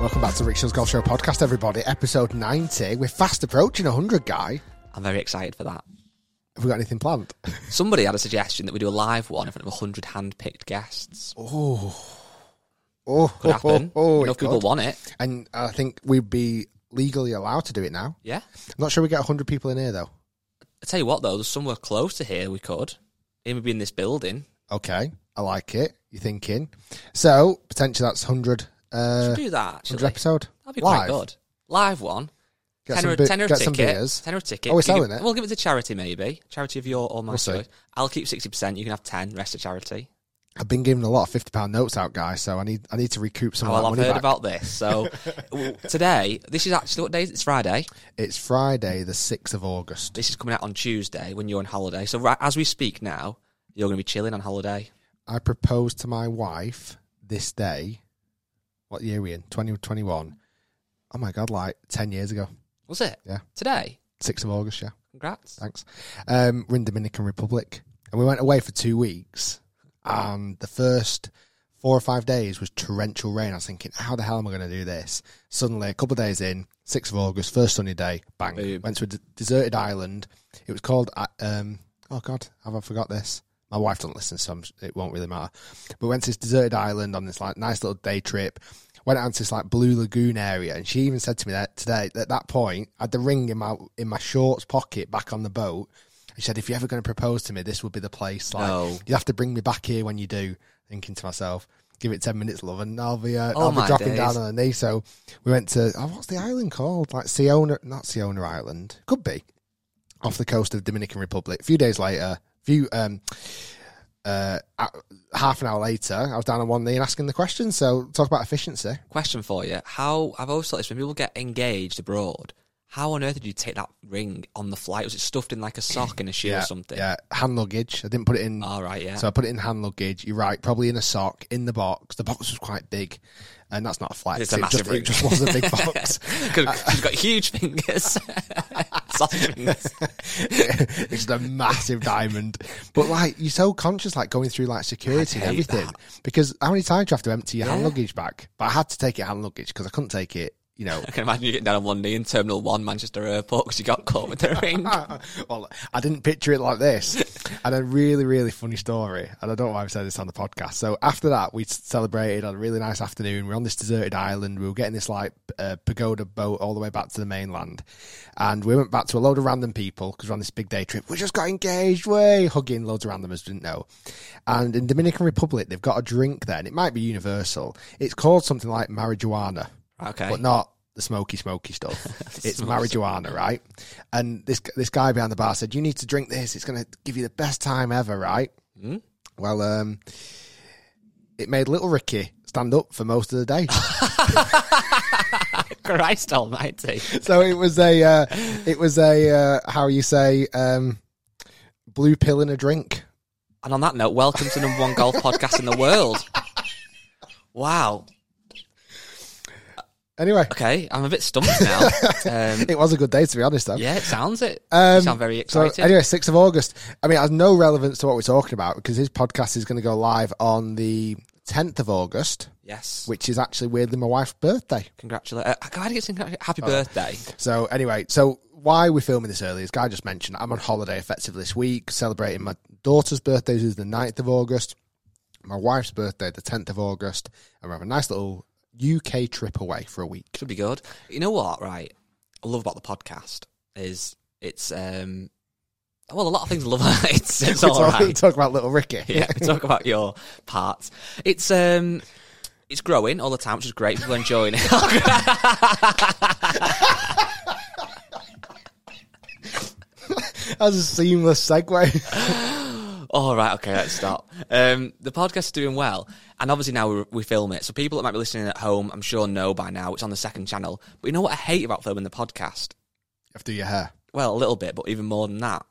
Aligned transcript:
Welcome 0.00 0.20
back 0.22 0.34
to 0.36 0.44
Rick 0.44 0.56
Shiels 0.56 0.72
Golf 0.72 0.88
Show 0.88 1.02
podcast, 1.02 1.42
everybody. 1.42 1.80
Episode 1.80 2.32
90. 2.32 2.96
We're 2.96 3.08
fast 3.08 3.42
approaching 3.42 3.84
100, 3.86 4.24
guy. 4.24 4.60
I'm 4.94 5.02
very 5.02 5.18
excited 5.20 5.56
for 5.56 5.64
that. 5.64 5.82
Have 6.54 6.64
we 6.64 6.68
got 6.68 6.76
anything 6.76 7.00
planned? 7.00 7.34
Somebody 7.68 8.04
had 8.04 8.14
a 8.14 8.18
suggestion 8.18 8.66
that 8.66 8.72
we 8.72 8.78
do 8.78 8.86
a 8.88 8.90
live 8.90 9.28
one 9.28 9.48
in 9.48 9.52
front 9.52 9.66
of 9.66 9.72
100 9.72 10.04
hand-picked 10.04 10.66
guests. 10.66 11.34
Oh. 11.36 11.96
Oh, 13.06 13.28
Could 13.40 13.50
happen. 13.50 13.90
oh, 13.96 14.02
oh, 14.02 14.20
you 14.20 14.26
know, 14.26 14.34
people 14.34 14.60
could. 14.60 14.64
want 14.64 14.80
it. 14.80 15.16
And 15.18 15.48
I 15.52 15.68
think 15.68 15.98
we'd 16.04 16.30
be 16.30 16.66
legally 16.90 17.32
allowed 17.32 17.64
to 17.66 17.72
do 17.72 17.82
it 17.82 17.92
now. 17.92 18.16
Yeah. 18.22 18.40
I'm 18.56 18.74
not 18.78 18.92
sure 18.92 19.02
we 19.02 19.08
get 19.08 19.18
100 19.20 19.46
people 19.46 19.70
in 19.70 19.78
here, 19.78 19.92
though. 19.92 20.10
I 20.82 20.86
tell 20.86 20.98
you 20.98 21.06
what, 21.06 21.22
though, 21.22 21.36
there's 21.36 21.48
somewhere 21.48 21.76
close 21.76 22.14
to 22.18 22.24
here 22.24 22.50
we 22.50 22.58
could. 22.58 22.94
It 23.44 23.54
would 23.54 23.64
be 23.64 23.70
in 23.70 23.78
this 23.78 23.90
building. 23.90 24.44
Okay, 24.70 25.12
I 25.36 25.40
like 25.42 25.74
it. 25.74 25.92
You're 26.10 26.20
thinking. 26.20 26.68
So, 27.14 27.60
potentially 27.68 28.06
that's 28.08 28.26
100, 28.28 28.66
uh, 28.92 29.28
Should 29.28 29.36
do 29.36 29.50
that, 29.50 29.72
100 29.74 29.76
actually. 29.94 30.06
episode. 30.06 30.46
That'd 30.64 30.76
be 30.76 30.80
Live. 30.82 31.08
quite 31.08 31.18
good. 31.18 31.34
Live 31.68 32.00
one. 32.00 32.30
Get 32.86 32.96
tenner, 32.96 33.10
some, 33.10 33.16
bi- 33.16 33.24
tenner 33.28 33.44
a 33.44 33.48
get 33.48 33.58
ticket. 33.58 33.64
some 33.64 33.72
beers. 33.86 34.20
Tenner 34.20 34.36
a 34.38 34.40
ticket. 34.42 34.72
Oh, 34.72 34.74
we're 34.76 34.82
selling 34.82 35.08
give- 35.10 35.18
it? 35.18 35.22
We'll 35.22 35.34
give 35.34 35.44
it 35.44 35.48
to 35.48 35.56
charity, 35.56 35.94
maybe. 35.94 36.40
Charity 36.48 36.78
of 36.78 36.86
your 36.86 37.10
or 37.12 37.22
my 37.22 37.32
We'll 37.32 37.38
choice. 37.38 37.68
I'll 37.94 38.08
keep 38.08 38.24
60%. 38.26 38.76
You 38.76 38.84
can 38.84 38.90
have 38.90 39.02
10 39.02 39.34
rest 39.34 39.54
of 39.54 39.60
charity. 39.60 40.08
I've 40.58 40.66
been 40.68 40.82
giving 40.82 41.04
a 41.04 41.10
lot 41.10 41.32
of 41.34 41.42
£50 41.42 41.70
notes 41.70 41.96
out, 41.96 42.12
guys, 42.12 42.40
so 42.42 42.58
I 42.58 42.64
need 42.64 42.80
I 42.90 42.96
need 42.96 43.12
to 43.12 43.20
recoup 43.20 43.54
some 43.54 43.68
Oh, 43.68 43.74
of 43.74 43.82
well, 43.82 43.92
that 43.92 44.00
I've 44.00 44.06
heard 44.06 44.12
back. 44.14 44.20
about 44.20 44.42
this. 44.42 44.68
So 44.70 45.08
today, 45.88 46.40
this 46.48 46.66
is 46.66 46.72
actually 46.72 47.02
what 47.02 47.12
day? 47.12 47.22
It's 47.22 47.42
Friday. 47.42 47.86
It's 48.16 48.36
Friday, 48.36 49.04
the 49.04 49.12
6th 49.12 49.54
of 49.54 49.64
August. 49.64 50.14
This 50.14 50.30
is 50.30 50.36
coming 50.36 50.54
out 50.54 50.62
on 50.62 50.74
Tuesday 50.74 51.32
when 51.34 51.48
you're 51.48 51.60
on 51.60 51.64
holiday. 51.64 52.06
So 52.06 52.18
right, 52.18 52.36
as 52.40 52.56
we 52.56 52.64
speak 52.64 53.02
now, 53.02 53.38
you're 53.74 53.86
going 53.88 53.94
to 53.96 54.00
be 54.00 54.04
chilling 54.04 54.34
on 54.34 54.40
holiday. 54.40 54.90
I 55.26 55.38
proposed 55.38 56.00
to 56.00 56.08
my 56.08 56.26
wife 56.28 56.96
this 57.22 57.52
day. 57.52 58.00
What 58.88 59.02
year 59.02 59.18
are 59.18 59.22
we 59.22 59.32
in? 59.34 59.42
2021. 59.50 60.36
Oh 61.14 61.18
my 61.18 61.30
God, 61.32 61.50
like 61.50 61.76
10 61.88 62.10
years 62.12 62.32
ago. 62.32 62.48
Was 62.86 63.00
it? 63.00 63.20
Yeah. 63.24 63.38
Today? 63.54 63.98
6th 64.20 64.44
of 64.44 64.50
August, 64.50 64.82
yeah. 64.82 64.88
Congrats. 65.12 65.56
Thanks. 65.58 65.84
Um, 66.26 66.64
we're 66.68 66.76
in 66.76 66.84
Dominican 66.84 67.24
Republic. 67.24 67.82
And 68.10 68.18
we 68.18 68.26
went 68.26 68.40
away 68.40 68.60
for 68.60 68.72
two 68.72 68.96
weeks. 68.96 69.60
And 70.08 70.58
the 70.58 70.66
first 70.66 71.30
four 71.80 71.96
or 71.96 72.00
five 72.00 72.26
days 72.26 72.60
was 72.60 72.70
torrential 72.70 73.32
rain. 73.32 73.52
I 73.52 73.56
was 73.56 73.66
thinking, 73.66 73.92
how 73.94 74.16
the 74.16 74.22
hell 74.22 74.38
am 74.38 74.46
I 74.46 74.50
going 74.50 74.68
to 74.68 74.76
do 74.76 74.84
this? 74.84 75.22
Suddenly, 75.48 75.90
a 75.90 75.94
couple 75.94 76.14
of 76.14 76.18
days 76.18 76.40
in, 76.40 76.66
6th 76.86 77.12
of 77.12 77.18
August, 77.18 77.54
first 77.54 77.76
sunny 77.76 77.94
day, 77.94 78.22
bang. 78.38 78.56
Boom. 78.56 78.80
Went 78.82 78.96
to 78.98 79.04
a 79.04 79.08
d- 79.08 79.18
deserted 79.36 79.74
island. 79.74 80.26
It 80.66 80.72
was 80.72 80.80
called, 80.80 81.10
uh, 81.16 81.26
um, 81.40 81.78
oh 82.10 82.20
God, 82.20 82.48
have 82.64 82.74
I 82.74 82.80
forgot 82.80 83.08
this? 83.08 83.42
My 83.70 83.76
wife 83.76 83.98
doesn't 83.98 84.16
listen, 84.16 84.38
so 84.38 84.52
I'm, 84.52 84.64
it 84.80 84.96
won't 84.96 85.12
really 85.12 85.26
matter. 85.26 85.50
But 85.88 86.02
we 86.02 86.08
went 86.08 86.22
to 86.24 86.30
this 86.30 86.38
deserted 86.38 86.72
island 86.72 87.14
on 87.14 87.26
this 87.26 87.40
like 87.40 87.58
nice 87.58 87.82
little 87.82 88.00
day 88.02 88.20
trip. 88.20 88.58
Went 89.04 89.18
out 89.18 89.34
to 89.34 89.38
this 89.40 89.52
like 89.52 89.66
blue 89.66 89.94
lagoon 89.98 90.38
area, 90.38 90.74
and 90.74 90.86
she 90.86 91.00
even 91.00 91.20
said 91.20 91.36
to 91.38 91.48
me 91.48 91.52
that 91.52 91.76
today 91.76 92.08
at 92.14 92.28
that 92.30 92.48
point, 92.48 92.88
I 92.98 93.04
had 93.04 93.12
the 93.12 93.18
ring 93.18 93.50
in 93.50 93.58
my 93.58 93.76
in 93.98 94.08
my 94.08 94.18
shorts 94.18 94.64
pocket 94.64 95.10
back 95.10 95.32
on 95.34 95.42
the 95.42 95.50
boat. 95.50 95.88
She 96.38 96.42
said, 96.44 96.56
"If 96.58 96.68
you're 96.68 96.76
ever 96.76 96.86
going 96.86 97.02
to 97.02 97.06
propose 97.06 97.42
to 97.44 97.52
me, 97.52 97.62
this 97.62 97.82
would 97.82 97.92
be 97.92 98.00
the 98.00 98.08
place. 98.10 98.54
Like 98.54 98.66
No. 98.68 98.98
you 99.06 99.14
have 99.14 99.24
to 99.26 99.34
bring 99.34 99.52
me 99.52 99.60
back 99.60 99.84
here 99.84 100.04
when 100.04 100.18
you 100.18 100.26
do." 100.26 100.56
Thinking 100.88 101.14
to 101.16 101.26
myself, 101.26 101.68
"Give 102.00 102.12
it 102.12 102.22
ten 102.22 102.38
minutes, 102.38 102.62
love, 102.62 102.80
and 102.80 102.98
I'll 102.98 103.18
be 103.18 103.36
uh, 103.36 103.52
Oh 103.54 103.60
I'll 103.60 103.72
be 103.72 103.86
dropping 103.86 104.08
days. 104.08 104.16
down 104.16 104.36
on 104.38 104.54
the 104.54 104.62
knee." 104.64 104.72
So 104.72 105.02
we 105.44 105.52
went 105.52 105.68
to 105.70 105.92
oh, 105.98 106.06
what's 106.06 106.28
the 106.28 106.38
island 106.38 106.70
called? 106.70 107.12
Like 107.12 107.26
Saona, 107.26 107.82
not 107.84 108.04
Saona 108.04 108.42
Island, 108.48 109.00
could 109.06 109.22
be 109.22 109.42
off 110.22 110.38
the 110.38 110.44
coast 110.46 110.72
of 110.74 110.84
Dominican 110.84 111.20
Republic. 111.20 111.60
A 111.60 111.64
few 111.64 111.76
days 111.76 111.98
later, 111.98 112.22
a 112.40 112.64
few 112.64 112.88
um, 112.92 113.20
uh, 114.24 114.58
half 115.34 115.60
an 115.62 115.68
hour 115.68 115.80
later, 115.80 116.14
I 116.14 116.36
was 116.36 116.44
down 116.44 116.60
on 116.60 116.68
one 116.68 116.84
knee 116.84 116.94
and 116.94 117.02
asking 117.02 117.26
the 117.26 117.32
question. 117.32 117.72
So 117.72 118.04
talk 118.12 118.26
about 118.26 118.42
efficiency. 118.42 118.92
Question 119.10 119.42
for 119.42 119.64
you. 119.64 119.80
How, 119.84 120.34
I've 120.38 120.50
always 120.50 120.68
thought 120.68 120.78
this, 120.78 120.90
when 120.90 120.98
people 120.98 121.14
get 121.14 121.36
engaged 121.36 121.98
abroad, 122.00 122.52
how 122.90 123.12
on 123.12 123.22
earth 123.22 123.34
did 123.34 123.44
you 123.44 123.52
take 123.52 123.74
that 123.74 123.90
ring 124.08 124.46
on 124.56 124.70
the 124.70 124.76
flight? 124.76 125.04
Was 125.04 125.14
it 125.14 125.20
stuffed 125.20 125.52
in 125.52 125.60
like 125.60 125.76
a 125.76 125.82
sock 125.82 126.20
in 126.20 126.28
a 126.28 126.32
shoe 126.32 126.48
yeah, 126.48 126.60
or 126.60 126.62
something? 126.62 126.96
Yeah, 126.96 127.16
hand 127.30 127.54
luggage. 127.54 128.02
I 128.02 128.08
didn't 128.08 128.24
put 128.24 128.36
it 128.36 128.42
in. 128.42 128.62
All 128.62 128.82
right, 128.82 129.02
yeah. 129.02 129.16
So 129.16 129.28
I 129.28 129.30
put 129.30 129.44
it 129.44 129.48
in 129.48 129.58
hand 129.58 129.82
luggage. 129.82 130.24
You're 130.24 130.36
right, 130.36 130.60
probably 130.60 130.88
in 130.88 130.96
a 130.96 131.02
sock 131.02 131.44
in 131.50 131.66
the 131.66 131.74
box. 131.74 132.16
The 132.16 132.24
box 132.24 132.50
was 132.50 132.58
quite 132.58 132.88
big, 132.88 133.18
and 133.70 133.84
that's 133.84 134.00
not 134.00 134.12
a 134.12 134.14
flex. 134.14 134.40
It's 134.40 134.52
a 134.54 134.56
it, 134.56 134.60
massive 134.62 134.78
just, 134.80 134.90
ring. 134.90 135.00
it 135.02 135.04
just 135.04 135.22
was 135.22 135.42
a 135.42 135.52
big 135.52 135.70
box. 135.70 136.18
Because 136.48 136.82
she's 136.90 137.00
got 137.02 137.12
huge 137.12 137.50
fingers. 137.50 138.04
Sausage 139.10 139.54
fingers. 139.54 139.86
it's 140.40 141.26
just 141.26 141.30
a 141.30 141.38
massive 141.38 142.00
diamond. 142.00 142.56
But 142.94 143.08
like 143.08 143.34
you're 143.36 143.50
so 143.50 143.74
conscious, 143.74 144.16
like 144.16 144.30
going 144.30 144.48
through 144.48 144.66
like 144.66 144.84
security 144.84 145.40
and 145.40 145.50
everything, 145.50 145.86
that. 145.86 146.20
because 146.22 146.56
how 146.62 146.70
many 146.70 146.82
times 146.82 147.08
do 147.08 147.12
you 147.12 147.16
have 147.16 147.22
to 147.24 147.32
empty 147.32 147.58
your 147.58 147.68
hand 147.68 147.84
luggage 147.84 148.14
back? 148.14 148.48
But 148.56 148.66
I 148.66 148.70
had 148.70 148.88
to 148.88 148.96
take 148.96 149.18
it 149.18 149.26
hand 149.26 149.42
luggage 149.42 149.68
because 149.68 149.86
I 149.86 149.90
couldn't 149.90 150.08
take 150.08 150.36
it. 150.36 150.54
You 150.78 150.84
know, 150.84 151.02
I 151.06 151.10
can 151.10 151.24
imagine 151.24 151.42
you 151.44 151.50
getting 151.52 151.64
down 151.64 151.74
on 151.76 151.82
one 151.82 152.00
knee 152.00 152.14
in 152.14 152.24
Terminal 152.24 152.62
1, 152.62 152.84
Manchester 152.84 153.26
Airport, 153.26 153.64
because 153.66 153.80
you 153.80 153.84
got 153.84 154.04
caught 154.04 154.28
with 154.28 154.38
the 154.38 154.54
ring. 154.62 154.84
well, 155.48 155.68
I 155.92 156.00
didn't 156.00 156.22
picture 156.22 156.52
it 156.52 156.60
like 156.60 156.78
this. 156.78 157.20
and 157.64 157.74
a 157.74 157.82
really, 157.82 158.24
really 158.24 158.52
funny 158.52 158.76
story. 158.76 159.28
And 159.42 159.50
I 159.50 159.54
don't 159.56 159.66
know 159.66 159.72
why 159.72 159.82
I've 159.82 159.90
said 159.90 160.06
this 160.06 160.20
on 160.20 160.28
the 160.28 160.32
podcast. 160.32 160.74
So 160.74 160.96
after 161.02 161.30
that, 161.30 161.52
we 161.52 161.64
celebrated 161.64 162.44
had 162.44 162.54
a 162.54 162.56
really 162.56 162.78
nice 162.78 163.00
afternoon. 163.00 163.46
We 163.48 163.52
are 163.52 163.56
on 163.56 163.64
this 163.64 163.74
deserted 163.74 164.14
island. 164.14 164.60
We 164.60 164.68
were 164.68 164.72
getting 164.74 164.92
this 164.94 165.08
like 165.08 165.32
uh, 165.58 165.76
pagoda 165.84 166.24
boat 166.24 166.60
all 166.60 166.74
the 166.74 166.80
way 166.80 166.90
back 166.90 167.08
to 167.08 167.20
the 167.20 167.26
mainland. 167.26 167.82
And 168.36 168.64
we 168.64 168.76
went 168.76 168.92
back 168.92 169.06
to 169.08 169.18
a 169.18 169.20
load 169.20 169.36
of 169.38 169.44
random 169.44 169.72
people 169.72 170.12
because 170.12 170.28
we're 170.30 170.34
on 170.34 170.38
this 170.38 170.50
big 170.50 170.68
day 170.68 170.84
trip. 170.84 171.10
We 171.10 171.16
just 171.16 171.32
got 171.34 171.48
engaged, 171.48 172.06
way 172.06 172.46
hugging 172.46 172.84
loads 172.84 173.04
of 173.04 173.10
randomers, 173.10 173.44
didn't 173.44 173.64
know. 173.64 173.86
And 174.46 174.76
in 174.76 174.86
Dominican 174.86 175.26
Republic, 175.26 175.68
they've 175.68 175.82
got 175.82 175.98
a 175.98 176.02
drink 176.02 176.46
there, 176.46 176.58
and 176.58 176.68
it 176.68 176.72
might 176.72 176.94
be 176.94 177.00
universal. 177.00 177.76
It's 177.98 178.14
called 178.14 178.44
something 178.44 178.70
like 178.70 178.88
marijuana 178.90 179.70
Okay. 180.00 180.28
but 180.30 180.40
not 180.40 180.70
the 180.98 181.02
smoky, 181.02 181.36
smoky 181.36 181.72
stuff. 181.72 182.04
it's 182.44 182.60
marijuana, 182.60 183.32
right? 183.32 183.62
And 184.12 184.44
this 184.46 184.60
this 184.74 184.90
guy 184.90 185.12
behind 185.12 185.30
the 185.30 185.36
bar 185.36 185.54
said, 185.54 185.72
"You 185.72 185.80
need 185.80 185.98
to 185.98 186.06
drink 186.06 186.28
this. 186.28 186.56
It's 186.56 186.64
going 186.64 186.80
to 186.80 186.86
give 187.04 187.16
you 187.16 187.22
the 187.22 187.30
best 187.30 187.60
time 187.60 187.92
ever, 187.92 188.18
right?" 188.18 188.50
Mm. 188.82 189.00
Well, 189.38 189.62
um, 189.62 190.00
it 191.38 191.48
made 191.48 191.68
little 191.68 191.88
Ricky 191.88 192.32
stand 192.46 192.74
up 192.74 192.92
for 192.92 193.04
most 193.04 193.32
of 193.32 193.38
the 193.38 193.46
day. 193.46 193.68
Christ 195.84 196.32
almighty. 196.32 196.98
so 196.98 197.42
it 197.42 197.54
was 197.54 197.78
a 197.78 198.02
uh, 198.02 198.26
it 198.66 198.76
was 198.76 198.98
a 198.98 199.30
uh, 199.30 199.60
how 199.70 199.86
you 199.86 200.02
say 200.02 200.48
um, 200.52 200.98
blue 201.86 202.16
pill 202.16 202.40
in 202.40 202.48
a 202.48 202.56
drink. 202.56 203.04
And 203.62 203.72
on 203.72 203.82
that 203.82 203.94
note, 203.94 204.14
welcome 204.14 204.48
to 204.48 204.60
number 204.60 204.80
one 204.80 204.94
golf 204.94 205.14
podcast 205.14 205.60
in 205.60 205.64
the 205.64 205.76
world. 205.76 206.16
Wow. 207.52 208.06
Anyway, 210.18 210.42
Okay, 210.50 210.88
I'm 210.90 211.04
a 211.04 211.08
bit 211.08 211.22
stumped 211.22 211.48
now. 211.60 211.78
um, 212.26 212.66
it 212.68 212.76
was 212.76 212.92
a 212.92 212.96
good 212.96 213.10
day 213.10 213.24
to 213.24 213.36
be 213.36 213.42
honest, 213.42 213.66
though. 213.66 213.76
yeah, 213.76 213.94
it 213.96 214.02
sounds 214.02 214.42
it. 214.42 214.64
Um, 214.72 215.00
sound 215.02 215.18
very 215.18 215.38
excited. 215.38 215.74
So 215.74 215.82
anyway, 215.82 216.02
sixth 216.02 216.28
of 216.28 216.36
August. 216.36 216.76
I 217.02 217.06
mean, 217.06 217.18
it 217.18 217.20
has 217.20 217.30
no 217.30 217.54
relevance 217.54 217.98
to 217.98 218.06
what 218.06 218.16
we're 218.16 218.22
talking 218.22 218.54
about 218.54 218.76
because 218.76 218.96
his 218.96 219.08
podcast 219.08 219.56
is 219.56 219.64
going 219.64 219.76
to 219.76 219.82
go 219.82 219.96
live 219.96 220.32
on 220.40 220.74
the 220.74 221.16
tenth 221.46 221.80
of 221.80 221.88
August, 221.88 222.48
yes. 222.62 223.06
which 223.08 223.28
is 223.28 223.38
actually 223.38 223.68
weirdly 223.68 223.96
my 223.96 224.06
wife's 224.06 224.34
birthday. 224.34 224.84
Congratulate. 224.98 225.46
Uh, 225.46 225.54
get 225.72 226.20
Oh. 226.20 226.36
happy 226.40 226.62
birthday. 226.62 227.14
So 227.38 227.66
anyway, 227.66 228.04
so 228.08 228.40
why 228.50 228.90
we're 228.90 229.00
filming 229.00 229.28
this 229.28 229.40
early, 229.40 229.62
as 229.62 229.70
Guy 229.70 229.88
just 229.88 230.04
mentioned, 230.04 230.36
I'm 230.40 230.52
on 230.52 230.58
holiday 230.58 230.98
effectively 230.98 231.40
this 231.42 231.54
week, 231.56 231.90
celebrating 231.90 232.42
my 232.42 232.56
daughter's 232.82 233.20
birthday, 233.20 233.54
which 233.54 233.62
is 233.62 233.76
the 233.76 233.84
9th 233.84 234.18
of 234.18 234.28
August, 234.28 234.74
my 235.44 235.56
wife's 235.56 235.92
birthday, 235.92 236.30
the 236.30 236.42
10th 236.42 236.68
of 236.68 236.78
August, 236.78 237.30
and 237.62 237.70
we 237.70 237.72
have 237.72 237.82
a 237.82 237.86
nice 237.86 238.10
little 238.10 238.44
UK 238.80 239.30
trip 239.30 239.60
away 239.60 239.84
for 239.88 240.02
a 240.02 240.06
week. 240.06 240.26
Should 240.34 240.48
be 240.48 240.54
good. 240.54 240.80
You 241.08 241.20
know 241.20 241.30
what? 241.30 241.60
Right, 241.60 241.92
I 242.44 242.48
love 242.48 242.60
about 242.60 242.74
the 242.74 242.80
podcast 242.80 243.44
is 243.76 244.16
it's 244.40 244.72
um. 244.72 245.30
Well, 246.10 246.26
a 246.26 246.30
lot 246.30 246.42
of 246.42 246.48
things 246.48 246.64
I 246.64 246.68
love. 246.68 247.04
it's 247.04 247.42
it's 247.42 247.62
all 247.62 247.74
talk, 247.74 248.00
right. 248.00 248.16
talk 248.16 248.34
about 248.34 248.52
little 248.52 248.70
Ricky. 248.70 249.02
yeah, 249.08 249.26
talk 249.26 249.64
about 249.64 249.84
your 249.84 250.14
parts. 250.46 250.90
It's 251.24 251.50
um, 251.50 252.00
it's 252.68 252.80
growing 252.80 253.20
all 253.20 253.30
the 253.30 253.38
time, 253.38 253.56
which 253.56 253.66
is 253.66 253.72
great. 253.72 253.98
People 253.98 254.14
are 254.14 254.16
enjoying 254.16 254.54
it. 254.56 254.60
That's 260.58 260.76
a 260.76 260.82
seamless 260.82 261.46
segue. 261.46 262.48
all 263.10 263.36
right, 263.36 263.54
okay, 263.54 263.72
let's 263.72 263.92
stop. 263.92 264.30
Um, 264.50 264.92
the 265.00 265.12
podcast 265.12 265.36
is 265.38 265.52
doing 265.52 265.74
well, 265.74 266.08
and 266.40 266.50
obviously 266.50 266.72
now 266.74 266.88
we, 266.88 267.04
we 267.10 267.22
film 267.22 267.52
it, 267.52 267.64
so 267.64 267.72
people 267.72 267.98
that 267.98 268.02
might 268.02 268.12
be 268.12 268.18
listening 268.18 268.48
at 268.48 268.58
home, 268.58 268.90
I'm 268.92 269.02
sure 269.02 269.26
know 269.26 269.54
by 269.54 269.70
now. 269.70 269.94
It's 269.94 270.02
on 270.02 270.10
the 270.10 270.16
second 270.16 270.46
channel. 270.46 270.82
But 271.00 271.08
you 271.08 271.12
know 271.12 271.20
what 271.22 271.32
I 271.32 271.36
hate 271.36 271.64
about 271.64 271.84
filming 271.84 272.04
the 272.04 272.10
podcast? 272.10 272.72
you 273.28 273.32
have 273.34 273.44
to 273.44 273.52
do 273.52 273.56
your 273.56 273.66
hair. 273.66 273.92
Well, 274.12 274.32
a 274.34 274.36
little 274.36 274.56
bit, 274.56 274.74
but 274.74 274.88
even 274.88 275.04
more 275.04 275.28
than 275.28 275.38
that, 275.38 275.64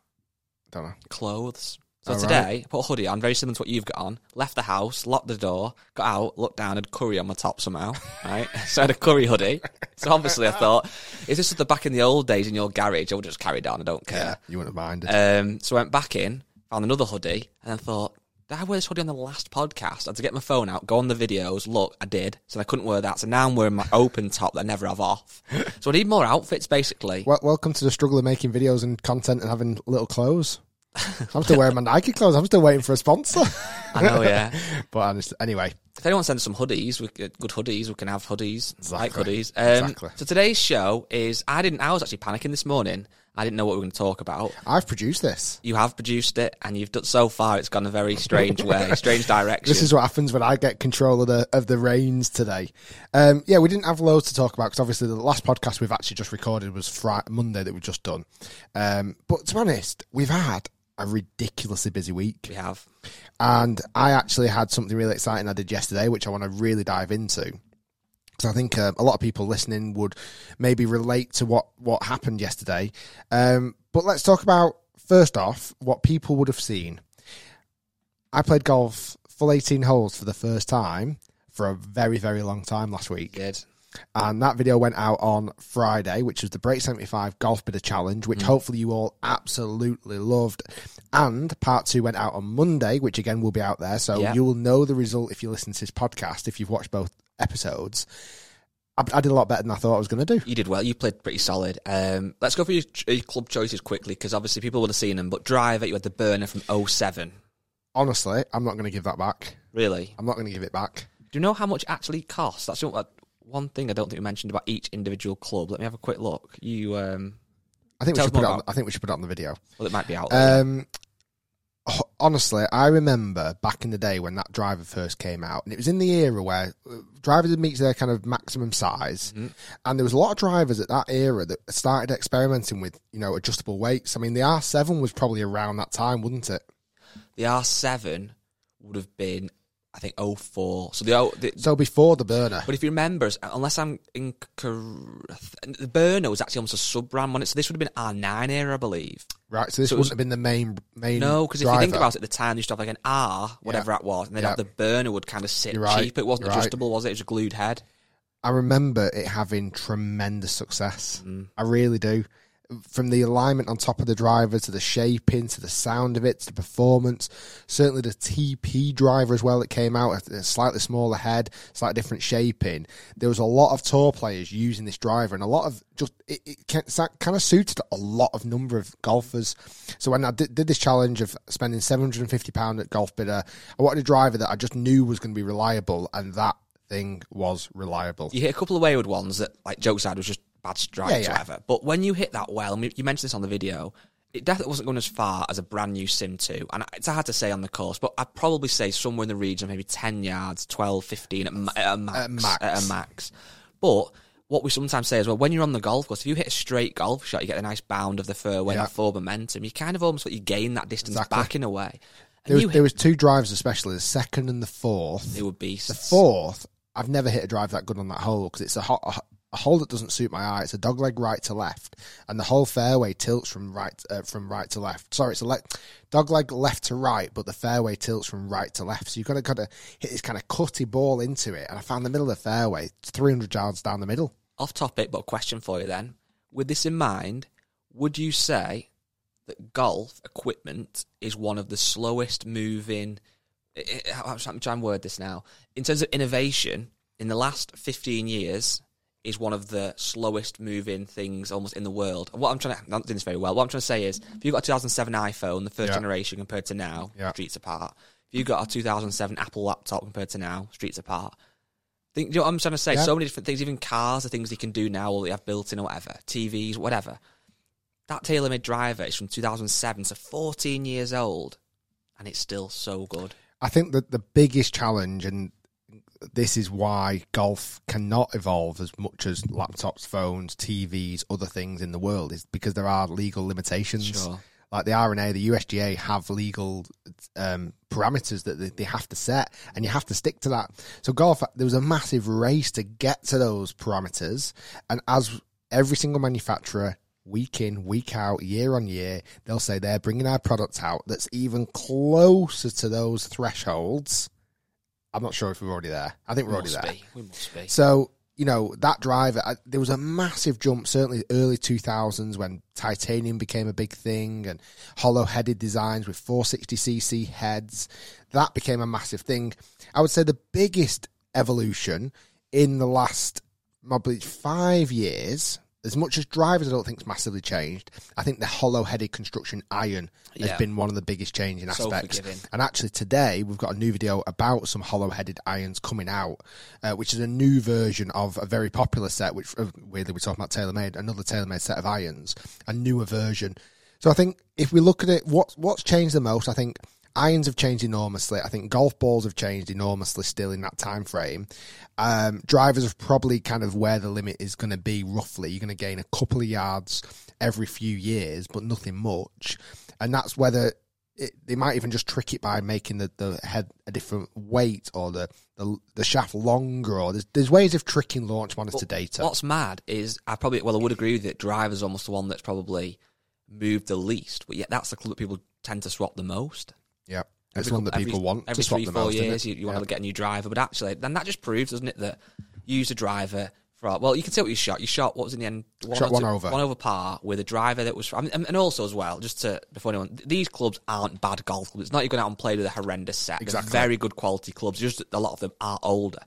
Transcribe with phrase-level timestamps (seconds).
[0.71, 0.93] Don't know.
[1.09, 1.79] clothes.
[2.01, 4.19] So All today, I put a hoodie on, very similar to what you've got on.
[4.33, 7.59] Left the house, locked the door, got out, looked down, had curry on my top
[7.59, 7.91] somehow.
[8.23, 9.59] Right, so I had a curry hoodie.
[9.97, 10.89] So obviously, I thought,
[11.27, 13.11] is this the back in the old days in your garage?
[13.11, 13.81] I would just carry on.
[13.81, 14.19] I don't care.
[14.19, 15.09] Yeah, you wouldn't have minded.
[15.09, 18.15] Um, so I went back in, found another hoodie, and then thought,
[18.49, 20.07] did I wear this hoodie on the last podcast?
[20.07, 21.67] I had to get my phone out, go on the videos.
[21.67, 22.37] Look, I did.
[22.47, 23.19] So I couldn't wear that.
[23.19, 25.43] So now I'm wearing my open top that I never have off.
[25.81, 27.23] So I need more outfits, basically.
[27.25, 30.59] well, welcome to the struggle of making videos and content and having little clothes.
[31.35, 32.35] I'm still wearing my Nike clothes.
[32.35, 33.41] I'm still waiting for a sponsor.
[33.93, 34.51] I know, yeah.
[34.91, 38.91] but anyway, If anyone sends some hoodies, we could, good hoodies, we can have hoodies,
[38.91, 39.51] like hoodies.
[39.55, 40.09] Um, Exactly.
[40.15, 41.81] So today's show is I didn't.
[41.81, 43.07] I was actually panicking this morning.
[43.37, 44.51] I didn't know what we were going to talk about.
[44.65, 45.59] I've produced this.
[45.63, 47.59] You have produced it, and you've done so far.
[47.59, 49.67] It's gone a very strange way, strange direction.
[49.67, 52.69] This is what happens when I get control of the of the reins today.
[53.13, 55.91] Um, yeah, we didn't have loads to talk about because obviously the last podcast we've
[55.91, 58.25] actually just recorded was Friday, Monday that we've just done.
[58.75, 62.83] Um, but to be honest, we've had a ridiculously busy week, we have.
[63.39, 66.83] and I actually had something really exciting I did yesterday, which I want to really
[66.83, 67.53] dive into.
[68.37, 70.15] Because I think um, a lot of people listening would
[70.59, 72.91] maybe relate to what what happened yesterday.
[73.31, 77.01] Um, but let's talk about first off what people would have seen.
[78.31, 81.17] I played golf full 18 holes for the first time
[81.51, 83.33] for a very, very long time last week.
[83.33, 83.63] Did
[84.13, 88.27] And that video went out on Friday, which was the Break 75 Golfbidder Challenge, Mm.
[88.27, 90.61] which hopefully you all absolutely loved.
[91.13, 93.97] And part two went out on Monday, which again will be out there.
[93.97, 94.33] So Yeah.
[94.33, 97.11] you will know the result if you listen to this podcast, if you've watched both
[97.39, 98.05] episodes.
[98.97, 100.43] I, I did a lot better than I thought I was going to do.
[100.45, 100.81] you did well.
[100.81, 101.79] You played pretty solid.
[101.85, 105.17] Um, let's go for your, your club choices quickly because obviously people would have seen
[105.17, 105.29] them.
[105.29, 107.31] But driver, you had the burner from 07.
[107.93, 109.57] Honestly, I'm not going to give that back.
[109.73, 110.13] Really?
[110.17, 111.07] I'm not going to give it back.
[111.31, 112.65] Do you know how much actually costs?
[112.65, 115.71] That's what, one thing I don't think we mentioned about each individual club.
[115.71, 116.57] Let me have a quick look.
[116.61, 117.35] You, um,
[117.99, 119.27] I think we should put it on, I think we should put it on the
[119.27, 119.55] video.
[119.77, 120.61] well, it might be out there.
[120.61, 120.87] Um,
[122.19, 125.77] honestly, I remember back in the day when that driver first came out, and it
[125.77, 129.47] was in the era where uh, drivers would meet their kind of maximum size, Mm-hmm.
[129.85, 133.19] and there was a lot of drivers at that era that started experimenting with, you
[133.19, 134.15] know, adjustable weights.
[134.15, 136.61] I mean, the R7 was probably around that time, wouldn't it?
[137.35, 138.31] the R7
[138.81, 139.49] would have been,
[139.97, 140.91] I think, 04.
[140.93, 145.55] So the, O- the So before the burner, but if you remember, unless I'm incorrect,
[145.79, 147.47] the burner was actually almost a sub brand on it.
[147.47, 149.25] So this would have been R9 era, I believe.
[149.49, 149.71] right?
[149.71, 151.19] So this so was- wouldn't have been the main main.
[151.19, 152.89] No, because if you think about it, at the time you used to have like
[152.89, 154.55] an R, whatever that was, and then Yeah.
[154.55, 156.03] the burner would kind of sit right.
[156.03, 156.21] cheaper.
[156.21, 156.59] It wasn't You're right.
[156.59, 157.09] adjustable, was it?
[157.09, 157.81] It was a glued head.
[158.43, 161.23] I remember it having tremendous success.
[161.25, 161.47] Mm.
[161.57, 162.23] I really do.
[162.89, 166.25] From the alignment on top of the driver to the shaping to the sound of
[166.25, 167.29] it to the performance.
[167.67, 172.23] Certainly the TP driver as well that came out, a slightly smaller head, slightly different
[172.23, 172.85] shaping.
[173.15, 176.11] There was a lot of tour players using this driver and a lot of just,
[176.27, 179.55] it, it kind of suited a lot of number of golfers.
[179.97, 183.47] So when I did, did this challenge of spending £750 at Golfbidder,
[183.79, 186.57] I wanted a driver that I just knew was going to be reliable and that
[186.89, 188.29] thing was reliable.
[188.33, 191.11] You hit a couple of wayward ones that, like joke side, was just bad strikes,
[191.13, 191.31] Yeah, yeah.
[191.31, 191.59] whatever.
[191.67, 193.93] But when you hit that well, you mentioned this on the video,
[194.33, 196.65] it definitely wasn't going as far as a brand new SIM2.
[196.73, 199.35] And it's hard to say on the course, but I'd probably say somewhere in the
[199.35, 202.17] region of maybe 10 yards, 12, 15 at, ma- at a max.
[202.19, 202.57] At max.
[202.61, 203.31] At a max.
[203.79, 204.11] But
[204.49, 206.47] what we sometimes say as well, when you're on the golf course, if you hit
[206.47, 208.85] a straight golf shot, you get a nice bound of the fairway, Yeah.
[208.85, 209.63] forward momentum.
[209.63, 211.35] You kind of almost like you gain that distance Exactly.
[211.37, 211.99] back in a way.
[212.45, 215.33] There was, you there was two drives, especially the second and the fourth.
[215.35, 215.87] They were beasts.
[215.87, 218.81] The fourth, I've never hit a drive that good on that hole because it's a,
[218.81, 218.99] ho-
[219.53, 220.61] a, hole that doesn't suit my eye.
[220.63, 221.95] It's a dog leg right to left,
[222.27, 225.13] and the whole fairway tilts from right uh, from right to left.
[225.13, 225.61] Sorry, it's a le-
[226.11, 229.09] dog leg left to right, but the fairway tilts from right to left.
[229.09, 229.67] So you've got to kind of
[229.99, 231.67] hit this kind of cutty ball into it.
[231.69, 234.33] And I found the middle of the fairway, 300 yards down the middle.
[234.57, 236.15] off topic, but a question for you then.
[236.51, 237.47] With this in mind,
[237.93, 238.89] would you say
[239.47, 243.19] that golf equipment is one of the slowest moving?
[244.25, 245.43] I'm trying to word this now.
[245.75, 246.89] In terms of innovation,
[247.19, 248.81] in the last 15 years,
[249.23, 252.29] is one of the slowest moving things almost in the world.
[252.33, 253.53] What I'm trying to, I'm not doing this very well.
[253.55, 255.95] What I'm trying to say is, if you've got a 2007 iPhone, the first Yeah.
[255.95, 257.31] generation compared to now, Yeah.
[257.31, 257.95] streets apart.
[258.31, 261.35] If you've got a 2007 Apple laptop compared to now, streets apart.
[262.15, 262.93] Think, you know what I'm trying to say?
[262.95, 263.03] Yeah.
[263.03, 265.45] So many different things, even cars are things you can do now or they have
[265.45, 267.19] built in or whatever, TVs, whatever.
[268.07, 271.57] That TaylorMade driver is from 2007, so 14 years old,
[272.17, 273.35] and it's still so good.
[273.61, 275.51] I think that the biggest challenge, and
[276.33, 281.91] this is why golf cannot evolve as much as laptops, phones, TVs, other things in
[281.91, 284.05] the world, is because there are legal limitations.
[284.05, 284.39] Sure.
[284.71, 286.85] Like the R&A, the USGA have legal
[287.37, 290.71] um, parameters that they, they have to set, and you have to stick to that.
[291.03, 294.51] So golf, there was a massive race to get to those parameters,
[294.89, 295.39] and as
[295.71, 296.97] every single manufacturer.
[297.29, 301.27] Week in, week out, year on year, they'll say they're bringing our product out that's
[301.33, 304.29] even closer to those thresholds.
[305.13, 306.13] I'm not sure if we're already there.
[306.27, 306.91] I think we're already must there.
[306.91, 307.03] be.
[307.15, 307.67] We must be.
[307.67, 310.87] So you know that driver, I, there was a massive jump.
[310.87, 314.61] Certainly, early 2000s when titanium became a big thing and
[314.97, 317.89] hollow-headed designs with 460cc heads,
[318.31, 319.53] that became a massive thing.
[319.93, 322.11] I would say the biggest evolution
[322.51, 323.41] in the last
[323.87, 325.59] probably five years.
[325.85, 327.91] As much as drivers, I don't think it's massively changed.
[328.17, 330.57] I think the hollow-headed construction iron has Yeah.
[330.57, 332.17] been one of the biggest changing So aspects.
[332.17, 332.39] forgiving.
[332.51, 336.37] And actually, today we've got a new video about some hollow-headed irons coming out,
[336.83, 339.35] uh, which is a new version of a very popular set.
[339.35, 343.55] Which uh, weirdly we're talking about TaylorMade, another TaylorMade set of irons, a newer version.
[343.99, 346.49] So I think if we look at it, what what's changed the most?
[346.49, 346.77] I think
[347.17, 348.39] irons have changed enormously.
[348.43, 351.47] I think golf balls have changed enormously still in that time frame.
[351.97, 355.49] Um, drivers are probably kind of where the limit is going to be roughly.
[355.49, 357.01] You're going to gain a couple of yards
[357.41, 359.57] every few years, but nothing much.
[359.99, 360.73] And that's whether
[361.15, 364.89] it, they might even just trick it by making the, the head a different weight
[364.93, 367.01] or the, the the shaft longer.
[367.01, 369.23] Or there's there's ways of tricking launch monitor data.
[369.23, 371.39] What's mad is I probably well I would agree with it.
[371.39, 372.99] Driver's almost the one that's probably
[373.49, 376.73] moved the least, but yet that's the club that people tend to swap the most.
[377.07, 377.23] Yeah,
[377.55, 379.45] it's Every one that couple- people every, want every to three four years.
[379.45, 381.87] You, you want to get a new driver, but actually, then that just proves, doesn't
[381.87, 382.19] it, that
[382.65, 384.81] you use a driver for well, you can see what you shot.
[384.81, 385.63] You shot what was in the end
[385.95, 386.49] Shot one two- over.
[386.49, 388.11] one over par with a driver that was.
[388.11, 391.71] I mean, and also as well, just to before anyone, these clubs aren't bad golf
[391.71, 391.87] clubs.
[391.87, 393.39] It's not you're going out and play with a horrendous set.
[393.39, 393.71] They're Exactly.
[393.71, 394.79] very good quality clubs.
[394.79, 396.19] Just a lot of them are older.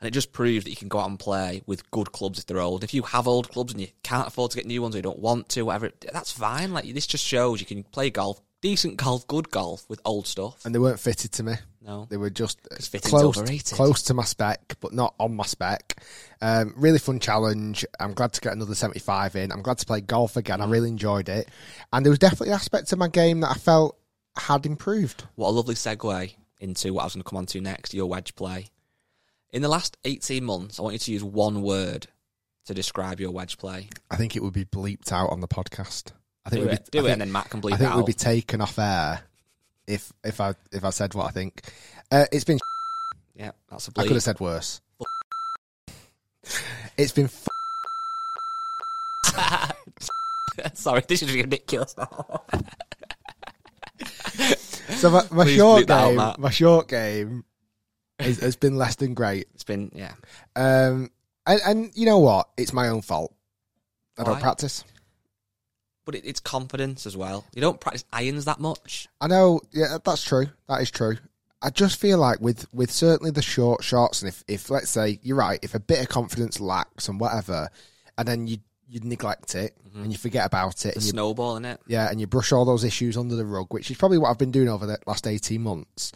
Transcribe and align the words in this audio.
And 0.00 0.08
it 0.08 0.12
just 0.12 0.32
proves 0.32 0.64
that 0.64 0.70
you 0.70 0.76
can 0.76 0.88
go 0.88 0.98
out 1.00 1.08
and 1.08 1.18
play 1.18 1.62
with 1.66 1.90
good 1.90 2.12
clubs 2.12 2.38
if 2.38 2.46
they're 2.46 2.60
old. 2.60 2.84
If 2.84 2.92
you 2.94 3.02
have 3.02 3.26
old 3.26 3.48
clubs 3.50 3.72
and 3.72 3.80
you 3.80 3.88
can't 4.02 4.26
afford 4.28 4.50
to 4.52 4.56
get 4.56 4.66
new 4.66 4.82
ones 4.82 4.94
or 4.94 4.98
you 4.98 5.02
don't 5.02 5.18
want 5.18 5.48
to, 5.50 5.62
whatever, 5.62 5.90
that's 6.12 6.30
fine. 6.30 6.72
Like 6.72 6.92
this 6.92 7.06
just 7.06 7.24
shows 7.24 7.58
you 7.60 7.66
can 7.66 7.82
play 7.84 8.10
golf, 8.10 8.40
decent 8.64 8.96
golf, 8.96 9.26
good 9.26 9.50
golf 9.50 9.84
with 9.90 10.00
old 10.06 10.26
stuff. 10.26 10.64
and 10.64 10.74
they 10.74 10.78
weren't 10.78 10.98
fitted 10.98 11.30
to 11.30 11.42
me. 11.42 11.52
No. 11.82 12.06
They 12.08 12.16
were 12.16 12.30
just 12.30 12.58
uh, 12.72 12.98
close, 13.00 13.36
close 13.70 14.02
to 14.04 14.14
my 14.14 14.24
spec, 14.24 14.76
but 14.80 14.94
not 14.94 15.14
on 15.20 15.36
my 15.36 15.44
spec. 15.44 16.02
Um, 16.40 16.72
really 16.74 16.98
fun 16.98 17.20
challenge. 17.20 17.84
I'm 18.00 18.14
glad 18.14 18.32
to 18.32 18.40
get 18.40 18.54
another 18.54 18.74
75 18.74 19.36
in. 19.36 19.52
I'm 19.52 19.60
glad 19.60 19.76
to 19.78 19.86
play 19.86 20.00
golf 20.00 20.38
again. 20.38 20.60
Mm. 20.60 20.62
I 20.62 20.70
really 20.70 20.88
enjoyed 20.88 21.28
it, 21.28 21.50
and 21.92 22.06
there 22.06 22.10
was 22.10 22.18
definitely 22.18 22.52
aspects 22.54 22.90
of 22.90 22.98
my 22.98 23.08
game 23.08 23.40
that 23.40 23.50
I 23.50 23.54
felt 23.54 23.98
had 24.34 24.64
improved. 24.64 25.24
What 25.34 25.48
a 25.48 25.50
lovely 25.50 25.74
segue 25.74 26.34
into 26.58 26.94
what 26.94 27.02
I 27.02 27.04
was 27.04 27.14
going 27.14 27.22
to 27.22 27.28
come 27.28 27.36
on 27.36 27.46
to 27.46 27.60
next, 27.60 27.92
your 27.92 28.06
wedge 28.06 28.34
play. 28.34 28.70
In 29.52 29.60
the 29.60 29.68
last 29.68 29.98
18 30.06 30.42
months, 30.42 30.80
I 30.80 30.82
want 30.82 30.94
you 30.94 31.00
to 31.00 31.12
use 31.12 31.22
one 31.22 31.60
word 31.60 32.06
to 32.64 32.72
describe 32.72 33.20
your 33.20 33.30
wedge 33.30 33.58
play. 33.58 33.90
I 34.10 34.16
think 34.16 34.36
it 34.36 34.42
would 34.42 34.54
be 34.54 34.64
bleeped 34.64 35.12
out 35.12 35.28
on 35.28 35.40
the 35.40 35.48
podcast. 35.48 36.12
I 36.46 36.50
think 36.50 36.62
Do 36.62 36.68
we'd 36.68 36.74
it, 36.74 36.90
be, 36.90 36.90
do 36.90 36.98
I 36.98 37.00
it, 37.00 37.04
think, 37.04 37.12
and 37.12 37.20
then 37.22 37.32
Matt 37.32 37.50
can 37.50 37.60
bleep 37.62 37.72
I 37.72 37.76
think 37.76 37.90
it 37.92 37.96
we'd 37.96 38.06
be 38.06 38.12
taken 38.12 38.60
off 38.60 38.78
air 38.78 39.20
if 39.86 40.12
if 40.22 40.40
I 40.40 40.54
if 40.72 40.84
I 40.84 40.90
said 40.90 41.14
what 41.14 41.26
I 41.26 41.30
think. 41.30 41.62
Uh, 42.10 42.26
it's 42.32 42.44
been. 42.44 42.58
yeah, 43.34 43.52
that's 43.70 43.88
a 43.88 43.92
I 43.96 44.02
could 44.02 44.12
have 44.12 44.22
said 44.22 44.40
worse. 44.40 44.80
It's 46.96 47.12
been. 47.12 47.28
Sorry, 50.74 51.02
this 51.08 51.22
is 51.22 51.34
ridiculous. 51.34 51.94
So 54.96 55.10
my, 55.10 55.22
my 55.30 55.44
Please 55.44 55.56
short 55.56 55.82
bleep 55.82 55.86
that 55.88 56.00
out, 56.04 56.08
game, 56.08 56.16
Matt. 56.16 56.38
my 56.38 56.50
short 56.50 56.88
game, 56.88 57.44
has, 58.18 58.38
has 58.40 58.56
been 58.56 58.76
less 58.76 58.96
than 58.96 59.14
great. 59.14 59.48
it's 59.54 59.64
been, 59.64 59.90
yeah. 59.94 60.12
Um, 60.56 61.10
and, 61.46 61.60
and 61.66 61.90
you 61.94 62.06
know 62.06 62.18
what? 62.18 62.48
It's 62.56 62.72
my 62.72 62.88
own 62.88 63.02
fault. 63.02 63.34
I 64.18 64.24
don't 64.24 64.40
practice. 64.40 64.84
But 66.04 66.14
it, 66.16 66.24
it's 66.24 66.40
confidence 66.40 67.06
as 67.06 67.16
well. 67.16 67.44
You 67.54 67.62
don't 67.62 67.80
practice 67.80 68.04
irons 68.12 68.44
that 68.44 68.60
much. 68.60 69.08
I 69.20 69.26
know. 69.26 69.60
Yeah, 69.72 69.98
that's 70.04 70.22
true. 70.22 70.46
That 70.68 70.82
is 70.82 70.90
true. 70.90 71.16
I 71.62 71.70
just 71.70 71.98
feel 71.98 72.18
like 72.18 72.40
with 72.40 72.66
with 72.74 72.90
certainly 72.90 73.30
the 73.30 73.40
short 73.40 73.82
shots, 73.82 74.20
and 74.20 74.28
if 74.28 74.44
if 74.46 74.68
let's 74.70 74.90
say 74.90 75.18
you're 75.22 75.36
right, 75.38 75.58
if 75.62 75.74
a 75.74 75.80
bit 75.80 76.00
of 76.00 76.08
confidence 76.10 76.60
lacks 76.60 77.08
and 77.08 77.18
whatever, 77.18 77.70
and 78.18 78.28
then 78.28 78.46
you 78.46 78.58
you 78.86 79.00
neglect 79.02 79.54
it 79.54 79.74
mm-hmm. 79.88 80.02
and 80.02 80.12
you 80.12 80.18
forget 80.18 80.44
about 80.44 80.84
it, 80.84 80.92
The 80.92 80.96
and 80.96 81.04
you 81.04 81.10
snowball 81.10 81.56
in 81.56 81.64
it. 81.64 81.80
yeah, 81.86 82.10
and 82.10 82.20
you 82.20 82.26
brush 82.26 82.52
all 82.52 82.66
those 82.66 82.84
issues 82.84 83.16
under 83.16 83.34
the 83.34 83.46
rug, 83.46 83.72
which 83.72 83.90
is 83.90 83.96
probably 83.96 84.18
what 84.18 84.28
I've 84.28 84.38
been 84.38 84.50
doing 84.50 84.68
over 84.68 84.84
the 84.84 84.98
last 85.06 85.26
eighteen 85.26 85.62
months. 85.62 86.12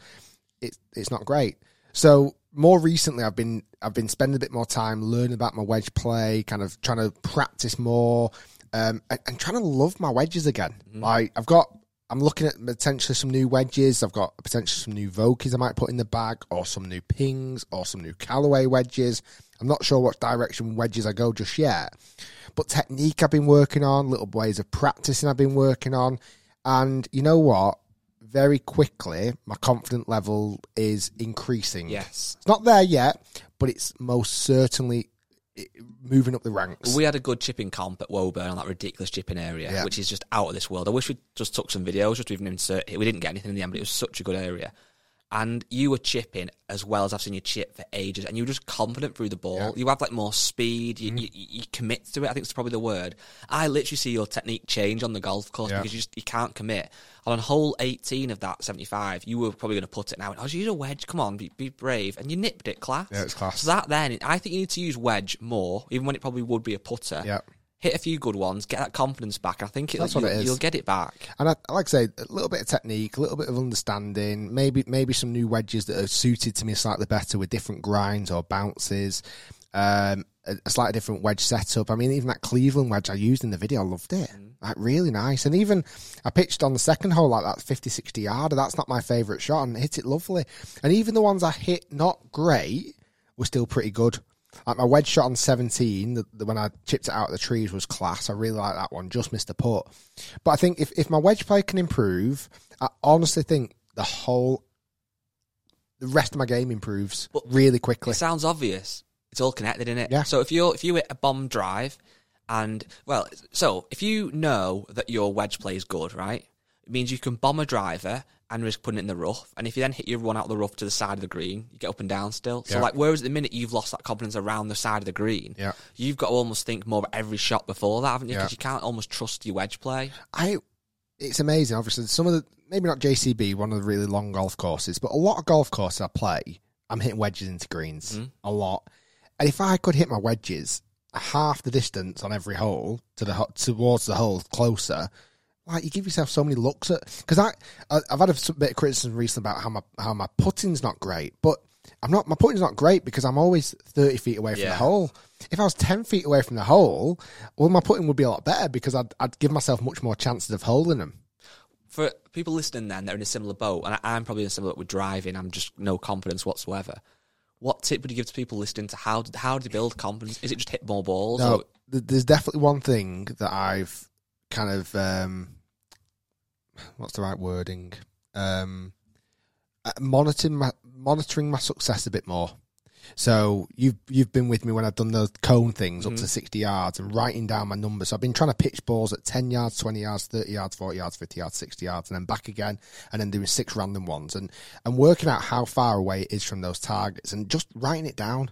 It's 0.61 0.79
it's 0.95 1.11
not 1.11 1.25
great. 1.25 1.57
So 1.95 2.35
more 2.53 2.79
recently, 2.79 3.25
I've 3.25 3.37
been 3.37 3.63
I've 3.81 3.95
been 3.95 4.09
spending 4.09 4.37
a 4.37 4.41
bit 4.41 4.53
more 4.53 4.67
time 4.67 5.03
learning 5.03 5.33
about 5.33 5.57
my 5.57 5.63
wedge 5.63 5.95
play, 5.95 6.43
kind 6.43 6.61
of 6.61 6.79
trying 6.83 6.99
to 6.99 7.11
practice 7.23 7.79
more, 7.79 8.31
um, 8.73 9.03
and, 9.11 9.21
and 9.27 9.39
trying 9.39 9.57
to 9.57 9.65
love 9.67 9.99
my 10.01 10.11
wedges 10.11 10.47
again. 10.47 10.75
Like 10.95 11.33
I've 11.37 11.47
got. 11.47 11.67
I'm 12.11 12.21
looking 12.21 12.47
at 12.47 12.55
potentially 12.65 13.15
some 13.15 13.29
new 13.29 13.49
wedges. 13.49 14.03
I've 14.03 14.13
got 14.13 14.35
potentially 14.39 14.83
some 14.83 14.95
new 14.95 15.11
Vokeys 15.11 15.53
I 15.53 15.59
might 15.59 15.77
put 15.77 15.91
in 15.91 15.99
the 15.99 16.07
bag, 16.07 16.39
or 16.49 16.65
some 16.65 16.87
new 16.87 17.03
pings, 17.03 17.67
or 17.71 17.85
some 17.85 18.01
new 18.01 18.15
Callaway 18.15 18.65
wedges. 18.65 19.23
I'm 19.61 19.67
not 19.67 19.85
sure 19.85 19.99
what 19.99 20.19
direction 20.19 20.75
wedges 20.75 21.07
I 21.07 21.13
go 21.13 21.35
just 21.35 21.59
yet. 21.59 21.95
But 22.55 22.69
technique 22.69 23.23
I've 23.23 23.31
been 23.31 23.45
working 23.47 23.85
on, 23.85 24.09
little 24.09 24.29
ways 24.33 24.59
of 24.59 24.71
practicing 24.71 25.29
I've 25.29 25.37
been 25.37 25.55
working 25.55 25.93
on. 25.95 26.19
And 26.65 27.07
you 27.13 27.21
know 27.21 27.39
what? 27.39 27.79
Very 28.23 28.59
quickly, 28.59 29.33
my 29.47 29.57
confidence 29.57 30.09
level 30.09 30.61
is 30.77 31.11
increasing. 31.19 31.89
Yes. 31.89 32.37
It's 32.39 32.47
not 32.47 32.65
there 32.65 32.83
yet, 32.83 33.23
but 33.59 33.69
it's 33.69 33.93
most 33.99 34.33
certainly 34.33 35.11
moving 36.03 36.35
up 36.35 36.43
the 36.43 36.51
ranks. 36.51 36.95
We 36.95 37.05
had 37.05 37.15
a 37.15 37.21
good 37.21 37.41
chipping 37.41 37.71
comp 37.71 38.03
at 38.03 38.11
Woburn 38.11 38.49
on 38.49 38.57
that 38.57 38.67
ridiculous 38.67 39.11
chipping 39.11 39.39
area, 39.39 39.71
Yeah. 39.73 39.85
which 39.85 39.99
is 39.99 40.09
just 40.09 40.25
out 40.33 40.49
of 40.49 40.55
this 40.55 40.71
world. 40.71 40.89
I 40.89 40.91
wish 40.91 41.09
we 41.09 41.19
just 41.35 41.55
took 41.55 41.71
some 41.71 41.85
videos 41.85 42.17
just 42.17 42.29
to 42.29 42.35
even 42.35 42.47
insert 42.47 42.85
it. 42.89 42.99
We 42.99 43.05
didn't 43.05 43.21
get 43.21 43.31
anything 43.31 43.51
in 43.51 43.55
the 43.55 43.63
end, 43.63 43.73
but 43.73 43.79
it 43.79 43.83
was 43.83 43.91
such 43.91 44.21
a 44.21 44.23
good 44.25 44.37
area. 44.37 44.73
And 45.31 45.65
you 45.71 45.91
were 45.91 45.99
chipping 45.99 46.49
as 46.71 46.85
well 46.85 47.05
as 47.05 47.13
I've 47.13 47.23
seen 47.23 47.35
you 47.35 47.41
chip 47.41 47.75
for 47.77 47.85
ages, 47.93 48.25
and 48.25 48.37
you 48.37 48.43
were 48.43 48.49
just 48.49 48.67
confident 48.67 49.15
through 49.15 49.29
the 49.29 49.37
ball. 49.37 49.57
Yeah. 49.57 49.67
Mm-hmm. 49.69 49.79
You 49.79 49.89
have 49.89 50.01
like 50.01 50.13
more 50.13 50.33
speed. 50.33 51.01
You, 51.01 51.15
you, 51.15 51.29
you 51.33 51.63
commit 51.73 52.05
to 52.13 52.25
it. 52.25 52.29
I 52.29 52.33
think 52.33 52.45
it's 52.45 52.53
probably 52.53 52.71
the 52.73 52.79
word. 52.79 53.15
I 53.49 53.67
literally 53.69 53.97
see 53.97 54.11
your 54.11 54.27
technique 54.27 54.65
change 54.67 55.03
on 55.03 55.13
the 55.13 55.21
golf 55.21 55.51
course 55.53 55.71
Yeah. 55.71 55.79
because 55.79 55.93
you 55.93 55.99
just 55.99 56.17
you 56.17 56.23
can't 56.23 56.55
commit. 56.55 56.91
On 57.27 57.39
hole 57.39 57.77
18 57.79 58.31
of 58.31 58.41
that 58.41 58.65
75, 58.65 59.25
you 59.27 59.39
were 59.39 59.53
probably 59.53 59.75
going 59.75 59.83
to 59.83 59.89
put 59.89 60.13
it 60.13 60.19
now. 60.19 60.33
I 60.39 60.43
was 60.43 60.55
use 60.55 60.67
a 60.67 60.73
wedge. 60.73 61.07
Come 61.07 61.21
on, 61.21 61.37
be, 61.37 61.51
be 61.59 61.69
brave, 61.69 62.17
and 62.17 62.31
you 62.31 62.39
nipped 62.39 62.69
it, 62.69 62.81
class. 62.81 63.09
Yeah, 63.13 63.23
it's 63.23 63.35
class. 63.35 63.61
So 63.61 63.67
that 63.71 63.89
then, 63.89 64.17
I 64.25 64.39
think 64.39 64.55
you 64.55 64.61
need 64.61 64.71
to 64.71 64.81
use 64.81 64.97
wedge 64.97 65.37
more, 65.41 65.85
even 65.91 66.07
when 66.07 66.17
it 66.17 66.23
probably 66.23 66.41
would 66.43 66.63
be 66.63 66.73
a 66.73 66.79
putter. 66.79 67.23
Yeah. 67.27 67.41
Hit 67.81 67.95
a 67.95 67.99
few 67.99 68.19
good 68.19 68.35
ones, 68.35 68.67
get 68.67 68.81
that 68.81 68.93
confidence 68.93 69.39
back. 69.39 69.63
I 69.63 69.67
think 69.67 69.95
it, 69.95 69.99
That's 69.99 70.15
what 70.15 70.23
you'll, 70.23 70.33
it 70.33 70.37
is. 70.39 70.45
you'll 70.45 70.57
get 70.57 70.75
it 70.75 70.85
back. 70.85 71.15
And 71.39 71.49
I, 71.49 71.55
I 71.69 71.73
like 71.73 71.87
to 71.87 71.91
say 71.91 72.09
a 72.19 72.33
little 72.33 72.49
bit 72.49 72.61
of 72.63 72.67
technique, 72.67 73.17
a 73.17 73.21
little 73.21 73.37
bit 73.37 73.49
of 73.49 73.57
understanding, 73.57 74.53
maybe 74.53 74.83
maybe 74.87 75.13
some 75.13 75.33
new 75.33 75.47
wedges 75.47 75.87
that 75.87 76.03
are 76.03 76.09
suited 76.09 76.57
to 76.57 76.65
me 76.65 76.75
slightly 76.75 77.07
better 77.07 77.39
with 77.39 77.51
different 77.51 77.83
grinds 77.83 78.33
or 78.33 78.43
bounces, 78.43 79.23
um, 79.75 80.25
a, 80.45 80.57
a 80.67 80.71
slightly 80.71 80.93
different 80.93 81.23
wedge 81.23 81.39
setup. 81.41 81.91
I 81.91 81.95
mean, 81.95 82.11
even 82.11 82.27
that 82.29 82.41
Cleveland 82.41 82.91
wedge 82.91 83.11
I 83.11 83.15
used 83.15 83.45
in 83.45 83.51
the 83.51 83.57
video, 83.57 83.83
I 83.83 83.85
loved 83.85 84.13
it. 84.13 84.29
Like 84.61 84.75
really 84.77 85.13
nice. 85.13 85.47
And 85.47 85.55
even 85.55 85.85
I 86.25 86.31
pitched 86.31 86.65
on 86.65 86.73
the 86.73 86.81
second 86.81 87.13
hole 87.13 87.29
like 87.29 87.45
that 87.45 87.63
50, 87.63 87.91
60 87.91 88.23
yarder. 88.23 88.57
That's 88.57 88.77
not 88.77 88.89
my 88.89 89.01
favourite 89.01 89.41
shot 89.41 89.63
and 89.63 89.77
hit 89.77 89.99
it 89.99 90.05
lovely. 90.05 90.45
And 90.83 90.93
even 90.93 91.15
the 91.15 91.23
ones 91.23 91.45
I 91.45 91.53
hit 91.53 91.93
not 91.93 92.19
great 92.33 92.97
were 93.37 93.45
still 93.45 93.69
pretty 93.69 93.93
good. 93.93 94.19
Like 94.67 94.77
my 94.77 94.85
wedge 94.85 95.07
shot 95.07 95.25
on 95.25 95.37
17, 95.37 96.15
the, 96.15 96.25
the, 96.33 96.45
when 96.45 96.59
I 96.59 96.71
chipped 96.87 97.09
it 97.09 97.15
out 97.15 97.27
of 97.27 97.33
the 97.33 97.39
trees 97.39 97.73
was 97.73 97.87
class. 97.87 98.31
I 98.31 98.35
really 98.35 98.59
like 98.59 98.75
that 98.75 98.93
one. 98.93 99.11
Just 99.11 99.33
missed 99.33 99.49
the 99.49 99.55
putt. 99.55 99.87
But 100.45 100.53
I 100.53 100.57
think 100.57 100.81
if, 100.81 100.93
if 100.99 101.11
my 101.11 101.19
wedge 101.19 101.47
play 101.47 101.63
can 101.63 101.79
improve, 101.79 102.49
I 102.81 102.89
honestly 103.03 103.43
think 103.43 103.75
the 103.95 104.03
whole, 104.03 104.65
the 106.01 106.07
rest 106.07 106.35
of 106.35 106.39
my 106.39 106.47
game 106.47 106.71
improves 106.71 107.29
But 107.33 107.45
really 107.47 107.79
quickly. 107.79 108.13
It 108.13 108.15
sounds 108.15 108.45
obvious. 108.45 109.05
It's 109.33 109.41
all 109.41 109.53
connected 109.53 109.89
in 109.89 109.99
it. 109.99 110.11
Yeah. 110.11 110.23
So 110.23 110.41
if 110.41 110.51
you're 110.51 110.75
if 110.75 110.85
you 110.85 110.95
hit 110.95 111.07
a 111.11 111.15
bomb 111.15 111.49
drive, 111.49 111.99
and 112.49 112.85
well, 113.07 113.29
so 113.53 113.87
if 113.91 114.03
you 114.03 114.31
know 114.33 114.87
that 114.91 115.11
your 115.11 115.33
wedge 115.33 115.59
play 115.59 115.77
is 115.77 115.85
good, 115.85 116.15
right? 116.15 116.45
It 116.87 116.91
means 116.91 117.13
you 117.13 117.19
can 117.19 117.35
bomb 117.35 117.61
a 117.61 117.67
driver 117.67 118.25
and 118.51 118.65
risk 118.65 118.83
putting 118.83 118.99
it 118.99 119.03
in 119.03 119.07
the 119.07 119.17
rough. 119.17 119.53
And 119.57 119.67
if 119.67 119.77
you 119.77 119.83
then 119.83 119.93
hit 119.93 120.09
your 120.09 120.19
one 120.21 120.37
out 120.37 120.45
of 120.45 120.49
the 120.49 120.57
rough 120.57 120.75
to 120.77 120.85
the 120.85 120.91
side 120.91 121.15
of 121.15 121.21
the 121.21 121.27
green, 121.27 121.67
you 121.73 121.79
get 121.79 121.91
up 121.91 122.01
and 122.01 122.09
down 122.09 122.33
still. 122.33 122.65
So 122.65 122.77
Yeah. 122.77 122.81
like, 122.83 122.95
whereas 122.95 123.21
at 123.21 123.25
the 123.25 123.31
minute 123.31 123.53
you've 123.53 123.73
lost 123.75 123.91
that 123.91 124.05
confidence 124.05 124.37
around 124.37 124.69
the 124.69 124.75
side 124.75 124.99
of 125.03 125.05
the 125.05 125.13
green, 125.13 125.55
Yeah. 125.59 125.73
you've 125.97 126.17
got 126.17 126.29
to 126.29 126.33
almost 126.33 126.65
think 126.65 126.87
more 126.87 127.01
about 127.01 127.15
every 127.15 127.37
shot 127.37 127.67
before 127.67 128.01
that, 128.03 128.09
haven't 128.13 128.29
you? 128.29 128.35
Yeah. 128.35 128.41
Because 128.41 128.53
you 128.53 128.59
can't 128.59 128.83
almost 128.83 129.11
trust 129.11 129.45
your 129.45 129.55
wedge 129.55 129.81
play. 129.81 130.13
I 130.33 130.57
it's 131.19 131.41
amazing. 131.41 131.77
Obviously, 131.77 132.07
some 132.07 132.27
of 132.27 132.33
the 132.33 132.45
maybe 132.71 132.87
not 132.89 133.01
JCB, 133.01 133.55
one 133.55 133.73
of 133.73 133.79
the 133.79 133.85
really 133.85 134.07
long 134.07 134.33
golf 134.33 134.57
courses, 134.57 134.99
but 134.99 135.11
a 135.11 135.17
lot 135.17 135.39
of 135.39 135.45
golf 135.47 135.71
courses 135.71 136.01
I 136.01 136.07
play, 136.07 136.61
I'm 136.91 137.01
hitting 137.01 137.19
wedges 137.19 137.49
into 137.49 137.67
greens 137.69 138.13
Mm-hmm. 138.13 138.25
a 138.45 138.51
lot. 138.53 138.83
And 139.39 139.49
if 139.49 139.61
I 139.61 139.77
could 139.79 139.95
hit 139.95 140.09
my 140.09 140.19
wedges 140.19 140.81
half 141.15 141.63
the 141.63 141.71
distance 141.71 142.23
on 142.23 142.33
every 142.33 142.55
hole 142.55 143.01
to 143.17 143.25
the 143.25 143.47
towards 143.55 144.07
the 144.07 144.15
hole 144.15 144.41
closer, 144.53 145.09
like 145.69 145.85
you 145.85 145.91
give 145.91 146.05
yourself 146.07 146.29
so 146.29 146.43
many 146.43 146.57
looks 146.57 146.91
at. 146.91 147.01
Because 147.19 147.39
I, 147.39 147.53
I 147.91 148.01
I've 148.11 148.19
had 148.21 148.31
a 148.31 148.53
bit 148.55 148.71
of 148.71 148.77
criticism 148.77 149.15
recently 149.15 149.49
about 149.51 149.63
how 149.63 149.69
my 149.69 149.81
how 149.99 150.15
my 150.15 150.27
putting's 150.39 150.83
not 150.83 150.99
great, 151.01 151.35
but. 151.43 151.59
I'm 152.03 152.11
not. 152.11 152.29
My 152.29 152.37
putting's 152.39 152.61
not 152.61 152.77
great 152.77 153.03
because 153.07 153.25
I'm 153.25 153.39
always 153.39 153.75
thirty 153.87 154.19
feet 154.19 154.37
away 154.37 154.53
from 154.53 154.61
Yeah. 154.63 154.71
the 154.71 154.77
hole. 154.77 155.11
If 155.51 155.59
I 155.59 155.65
was 155.65 155.73
ten 155.73 156.05
feet 156.05 156.27
away 156.27 156.43
from 156.43 156.57
the 156.57 156.63
hole, 156.63 157.19
well, 157.57 157.71
my 157.71 157.81
putting 157.81 158.07
would 158.07 158.17
be 158.17 158.25
a 158.25 158.31
lot 158.31 158.45
better 158.45 158.69
because 158.69 158.95
I'd, 158.95 159.15
I'd 159.19 159.39
give 159.39 159.51
myself 159.51 159.81
much 159.81 160.03
more 160.03 160.15
chances 160.15 160.51
of 160.51 160.63
holding 160.63 160.99
them. 160.99 161.15
For 161.89 162.13
people 162.33 162.53
listening, 162.53 162.89
then 162.89 163.07
they're 163.07 163.15
in 163.17 163.23
a 163.23 163.25
similar 163.25 163.55
boat, 163.55 163.85
and 163.85 163.95
I, 163.95 163.99
I'm 164.03 164.25
probably 164.27 164.43
in 164.43 164.49
a 164.49 164.51
similar 164.51 164.75
boat 164.75 164.79
with 164.79 164.89
driving. 164.89 165.35
I'm 165.35 165.51
just 165.51 165.79
no 165.79 165.97
confidence 165.97 166.45
whatsoever. 166.45 167.01
What 167.59 167.83
tip 167.83 168.03
would 168.03 168.11
you 168.11 168.17
give 168.17 168.27
to 168.27 168.35
people 168.35 168.59
listening 168.59 168.89
to 168.89 168.97
how 168.97 169.25
how 169.35 169.59
do 169.59 169.67
they 169.69 169.73
build 169.73 169.97
confidence? 169.97 170.39
Is 170.43 170.53
it 170.53 170.57
just 170.57 170.69
hit 170.71 170.87
more 170.87 171.03
balls? 171.03 171.41
No, 171.41 171.55
or- 171.55 171.65
there's 171.89 172.27
definitely 172.27 172.61
one 172.61 172.83
thing 172.83 173.25
that 173.39 173.51
I've 173.51 174.09
kind 174.51 174.71
of 174.71 174.95
um, 174.95 175.49
what's 176.97 177.15
the 177.15 177.23
right 177.23 177.39
wording? 177.39 177.93
Um, 178.35 178.93
uh, 179.85 179.93
monitoring 180.01 180.57
my 180.57 180.73
monitoring 180.95 181.51
my 181.51 181.59
success 181.59 182.07
a 182.07 182.11
bit 182.11 182.27
more. 182.27 182.51
So 183.15 183.69
you've 183.75 183.97
you've 184.11 184.33
been 184.33 184.49
with 184.49 184.65
me 184.65 184.73
when 184.73 184.85
I've 184.85 184.95
done 184.95 185.13
those 185.13 185.31
cone 185.43 185.73
things 185.73 186.05
up 186.05 186.15
to 186.17 186.29
sixty 186.29 186.59
yards 186.59 186.99
and 186.99 187.15
writing 187.15 187.47
down 187.47 187.69
my 187.69 187.77
numbers. 187.77 188.11
So 188.11 188.17
I've 188.17 188.21
been 188.21 188.35
trying 188.35 188.51
to 188.51 188.57
pitch 188.57 188.85
balls 188.85 189.13
at 189.13 189.25
ten 189.25 189.51
yards, 189.51 189.79
twenty 189.79 190.01
yards, 190.01 190.27
thirty 190.27 190.53
yards, 190.53 190.77
forty 190.77 190.99
yards, 190.99 191.17
fifty 191.17 191.41
yards, 191.41 191.57
sixty 191.57 191.87
yards, 191.87 192.11
and 192.11 192.17
then 192.17 192.27
back 192.27 192.49
again, 192.49 192.79
and 193.11 193.21
then 193.21 193.31
doing 193.31 193.47
six 193.47 193.75
random 193.77 194.05
ones 194.05 194.35
and 194.35 194.53
and 194.85 194.99
working 194.99 195.29
out 195.29 195.43
how 195.43 195.65
far 195.65 195.97
away 195.97 196.23
it 196.23 196.33
is 196.33 196.45
from 196.45 196.61
those 196.61 196.79
targets 196.79 197.33
and 197.33 197.49
just 197.49 197.69
writing 197.75 198.07
it 198.07 198.17
down. 198.17 198.51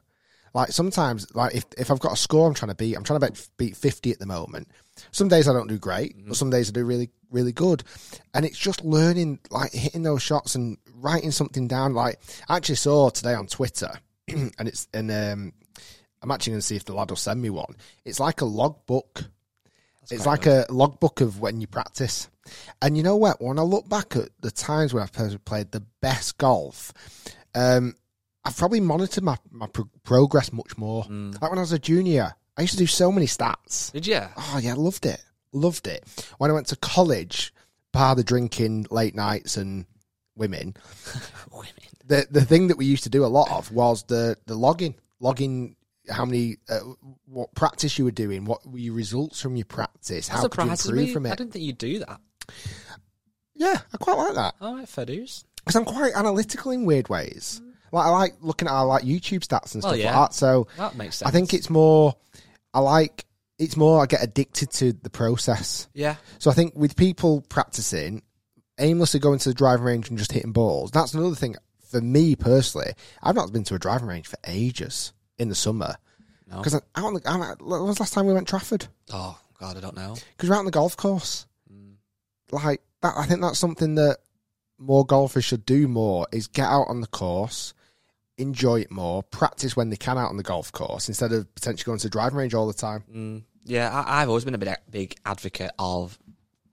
Like 0.57 0.73
sometimes, 0.73 1.27
like 1.35 1.55
if, 1.55 1.67
if 1.77 1.91
I've 1.91 2.01
got 2.01 2.15
a 2.15 2.17
score 2.17 2.49
I'm 2.49 2.55
trying 2.55 2.71
to 2.71 2.75
beat, 2.75 2.97
I'm 2.97 3.05
trying 3.05 3.21
to 3.21 3.27
beat, 3.31 3.49
beat 3.59 3.77
50 3.77 4.11
at 4.11 4.19
the 4.19 4.25
moment. 4.25 4.69
Some 5.11 5.29
days 5.29 5.47
I 5.47 5.53
don't 5.53 5.67
do 5.67 5.77
great, 5.77 6.17
but 6.27 6.35
some 6.35 6.49
days 6.49 6.71
I 6.71 6.73
do 6.73 6.83
really, 6.83 7.11
really 7.31 7.53
good. 7.53 7.85
And 8.33 8.47
it's 8.47 8.57
just 8.57 8.83
learning, 8.83 9.41
like 9.51 9.73
hitting 9.73 10.03
those 10.03 10.23
shots 10.23 10.55
and 10.55 10.79
writing 10.95 11.31
something 11.31 11.69
down. 11.69 11.93
Like 11.93 12.21
I 12.49 12.57
actually 12.57 12.77
saw 12.77 13.11
today 13.11 13.35
on 13.35 13.49
Twitter, 13.49 14.01
and 14.29 14.51
it's, 14.61 14.89
and 14.95 15.11
um, 15.11 15.53
I'm 16.23 16.31
actually 16.31 16.53
going 16.53 16.61
to 16.63 16.67
see 16.67 16.77
if 16.77 16.87
the 16.87 16.95
lad 16.95 17.11
will 17.11 17.19
send 17.19 17.43
me 17.43 17.51
one. 17.51 17.77
It's 18.07 18.19
like 18.19 18.41
a 18.41 18.47
logbook. 18.47 19.25
It's 20.11 20.23
quite 20.23 20.27
like 20.27 20.47
a 20.47 20.65
logbook 20.71 21.21
of 21.21 21.39
when 21.39 21.61
you 21.61 21.67
practice. 21.67 22.31
And 22.81 22.97
you 22.97 23.03
know 23.03 23.17
what? 23.17 23.43
When 23.43 23.59
I 23.59 23.63
look 23.63 23.91
back 23.91 24.17
at 24.17 24.31
the 24.41 24.51
times 24.51 24.95
when 24.95 25.03
I've 25.03 25.45
played 25.45 25.73
the 25.73 25.85
best 26.01 26.39
golf, 26.39 26.95
um, 27.55 27.95
I've 28.47 28.57
probably 28.57 28.81
monitored 28.81 29.25
my, 29.25 29.37
my 29.51 29.67
pro- 29.67 29.91
progress 30.05 30.53
much 30.53 30.79
more. 30.79 31.05
Like 31.09 31.51
when 31.51 31.59
I 31.59 31.63
was 31.63 31.73
a 31.73 31.79
junior, 31.79 32.35
I 32.57 32.61
used 32.63 32.75
to 32.75 32.79
do 32.79 32.87
so 32.87 33.11
many 33.11 33.27
stats. 33.27 33.91
Did 33.93 34.07
you? 34.07 34.21
Oh 34.37 34.61
yeah, 34.63 34.75
loved 34.75 35.05
it, 35.05 35.23
loved 35.53 35.87
it. 35.87 36.05
When 36.39 36.51
I 36.51 36.55
went 36.55 36.69
to 36.69 36.77
college, 36.77 37.53
bar 37.93 38.15
the 38.15 38.23
drinking, 38.25 38.87
late 38.91 39.15
nights, 39.15 39.57
and 39.57 39.85
women. 40.37 40.77
Women. 41.53 41.73
The 42.07 42.27
the 42.31 42.45
thing 42.45 42.69
that 42.69 42.77
we 42.77 42.85
used 42.87 43.03
to 43.05 43.11
do 43.11 43.25
a 43.25 43.27
lot 43.27 43.51
of 43.51 43.73
was 43.73 44.05
the 44.05 44.37
the 44.47 44.55
logging, 44.55 44.95
logging 45.19 45.75
how 46.09 46.25
many 46.25 46.59
uh, 46.69 46.79
what 47.25 47.53
practice 47.55 47.99
you 47.99 48.05
were 48.05 48.13
doing, 48.13 48.45
what 48.45 48.65
were 48.65 48.79
your 48.79 48.95
results 48.95 49.41
from 49.43 49.57
your 49.57 49.65
practice, 49.65 50.29
how 50.29 50.47
could 50.47 50.65
you 50.65 50.71
improve 50.71 50.95
me. 51.09 51.13
from 51.13 51.27
it. 51.27 51.33
I 51.33 51.35
didn't 51.35 51.53
think 51.53 51.65
you'd 51.65 51.79
do 51.79 51.99
that. 51.99 52.21
Yeah, 53.55 53.79
I 53.93 53.97
quite 53.97 54.19
like 54.19 54.35
that 54.35 54.55
All 54.61 54.77
right, 54.77 54.89
fair 54.89 55.07
dues. 55.07 55.45
because 55.57 55.75
I'm 55.75 55.85
quite 55.85 56.13
analytical 56.15 56.71
in 56.71 56.85
weird 56.85 57.09
ways. 57.09 57.61
Like 57.93 58.07
I 58.07 58.11
like 58.11 58.35
looking 58.41 58.69
at 58.69 58.75
our 58.75 58.87
like 58.87 59.05
YouTube 59.05 59.41
stats 59.47 59.75
and 59.75 59.83
Well, 59.83 59.93
stuff 59.93 59.99
yeah. 60.03 60.19
like 60.19 60.31
that. 60.31 60.35
So 60.35 60.67
That 60.77 60.97
makes 60.97 61.17
sense. 61.17 61.29
I 61.29 61.33
think 61.33 61.55
it's 61.55 61.71
more. 61.71 62.15
I 62.75 62.81
like 62.81 63.25
it's 63.59 63.77
more. 63.77 64.03
I 64.03 64.07
get 64.07 64.23
addicted 64.23 64.71
to 64.73 64.93
the 64.93 65.11
process. 65.11 65.89
yeah. 65.95 66.17
So 66.39 66.51
I 66.51 66.55
think 66.55 66.75
with 66.77 66.97
people 66.97 67.43
practicing, 67.49 68.23
aimlessly 68.79 69.21
going 69.21 69.39
to 69.41 69.49
the 69.49 69.55
driving 69.55 69.87
range 69.87 70.09
and 70.11 70.19
just 70.19 70.33
hitting 70.33 70.53
balls. 70.53 70.91
That's 70.91 71.15
another 71.15 71.35
thing 71.35 71.57
for 71.91 72.01
me 72.01 72.37
personally. 72.37 72.93
I've 73.23 73.35
not 73.37 73.53
been 73.53 73.65
to 73.65 73.75
a 73.75 73.79
driving 73.79 74.09
range 74.09 74.27
for 74.27 74.39
ages 74.47 75.13
in 75.39 75.49
the 75.49 75.55
summer 75.55 75.95
No. 76.51 76.59
because 76.59 76.75
out 76.75 76.83
on 76.97 77.15
the. 77.15 77.57
When 77.61 77.83
was 77.87 77.97
the 77.97 78.03
last 78.03 78.13
time 78.13 78.27
we 78.27 78.35
went 78.35 78.49
Trafford? 78.49 78.87
Oh 79.13 79.39
God, 79.59 79.77
I 79.77 79.81
don't 79.81 79.97
know. 79.97 80.17
Because 80.37 80.51
we're 80.51 80.57
out 80.57 80.61
on 80.61 80.65
the 80.67 80.71
golf 80.71 80.97
course. 80.97 81.47
Mm. 81.73 81.95
Like 82.51 82.83
that, 83.01 83.15
I 83.17 83.25
think 83.25 83.41
that's 83.41 83.59
something 83.59 83.95
that 83.95 84.19
more 84.79 85.07
golfers 85.07 85.45
should 85.47 85.65
do 85.65 85.89
more. 85.89 86.27
Is 86.33 86.47
get 86.49 86.67
out 86.67 86.89
on 86.89 87.01
the 87.01 87.07
course. 87.07 87.73
Enjoy 88.39 88.81
it 88.81 88.91
more. 88.91 89.23
Practice 89.23 89.77
when 89.77 89.89
they 89.91 89.97
can 89.97 90.19
out 90.19 90.29
on 90.29 90.37
the 90.37 90.43
golf 90.43 90.71
course 90.73 91.09
instead 91.09 91.33
of 91.33 91.53
potentially 91.55 91.85
going 91.85 91.99
to 91.99 92.07
the 92.07 92.11
driving 92.11 92.39
range 92.39 92.55
all 92.55 92.67
the 92.67 92.75
time. 92.75 93.03
Mm, 93.13 93.43
yeah, 93.65 93.91
I, 93.91 94.23
I've 94.23 94.29
always 94.29 94.45
been 94.45 94.55
a 94.55 94.59
big, 94.59 94.75
big 94.91 95.17
advocate 95.25 95.71
of 95.79 96.19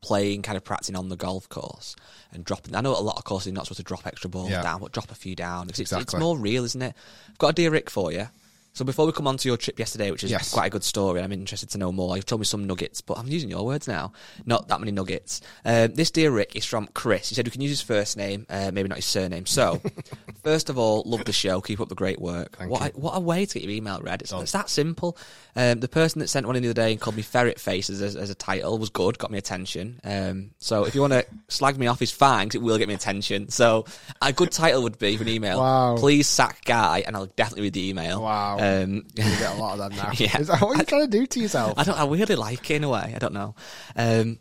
playing, 0.02 0.42
kind 0.42 0.58
of 0.58 0.64
practicing 0.66 0.98
on 0.98 1.08
the 1.08 1.16
golf 1.16 1.48
course 1.48 1.96
and 2.34 2.44
dropping. 2.44 2.76
I 2.76 2.82
know 2.82 2.92
a 2.92 3.00
lot 3.00 3.18
of 3.18 3.24
courses 3.24 3.48
you're 3.48 3.54
not 3.56 3.66
supposed 3.66 3.78
to 3.78 3.84
drop 3.84 4.06
extra 4.06 4.30
balls 4.30 4.50
Yeah. 4.50 4.62
down, 4.62 4.82
but 4.82 4.92
drop 4.92 5.10
a 5.12 5.16
few 5.16 5.36
down. 5.36 5.70
It's, 5.70 5.80
it's, 5.80 5.94
it's 5.94 6.14
more 6.16 6.38
real, 6.38 6.66
isn't 6.66 6.82
it? 6.82 6.94
I've 7.30 7.38
got 7.38 7.50
a 7.50 7.54
dear 7.54 7.72
Rick 7.72 7.90
for 7.90 8.12
you. 8.12 8.28
So 8.76 8.84
before 8.84 9.06
we 9.06 9.12
come 9.12 9.28
on 9.28 9.38
to 9.38 9.48
your 9.48 9.56
trip 9.56 9.78
yesterday, 9.78 10.10
which 10.10 10.24
is 10.24 10.32
Yes. 10.32 10.52
quite 10.52 10.66
a 10.66 10.70
good 10.72 10.84
story, 10.84 11.22
I'm 11.22 11.32
interested 11.32 11.70
to 11.70 11.78
know 11.78 11.92
more. 11.92 12.16
You've 12.16 12.26
told 12.26 12.42
me 12.42 12.46
some 12.46 12.66
nuggets, 12.66 13.02
but 13.02 13.20
I'm 13.20 13.28
using 13.28 13.48
your 13.52 13.64
words 13.64 13.88
now. 13.88 14.14
Not 14.48 14.68
that 14.70 14.80
many 14.80 14.92
nuggets. 14.92 15.42
Um, 15.64 15.94
this 15.94 16.10
dear 16.10 16.32
Rick 16.32 16.56
is 16.56 16.66
from 16.66 16.88
Chris. 16.96 17.30
He 17.30 17.36
said 17.36 17.46
we 17.46 17.52
can 17.52 17.62
use 17.62 17.70
his 17.70 17.84
first 17.84 18.18
name, 18.18 18.48
uh, 18.50 18.72
maybe 18.74 18.90
not 18.90 18.96
his 18.98 19.06
surname. 19.06 19.46
So, 19.46 19.80
first 20.44 20.72
of 20.72 20.80
all, 20.80 21.04
love 21.06 21.24
the 21.26 21.32
show. 21.32 21.62
Keep 21.62 21.82
up 21.82 21.90
the 21.90 21.94
great 21.94 22.20
work. 22.20 22.58
Thank 22.58 22.72
what 22.72 22.82
you. 22.82 22.88
A, 22.88 23.00
what 23.00 23.12
a 23.16 23.20
way 23.20 23.46
to 23.46 23.54
get 23.54 23.62
your 23.62 23.72
email 23.74 24.00
read. 24.02 24.24
It's, 24.24 24.34
it's 24.34 24.54
that 24.54 24.72
simple. 24.72 25.18
Um, 25.56 25.80
the 25.80 25.88
person 25.88 26.20
that 26.22 26.30
sent 26.30 26.48
one 26.48 26.56
in 26.56 26.64
the 26.64 26.70
other 26.70 26.74
day 26.82 26.94
and 26.94 27.00
called 27.00 27.16
me 27.16 27.22
Ferret 27.22 27.60
Face 27.60 27.92
as, 27.92 28.02
as, 28.02 28.16
as 28.16 28.32
a 28.32 28.36
title 28.36 28.80
was 28.80 28.90
good, 28.90 29.20
got 29.20 29.30
me 29.30 29.38
attention. 29.38 30.02
Um, 30.04 30.50
so 30.58 30.86
if 30.86 30.96
you 30.96 31.02
want 31.02 31.14
to 31.14 31.24
slag 31.48 31.78
me 31.78 31.86
off, 31.86 32.02
is 32.02 32.10
fine 32.10 32.50
'cause 32.50 32.56
it 32.56 32.64
will 32.64 32.80
get 32.80 32.88
me 32.88 32.96
attention. 32.96 33.50
So 33.50 33.86
a 34.20 34.34
good 34.34 34.52
title 34.52 34.82
would 34.82 34.98
be 34.98 35.16
for 35.16 35.22
an 35.22 35.30
email. 35.30 35.60
Wow. 35.60 35.96
Please 35.98 36.26
sack 36.28 36.66
guy, 36.66 37.04
and 37.06 37.16
I'll 37.16 37.28
definitely 37.28 37.62
read 37.64 37.74
the 37.74 37.88
email. 37.90 38.24
Wow. 38.24 38.58
Um, 38.64 38.94
You 39.16 39.24
get 39.24 39.56
a 39.56 39.60
lot 39.60 39.74
of 39.74 39.80
them 39.80 39.98
now. 40.04 40.12
Yeah. 40.16 40.40
Is 40.40 40.48
that 40.48 40.62
what 40.62 40.76
are 40.76 40.80
you 40.80 40.84
trying 40.86 41.10
to 41.10 41.18
do 41.20 41.26
to 41.26 41.40
yourself? 41.40 41.74
I 41.78 41.84
don't. 41.84 41.98
I 42.00 42.04
weirdly 42.06 42.36
like 42.36 42.70
it 42.70 42.76
in 42.76 42.84
a 42.84 42.90
way. 42.90 43.14
I 43.16 43.20
don't 43.20 43.34
know. 43.34 43.56
Um, 43.96 44.40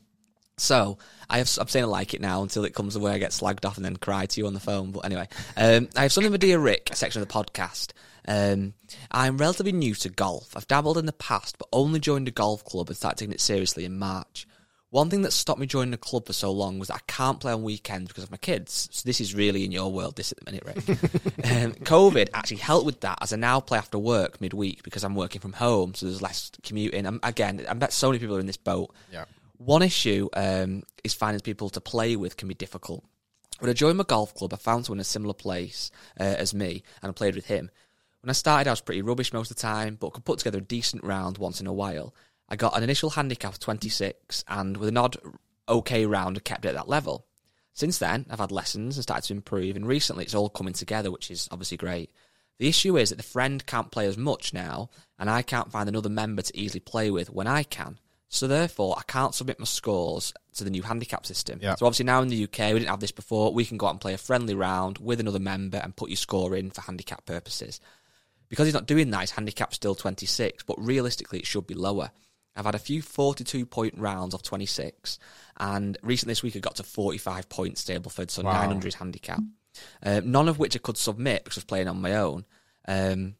So 0.58 0.98
I 1.28 1.38
have, 1.38 1.50
I'm 1.60 1.68
saying 1.68 1.84
I 1.84 1.88
like 1.88 2.14
it 2.14 2.20
now 2.20 2.42
until 2.42 2.64
it 2.64 2.74
comes 2.74 2.96
where 2.96 3.12
I 3.14 3.18
get 3.18 3.30
slagged 3.30 3.64
off 3.64 3.76
and 3.76 3.84
then 3.84 3.96
cry 3.96 4.26
to 4.26 4.40
you 4.40 4.46
on 4.46 4.54
the 4.54 4.60
phone. 4.60 4.92
But 4.92 5.06
anyway, 5.06 5.28
um, 5.56 5.88
I 5.96 6.02
have 6.02 6.12
something 6.12 6.30
with 6.30 6.40
Dear 6.42 6.58
Rick, 6.58 6.90
a 6.92 6.96
section 6.96 7.22
of 7.22 7.28
the 7.28 7.34
podcast. 7.34 7.92
Um, 8.28 8.74
I'm 9.10 9.38
relatively 9.38 9.72
new 9.72 9.94
to 9.96 10.08
golf. 10.10 10.56
I've 10.56 10.68
dabbled 10.68 10.98
in 10.98 11.06
the 11.06 11.12
past, 11.12 11.58
but 11.58 11.68
only 11.72 11.98
joined 12.00 12.28
a 12.28 12.30
golf 12.32 12.64
club 12.64 12.88
and 12.88 12.96
started 12.96 13.18
taking 13.18 13.32
it 13.32 13.40
seriously 13.40 13.84
in 13.84 13.98
March. 13.98 14.46
One 14.92 15.08
thing 15.08 15.22
that 15.22 15.32
stopped 15.32 15.58
me 15.58 15.66
joining 15.66 15.92
the 15.92 15.96
club 15.96 16.26
for 16.26 16.34
so 16.34 16.52
long 16.52 16.78
was 16.78 16.88
that 16.88 16.96
I 16.96 17.00
can't 17.06 17.40
play 17.40 17.50
on 17.50 17.62
weekends 17.62 18.08
because 18.08 18.24
of 18.24 18.30
my 18.30 18.36
kids. 18.36 18.90
So 18.92 19.04
this 19.06 19.22
is 19.22 19.34
really 19.34 19.64
in 19.64 19.72
your 19.72 19.90
world, 19.90 20.16
this 20.16 20.32
at 20.32 20.38
the 20.38 20.44
minute, 20.44 20.64
Rick. 20.66 20.76
um, 21.50 21.72
COVID 21.82 22.28
actually 22.34 22.58
helped 22.58 22.84
with 22.84 23.00
that 23.00 23.16
as 23.22 23.32
I 23.32 23.36
now 23.36 23.58
play 23.58 23.78
after 23.78 23.98
work 23.98 24.38
midweek 24.42 24.82
because 24.82 25.02
I'm 25.02 25.14
working 25.14 25.40
from 25.40 25.54
home, 25.54 25.94
so 25.94 26.04
there's 26.04 26.20
less 26.20 26.50
commuting. 26.62 27.06
Um, 27.06 27.20
again, 27.22 27.64
I 27.66 27.72
bet 27.72 27.94
so 27.94 28.08
many 28.08 28.18
people 28.18 28.36
are 28.36 28.40
in 28.40 28.44
this 28.44 28.58
boat. 28.58 28.94
Yeah. 29.10 29.24
One 29.56 29.80
issue 29.80 30.28
um, 30.34 30.82
is 31.02 31.14
finding 31.14 31.40
people 31.40 31.70
to 31.70 31.80
play 31.80 32.14
with 32.16 32.36
can 32.36 32.46
be 32.46 32.54
difficult. 32.54 33.02
When 33.60 33.70
I 33.70 33.72
joined 33.72 33.96
my 33.96 34.04
golf 34.04 34.34
club, 34.34 34.52
I 34.52 34.56
found 34.56 34.84
someone 34.84 34.98
in 34.98 35.02
a 35.02 35.04
similar 35.04 35.32
place 35.32 35.90
uh, 36.20 36.24
as 36.24 36.52
me, 36.52 36.82
and 37.00 37.08
I 37.08 37.12
played 37.14 37.34
with 37.34 37.46
him. 37.46 37.70
When 38.20 38.28
I 38.28 38.34
started, 38.34 38.68
I 38.68 38.72
was 38.72 38.82
pretty 38.82 39.00
rubbish 39.00 39.32
most 39.32 39.50
of 39.50 39.56
the 39.56 39.62
time, 39.62 39.96
but 39.98 40.12
could 40.12 40.26
put 40.26 40.40
together 40.40 40.58
a 40.58 40.60
decent 40.60 41.02
round 41.02 41.38
once 41.38 41.62
in 41.62 41.66
a 41.66 41.72
while. 41.72 42.14
I 42.48 42.56
got 42.56 42.76
an 42.76 42.82
initial 42.82 43.10
handicap 43.10 43.52
of 43.52 43.60
26, 43.60 44.44
and 44.48 44.76
with 44.76 44.88
an 44.88 44.96
odd 44.96 45.16
okay 45.68 46.06
round, 46.06 46.36
I 46.36 46.40
kept 46.40 46.64
it 46.64 46.68
at 46.68 46.74
that 46.74 46.88
level. 46.88 47.26
Since 47.74 47.98
then, 47.98 48.26
I've 48.28 48.38
had 48.38 48.52
lessons 48.52 48.96
and 48.96 49.02
started 49.02 49.26
to 49.28 49.34
improve, 49.34 49.76
and 49.76 49.86
recently 49.86 50.24
it's 50.24 50.34
all 50.34 50.50
coming 50.50 50.74
together, 50.74 51.10
which 51.10 51.30
is 51.30 51.48
obviously 51.50 51.78
great. 51.78 52.10
The 52.58 52.68
issue 52.68 52.98
is 52.98 53.08
that 53.08 53.16
the 53.16 53.22
friend 53.22 53.64
can't 53.66 53.90
play 53.90 54.06
as 54.06 54.18
much 54.18 54.52
now, 54.52 54.90
and 55.18 55.30
I 55.30 55.42
can't 55.42 55.72
find 55.72 55.88
another 55.88 56.10
member 56.10 56.42
to 56.42 56.58
easily 56.58 56.80
play 56.80 57.10
with 57.10 57.30
when 57.30 57.46
I 57.46 57.62
can. 57.62 57.98
So 58.28 58.46
therefore, 58.46 58.94
I 58.98 59.02
can't 59.02 59.34
submit 59.34 59.58
my 59.58 59.66
scores 59.66 60.32
to 60.54 60.64
the 60.64 60.70
new 60.70 60.82
handicap 60.82 61.26
system. 61.26 61.58
Yeah. 61.62 61.74
So 61.74 61.84
obviously 61.84 62.06
now 62.06 62.22
in 62.22 62.28
the 62.28 62.44
UK, 62.44 62.58
we 62.72 62.78
didn't 62.78 62.88
have 62.88 63.00
this 63.00 63.12
before. 63.12 63.52
We 63.52 63.66
can 63.66 63.76
go 63.76 63.86
out 63.86 63.90
and 63.90 64.00
play 64.00 64.14
a 64.14 64.18
friendly 64.18 64.54
round 64.54 64.98
with 64.98 65.20
another 65.20 65.38
member 65.38 65.76
and 65.76 65.94
put 65.94 66.08
your 66.08 66.16
score 66.16 66.56
in 66.56 66.70
for 66.70 66.80
handicap 66.80 67.26
purposes. 67.26 67.78
Because 68.48 68.66
he's 68.66 68.74
not 68.74 68.86
doing 68.86 69.10
that, 69.10 69.20
his 69.20 69.30
handicap's 69.32 69.76
still 69.76 69.94
26, 69.94 70.62
but 70.64 70.82
realistically 70.82 71.40
it 71.40 71.46
should 71.46 71.66
be 71.66 71.74
lower. 71.74 72.10
I've 72.54 72.64
had 72.66 72.74
a 72.74 72.78
few 72.80 73.00
42 73.02 73.64
point 73.66 73.94
rounds 73.96 74.34
of 74.34 74.42
26, 74.42 75.18
and 75.58 75.96
recently 76.02 76.32
this 76.32 76.42
week 76.42 76.56
I 76.56 76.58
got 76.60 76.76
to 76.76 76.82
45 76.82 77.48
points 77.48 77.84
Stableford, 77.84 78.30
so 78.30 78.42
Wow. 78.42 78.52
900 78.52 78.94
handicap. 78.94 79.40
Uh, 80.02 80.20
none 80.24 80.48
of 80.48 80.58
which 80.58 80.76
I 80.76 80.78
could 80.78 80.98
submit 80.98 81.44
because 81.44 81.58
I 81.58 81.60
was 81.60 81.64
playing 81.64 81.88
on 81.88 82.00
my 82.02 82.16
own. 82.16 82.44
Um, 82.86 83.36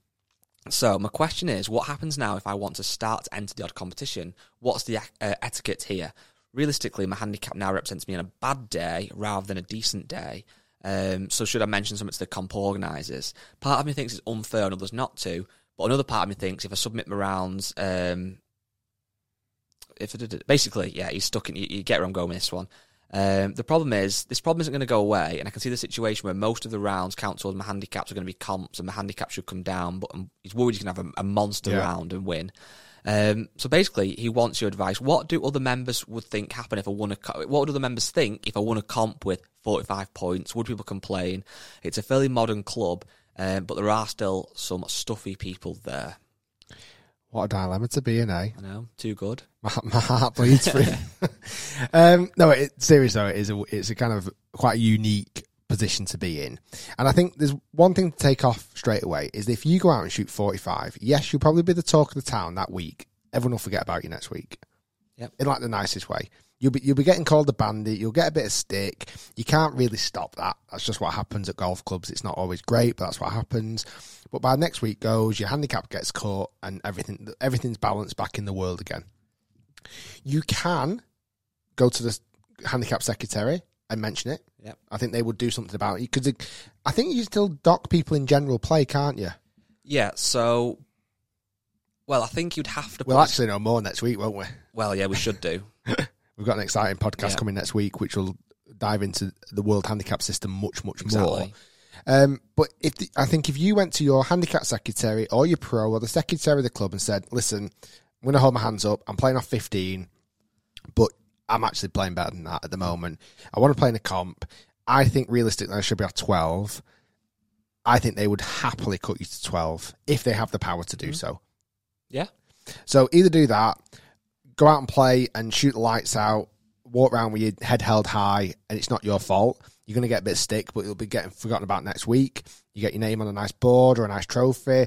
so 0.71 0.99
my 0.99 1.09
question 1.09 1.49
is, 1.49 1.69
what 1.69 1.89
happens 1.89 2.17
now 2.17 2.37
if 2.37 2.47
I 2.47 2.55
want 2.55 2.77
to 2.77 2.83
start 2.85 3.25
to 3.25 3.35
enter 3.35 3.53
the 3.55 3.65
odd 3.65 3.75
competition? 3.75 4.35
What's 4.61 4.85
the 4.85 4.99
uh, 4.99 5.35
etiquette 5.43 5.83
here? 5.85 6.13
Realistically, 6.55 7.07
my 7.07 7.17
handicap 7.17 7.55
now 7.57 7.73
represents 7.73 8.07
me 8.07 8.15
on 8.15 8.21
a 8.21 8.31
bad 8.41 8.71
day 8.71 9.11
rather 9.15 9.47
than 9.47 9.59
a 9.59 9.63
decent 9.63 10.07
day. 10.09 10.45
Um, 10.85 11.31
so 11.31 11.45
should 11.45 11.63
I 11.63 11.67
mention 11.67 11.97
something 11.97 12.13
to 12.13 12.19
the 12.19 12.27
comp 12.27 12.55
organisers? 12.55 13.35
Part 13.61 13.81
of 13.81 13.87
me 13.87 13.93
thinks 13.93 14.13
it's 14.15 14.23
unfair 14.27 14.65
and 14.65 14.75
others 14.75 14.93
not 14.93 15.17
to, 15.19 15.47
but 15.77 15.85
another 15.85 16.03
part 16.05 16.25
of 16.25 16.29
me 16.29 16.35
thinks 16.35 16.65
if 16.65 16.73
I 16.73 16.77
submit 16.77 17.09
my 17.09 17.17
rounds, 17.17 17.73
um, 17.77 18.39
if 20.01 20.15
basically, 20.47 20.91
yeah, 20.91 21.11
he's 21.11 21.25
stuck 21.25 21.49
in. 21.49 21.57
You, 21.57 21.67
you 21.69 21.83
get 21.83 21.99
where 22.01 22.07
I'm 22.07 22.13
going 22.13 22.29
with 22.29 22.37
this 22.39 22.53
one. 22.53 22.69
Um, 23.15 23.53
the 23.55 23.65
problem 23.65 23.93
is, 23.93 24.25
this 24.25 24.41
problem 24.41 24.63
isn't 24.63 24.73
going 24.73 24.81
to 24.81 24.87
go 24.87 25.01
away, 25.01 25.39
and 25.39 25.47
I 25.47 25.51
can 25.51 25.61
see 25.61 25.69
the 25.69 25.77
situation 25.77 26.27
where 26.27 26.35
most 26.35 26.65
of 26.65 26.71
the 26.71 26.79
rounds 26.79 27.15
count 27.15 27.39
towards 27.41 27.59
my 27.59 27.65
handicaps 27.65 28.11
are 28.11 28.15
going 28.15 28.25
to 28.25 28.33
be 28.33 28.33
comps, 28.33 28.79
and 28.79 28.87
my 28.87 28.93
handicap 28.93 29.31
should 29.31 29.45
come 29.47 29.63
down. 29.63 29.99
But 29.99 30.11
I'm, 30.15 30.31
he's 30.43 30.55
worried 30.55 30.75
he's 30.77 30.83
going 30.83 30.95
to 30.95 31.03
have 31.03 31.13
a, 31.17 31.21
a 31.21 31.25
monster 31.25 31.71
Yeah. 31.73 31.81
round 31.81 32.13
and 32.15 32.25
win. 32.25 32.53
Um, 33.05 33.49
so 33.57 33.69
basically, 33.69 34.15
he 34.15 34.29
wants 34.29 34.61
your 34.61 34.69
advice. 34.69 35.01
What 35.01 35.29
do 35.29 35.45
other 35.45 35.61
members 35.61 36.07
would 36.09 36.25
think 36.25 36.53
happen 36.53 36.79
if 36.79 36.89
I 36.89 36.93
won 36.93 37.13
a? 37.13 37.17
What 37.47 37.61
would 37.61 37.71
other 37.71 37.81
members 37.81 38.11
think 38.11 38.47
if 38.47 38.57
I 38.57 38.61
won 38.61 38.79
a 38.79 38.83
comp 38.83 39.25
with 39.27 39.43
45 39.65 40.15
points? 40.15 40.55
Would 40.55 40.67
people 40.67 40.85
complain? 40.85 41.45
It's 41.83 41.99
a 41.99 42.03
fairly 42.03 42.29
modern 42.29 42.63
club, 42.63 43.05
um, 43.37 43.65
but 43.65 43.75
there 43.75 43.91
are 43.91 44.07
still 44.07 44.51
some 44.55 44.85
stuffy 44.87 45.35
people 45.35 45.75
there. 45.85 46.17
What 47.33 47.45
a 47.45 47.49
dilemma 47.49 47.89
to 47.89 48.03
be 48.03 48.21
in, 48.21 48.29
eh? 48.29 48.51
I 48.57 48.61
know, 48.61 48.89
too 48.99 49.15
good. 49.15 49.43
My, 49.63 49.71
my 49.85 50.01
heart 50.01 50.35
bleeds 50.35 50.69
for 50.69 50.83
him. 50.83 50.99
um, 51.93 52.31
no, 52.37 52.51
it, 52.51 52.83
serious 52.83 53.15
though, 53.15 53.29
it 53.29 53.37
is 53.37 53.49
a, 53.49 53.63
it's 53.71 53.91
a 53.91 53.95
kind 53.95 54.13
of 54.13 54.29
quite 54.53 54.75
a 54.75 54.81
unique 54.81 55.47
position 55.69 56.05
to 56.07 56.19
be 56.19 56.43
in. 56.43 56.61
And 56.99 57.09
I 57.09 57.13
think 57.13 57.37
there's 57.37 57.55
one 57.71 57.95
thing 57.95 58.11
to 58.11 58.19
take 58.19 58.45
off 58.45 58.69
straight 58.75 59.03
away 59.03 59.31
is 59.33 59.49
if 59.49 59.65
you 59.65 59.79
go 59.79 59.89
out 59.89 60.03
and 60.03 60.13
shoot 60.13 60.29
45, 60.29 60.99
yes, 61.01 61.33
you'll 61.33 61.41
probably 61.41 61.63
be 61.63 61.73
the 61.73 61.83
talk 61.83 62.11
of 62.11 62.23
the 62.23 62.31
town 62.31 62.57
that 62.57 62.71
week. 62.71 63.07
Everyone 63.33 63.53
will 63.53 63.59
forget 63.59 63.83
about 63.83 64.03
you 64.03 64.11
next 64.11 64.31
week. 64.31 64.59
Yep. 65.17 65.33
In 65.39 65.47
like 65.47 65.61
the 65.61 65.69
nicest 65.69 66.11
way. 66.11 66.29
You'll 66.63 66.71
be 66.71 66.81
you'll 66.81 66.95
be 66.95 67.03
getting 67.03 67.25
called 67.25 67.49
a 67.49 67.53
bandit. 67.53 67.99
You'll 67.99 68.13
get 68.13 68.29
a 68.29 68.33
bit 68.33 68.47
of 68.47 68.53
stick. 68.53 69.11
You 69.35 69.43
can't 69.43 69.75
really 69.75 69.97
stop 69.97 70.37
that. 70.37 70.57
That's 70.71 70.85
just 70.85 71.01
what 71.01 71.13
happens 71.13 71.49
at 71.49 71.57
golf 71.57 71.85
clubs. 71.85 72.09
It's 72.09 72.23
not 72.23 72.39
always 72.39 72.63
great, 72.63 72.95
but 72.95 73.07
that's 73.07 73.21
what 73.21 73.33
happens. 73.33 73.85
But 74.31 74.43
by 74.43 74.55
next 74.55 74.81
week 74.81 75.01
goes, 75.01 75.41
your 75.41 75.49
handicap 75.49 75.89
gets 75.89 76.13
caught, 76.13 76.53
and 76.63 76.81
everything 76.85 77.27
everything's 77.41 77.79
balanced 77.79 78.17
back 78.17 78.39
in 78.39 78.45
the 78.45 78.53
world 78.53 78.81
again. 78.81 79.03
You 80.23 80.41
can 80.43 81.03
go 81.75 81.89
to 81.89 82.03
the 82.05 82.17
handicap 82.65 83.03
secretary 83.03 83.63
and 83.91 84.01
mention 84.01 84.31
it. 84.31 84.45
Yep. 84.63 84.79
I 84.89 84.99
think 84.99 85.11
they 85.11 85.23
would 85.23 85.39
do 85.39 85.51
something 85.51 85.75
about 85.75 85.97
it 85.97 86.13
because 86.13 86.33
I 86.87 86.93
think 86.93 87.13
you 87.13 87.25
still 87.25 87.49
dock 87.49 87.91
people 87.91 88.17
in 88.17 88.29
general 88.29 88.61
play, 88.61 88.85
can't 88.85 89.19
you? 89.19 89.31
Yeah, 89.83 90.13
so 90.15 90.79
well, 92.07 92.23
I 92.23 92.29
think 92.29 92.57
you'd 92.57 92.69
have 92.69 92.99
to. 92.99 93.05
We'll 93.05 93.19
actually 93.19 93.49
know 93.49 93.59
more 93.59 93.83
next 93.83 94.01
week, 94.01 94.21
won't 94.21 94.37
we? 94.37 94.45
Well, 94.73 94.95
yeah, 94.95 95.07
we 95.07 95.17
should 95.17 95.41
do. 95.41 95.65
We've 96.43 96.49
got 96.49 96.57
an 96.57 96.65
exciting 96.65 96.97
podcast 96.97 97.31
Yeah. 97.31 97.37
coming 97.37 97.55
next 97.55 97.73
week, 97.73 98.01
which 98.01 98.17
will 98.17 98.37
dive 98.77 99.01
into 99.01 99.33
the 99.53 99.63
world 99.63 99.87
handicap 99.87 100.23
system 100.23 100.51
much, 100.51 100.83
much 100.85 101.05
more. 101.05 101.47
Um, 102.05 102.41
but 102.57 102.67
if 102.81 102.97
the, 102.97 103.09
I 103.17 103.27
think 103.27 103.49
if 103.49 103.57
you 103.57 103.77
went 103.77 103.93
to 103.95 104.03
your 104.05 104.25
handicap 104.25 104.65
secretary 104.67 105.29
or 105.29 105.47
your 105.47 105.57
pro 105.59 105.93
or 105.93 106.01
the 106.01 106.09
secretary 106.09 106.59
of 106.59 106.65
the 106.65 106.71
club 106.71 106.91
and 106.91 107.01
said, 107.01 107.27
"Listen, 107.31 107.67
I'm 107.85 108.25
going 108.25 108.33
to 108.33 108.41
hold 108.41 108.55
my 108.55 108.61
hands 108.61 108.85
up. 108.85 109.03
I'm 109.07 109.15
playing 109.17 109.37
off 109.37 109.47
15, 109.47 110.09
but 110.97 111.11
I'm 111.49 111.63
actually 111.63 111.91
playing 111.91 112.15
better 112.15 112.33
than 112.33 112.43
that 112.43 112.65
at 112.65 112.73
the 112.73 112.77
moment. 112.77 113.21
I 113.55 113.61
want 113.61 113.73
to 113.73 113.79
play 113.79 113.91
in 113.91 113.95
a 113.95 114.01
comp. 114.01 114.45
I 114.85 115.05
think 115.05 115.29
realistically 115.31 115.77
I 115.77 115.81
should 115.81 115.99
be 115.99 116.05
at 116.05 116.17
12." 116.17 116.83
I 117.85 118.01
think 118.01 118.17
they 118.17 118.27
would 118.27 118.41
happily 118.41 118.99
cut 118.99 119.21
you 119.21 119.27
to 119.27 119.43
12 119.45 119.95
if 120.09 120.25
they 120.25 120.33
have 120.33 120.51
the 120.51 120.59
power 120.59 120.83
to 120.83 120.97
do 120.97 121.13
so. 121.13 121.41
Yeah, 122.09 122.27
So 122.85 123.09
either 123.13 123.29
do 123.29 123.47
that, 123.47 123.79
go 124.63 124.69
out 124.69 124.79
and 124.79 124.87
play 124.87 125.27
and 125.35 125.53
shoot 125.53 125.73
the 125.73 125.81
lights 125.81 126.15
out, 126.15 126.49
walk 126.85 127.13
around 127.13 127.33
with 127.33 127.43
your 127.43 127.53
head 127.63 127.83
held 127.83 128.07
high, 128.07 128.55
and 128.71 128.79
it's 128.79 128.91
not 128.91 129.03
your 129.03 129.19
fault. 129.19 129.61
You're 129.87 129.95
going 129.95 130.03
to 130.03 130.09
get 130.09 130.21
a 130.21 130.25
bit 130.25 130.33
of 130.33 130.39
stick, 130.39 130.73
but 130.73 130.85
you'll 130.85 130.95
be 130.95 131.07
getting 131.07 131.33
forgotten 131.33 131.65
about 131.65 131.83
next 131.83 132.07
week. 132.07 132.45
You 132.73 132.81
get 132.81 132.93
your 132.93 133.01
name 133.01 133.21
on 133.21 133.27
a 133.27 133.33
nice 133.33 133.51
board 133.51 133.99
or 133.99 134.05
a 134.05 134.09
nice 134.09 134.25
trophy. 134.25 134.87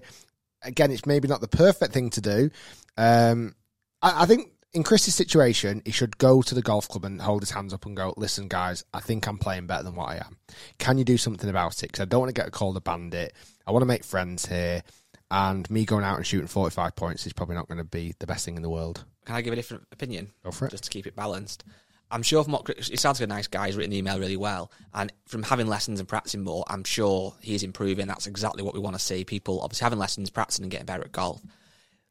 Again, 0.61 0.91
it's 0.91 1.05
maybe 1.05 1.27
not 1.27 1.41
the 1.41 1.49
perfect 1.49 1.93
thing 1.93 2.09
to 2.11 2.21
do. 2.21 2.49
Um, 2.95 3.53
I, 4.01 4.23
I 4.23 4.25
think 4.25 4.53
in 4.73 4.83
Chris's 4.83 5.13
situation, 5.13 5.81
he 5.83 5.91
should 5.91 6.17
go 6.17 6.41
to 6.41 6.55
the 6.55 6.61
golf 6.61 6.87
club 6.87 7.03
and 7.03 7.21
hold 7.21 7.41
his 7.41 7.51
hands 7.51 7.73
up 7.73 7.85
and 7.85 7.97
go, 7.97 8.13
listen, 8.15 8.47
guys, 8.47 8.85
I 8.93 9.01
think 9.01 9.27
I'm 9.27 9.37
playing 9.37 9.67
better 9.67 9.83
than 9.83 9.95
what 9.95 10.09
I 10.09 10.15
am. 10.25 10.37
Can 10.79 10.97
you 10.97 11.03
do 11.03 11.17
something 11.17 11.49
about 11.49 11.83
it? 11.83 11.87
Because 11.87 11.99
I 11.99 12.05
don't 12.05 12.21
want 12.21 12.33
to 12.33 12.41
get 12.41 12.51
called 12.53 12.77
a 12.77 12.81
bandit. 12.81 13.33
I 13.67 13.71
want 13.71 13.81
to 13.81 13.87
make 13.87 14.05
friends 14.05 14.45
here. 14.45 14.83
And 15.29 15.69
me 15.69 15.83
going 15.83 16.05
out 16.05 16.15
and 16.15 16.25
shooting 16.25 16.47
45 16.47 16.95
points 16.95 17.27
is 17.27 17.33
probably 17.33 17.55
not 17.55 17.67
going 17.67 17.79
to 17.79 17.83
be 17.83 18.13
the 18.19 18.27
best 18.27 18.45
thing 18.45 18.55
in 18.55 18.61
the 18.61 18.69
world. 18.69 19.03
Can 19.25 19.35
I 19.35 19.41
give 19.41 19.53
a 19.53 19.55
different 19.55 19.87
opinion? 19.91 20.31
Go 20.43 20.51
for 20.51 20.65
it. 20.65 20.71
just 20.71 20.85
to 20.85 20.89
keep 20.89 21.07
it 21.07 21.15
balanced. 21.15 21.63
I'm 22.11 22.21
sure 22.21 22.43
from 22.43 22.53
what 22.53 22.69
it 22.69 22.99
sounds 22.99 23.19
like 23.19 23.27
a 23.27 23.33
nice 23.33 23.47
guy. 23.47 23.65
He's 23.65 23.75
written 23.75 23.91
the 23.91 23.97
email 23.97 24.19
really 24.19 24.37
well, 24.37 24.71
and 24.93 25.11
from 25.27 25.43
having 25.43 25.67
lessons 25.67 25.99
and 25.99 26.07
practicing 26.07 26.43
more, 26.43 26.63
I'm 26.67 26.83
sure 26.83 27.33
he's 27.41 27.63
improving. 27.63 28.07
That's 28.07 28.27
exactly 28.27 28.63
what 28.63 28.75
we 28.75 28.79
want 28.79 28.95
to 28.95 29.01
see. 29.01 29.25
People 29.25 29.61
obviously 29.61 29.85
having 29.85 29.99
lessons, 29.99 30.29
practicing, 30.29 30.63
and 30.63 30.71
getting 30.71 30.85
better 30.85 31.03
at 31.03 31.11
golf. 31.11 31.41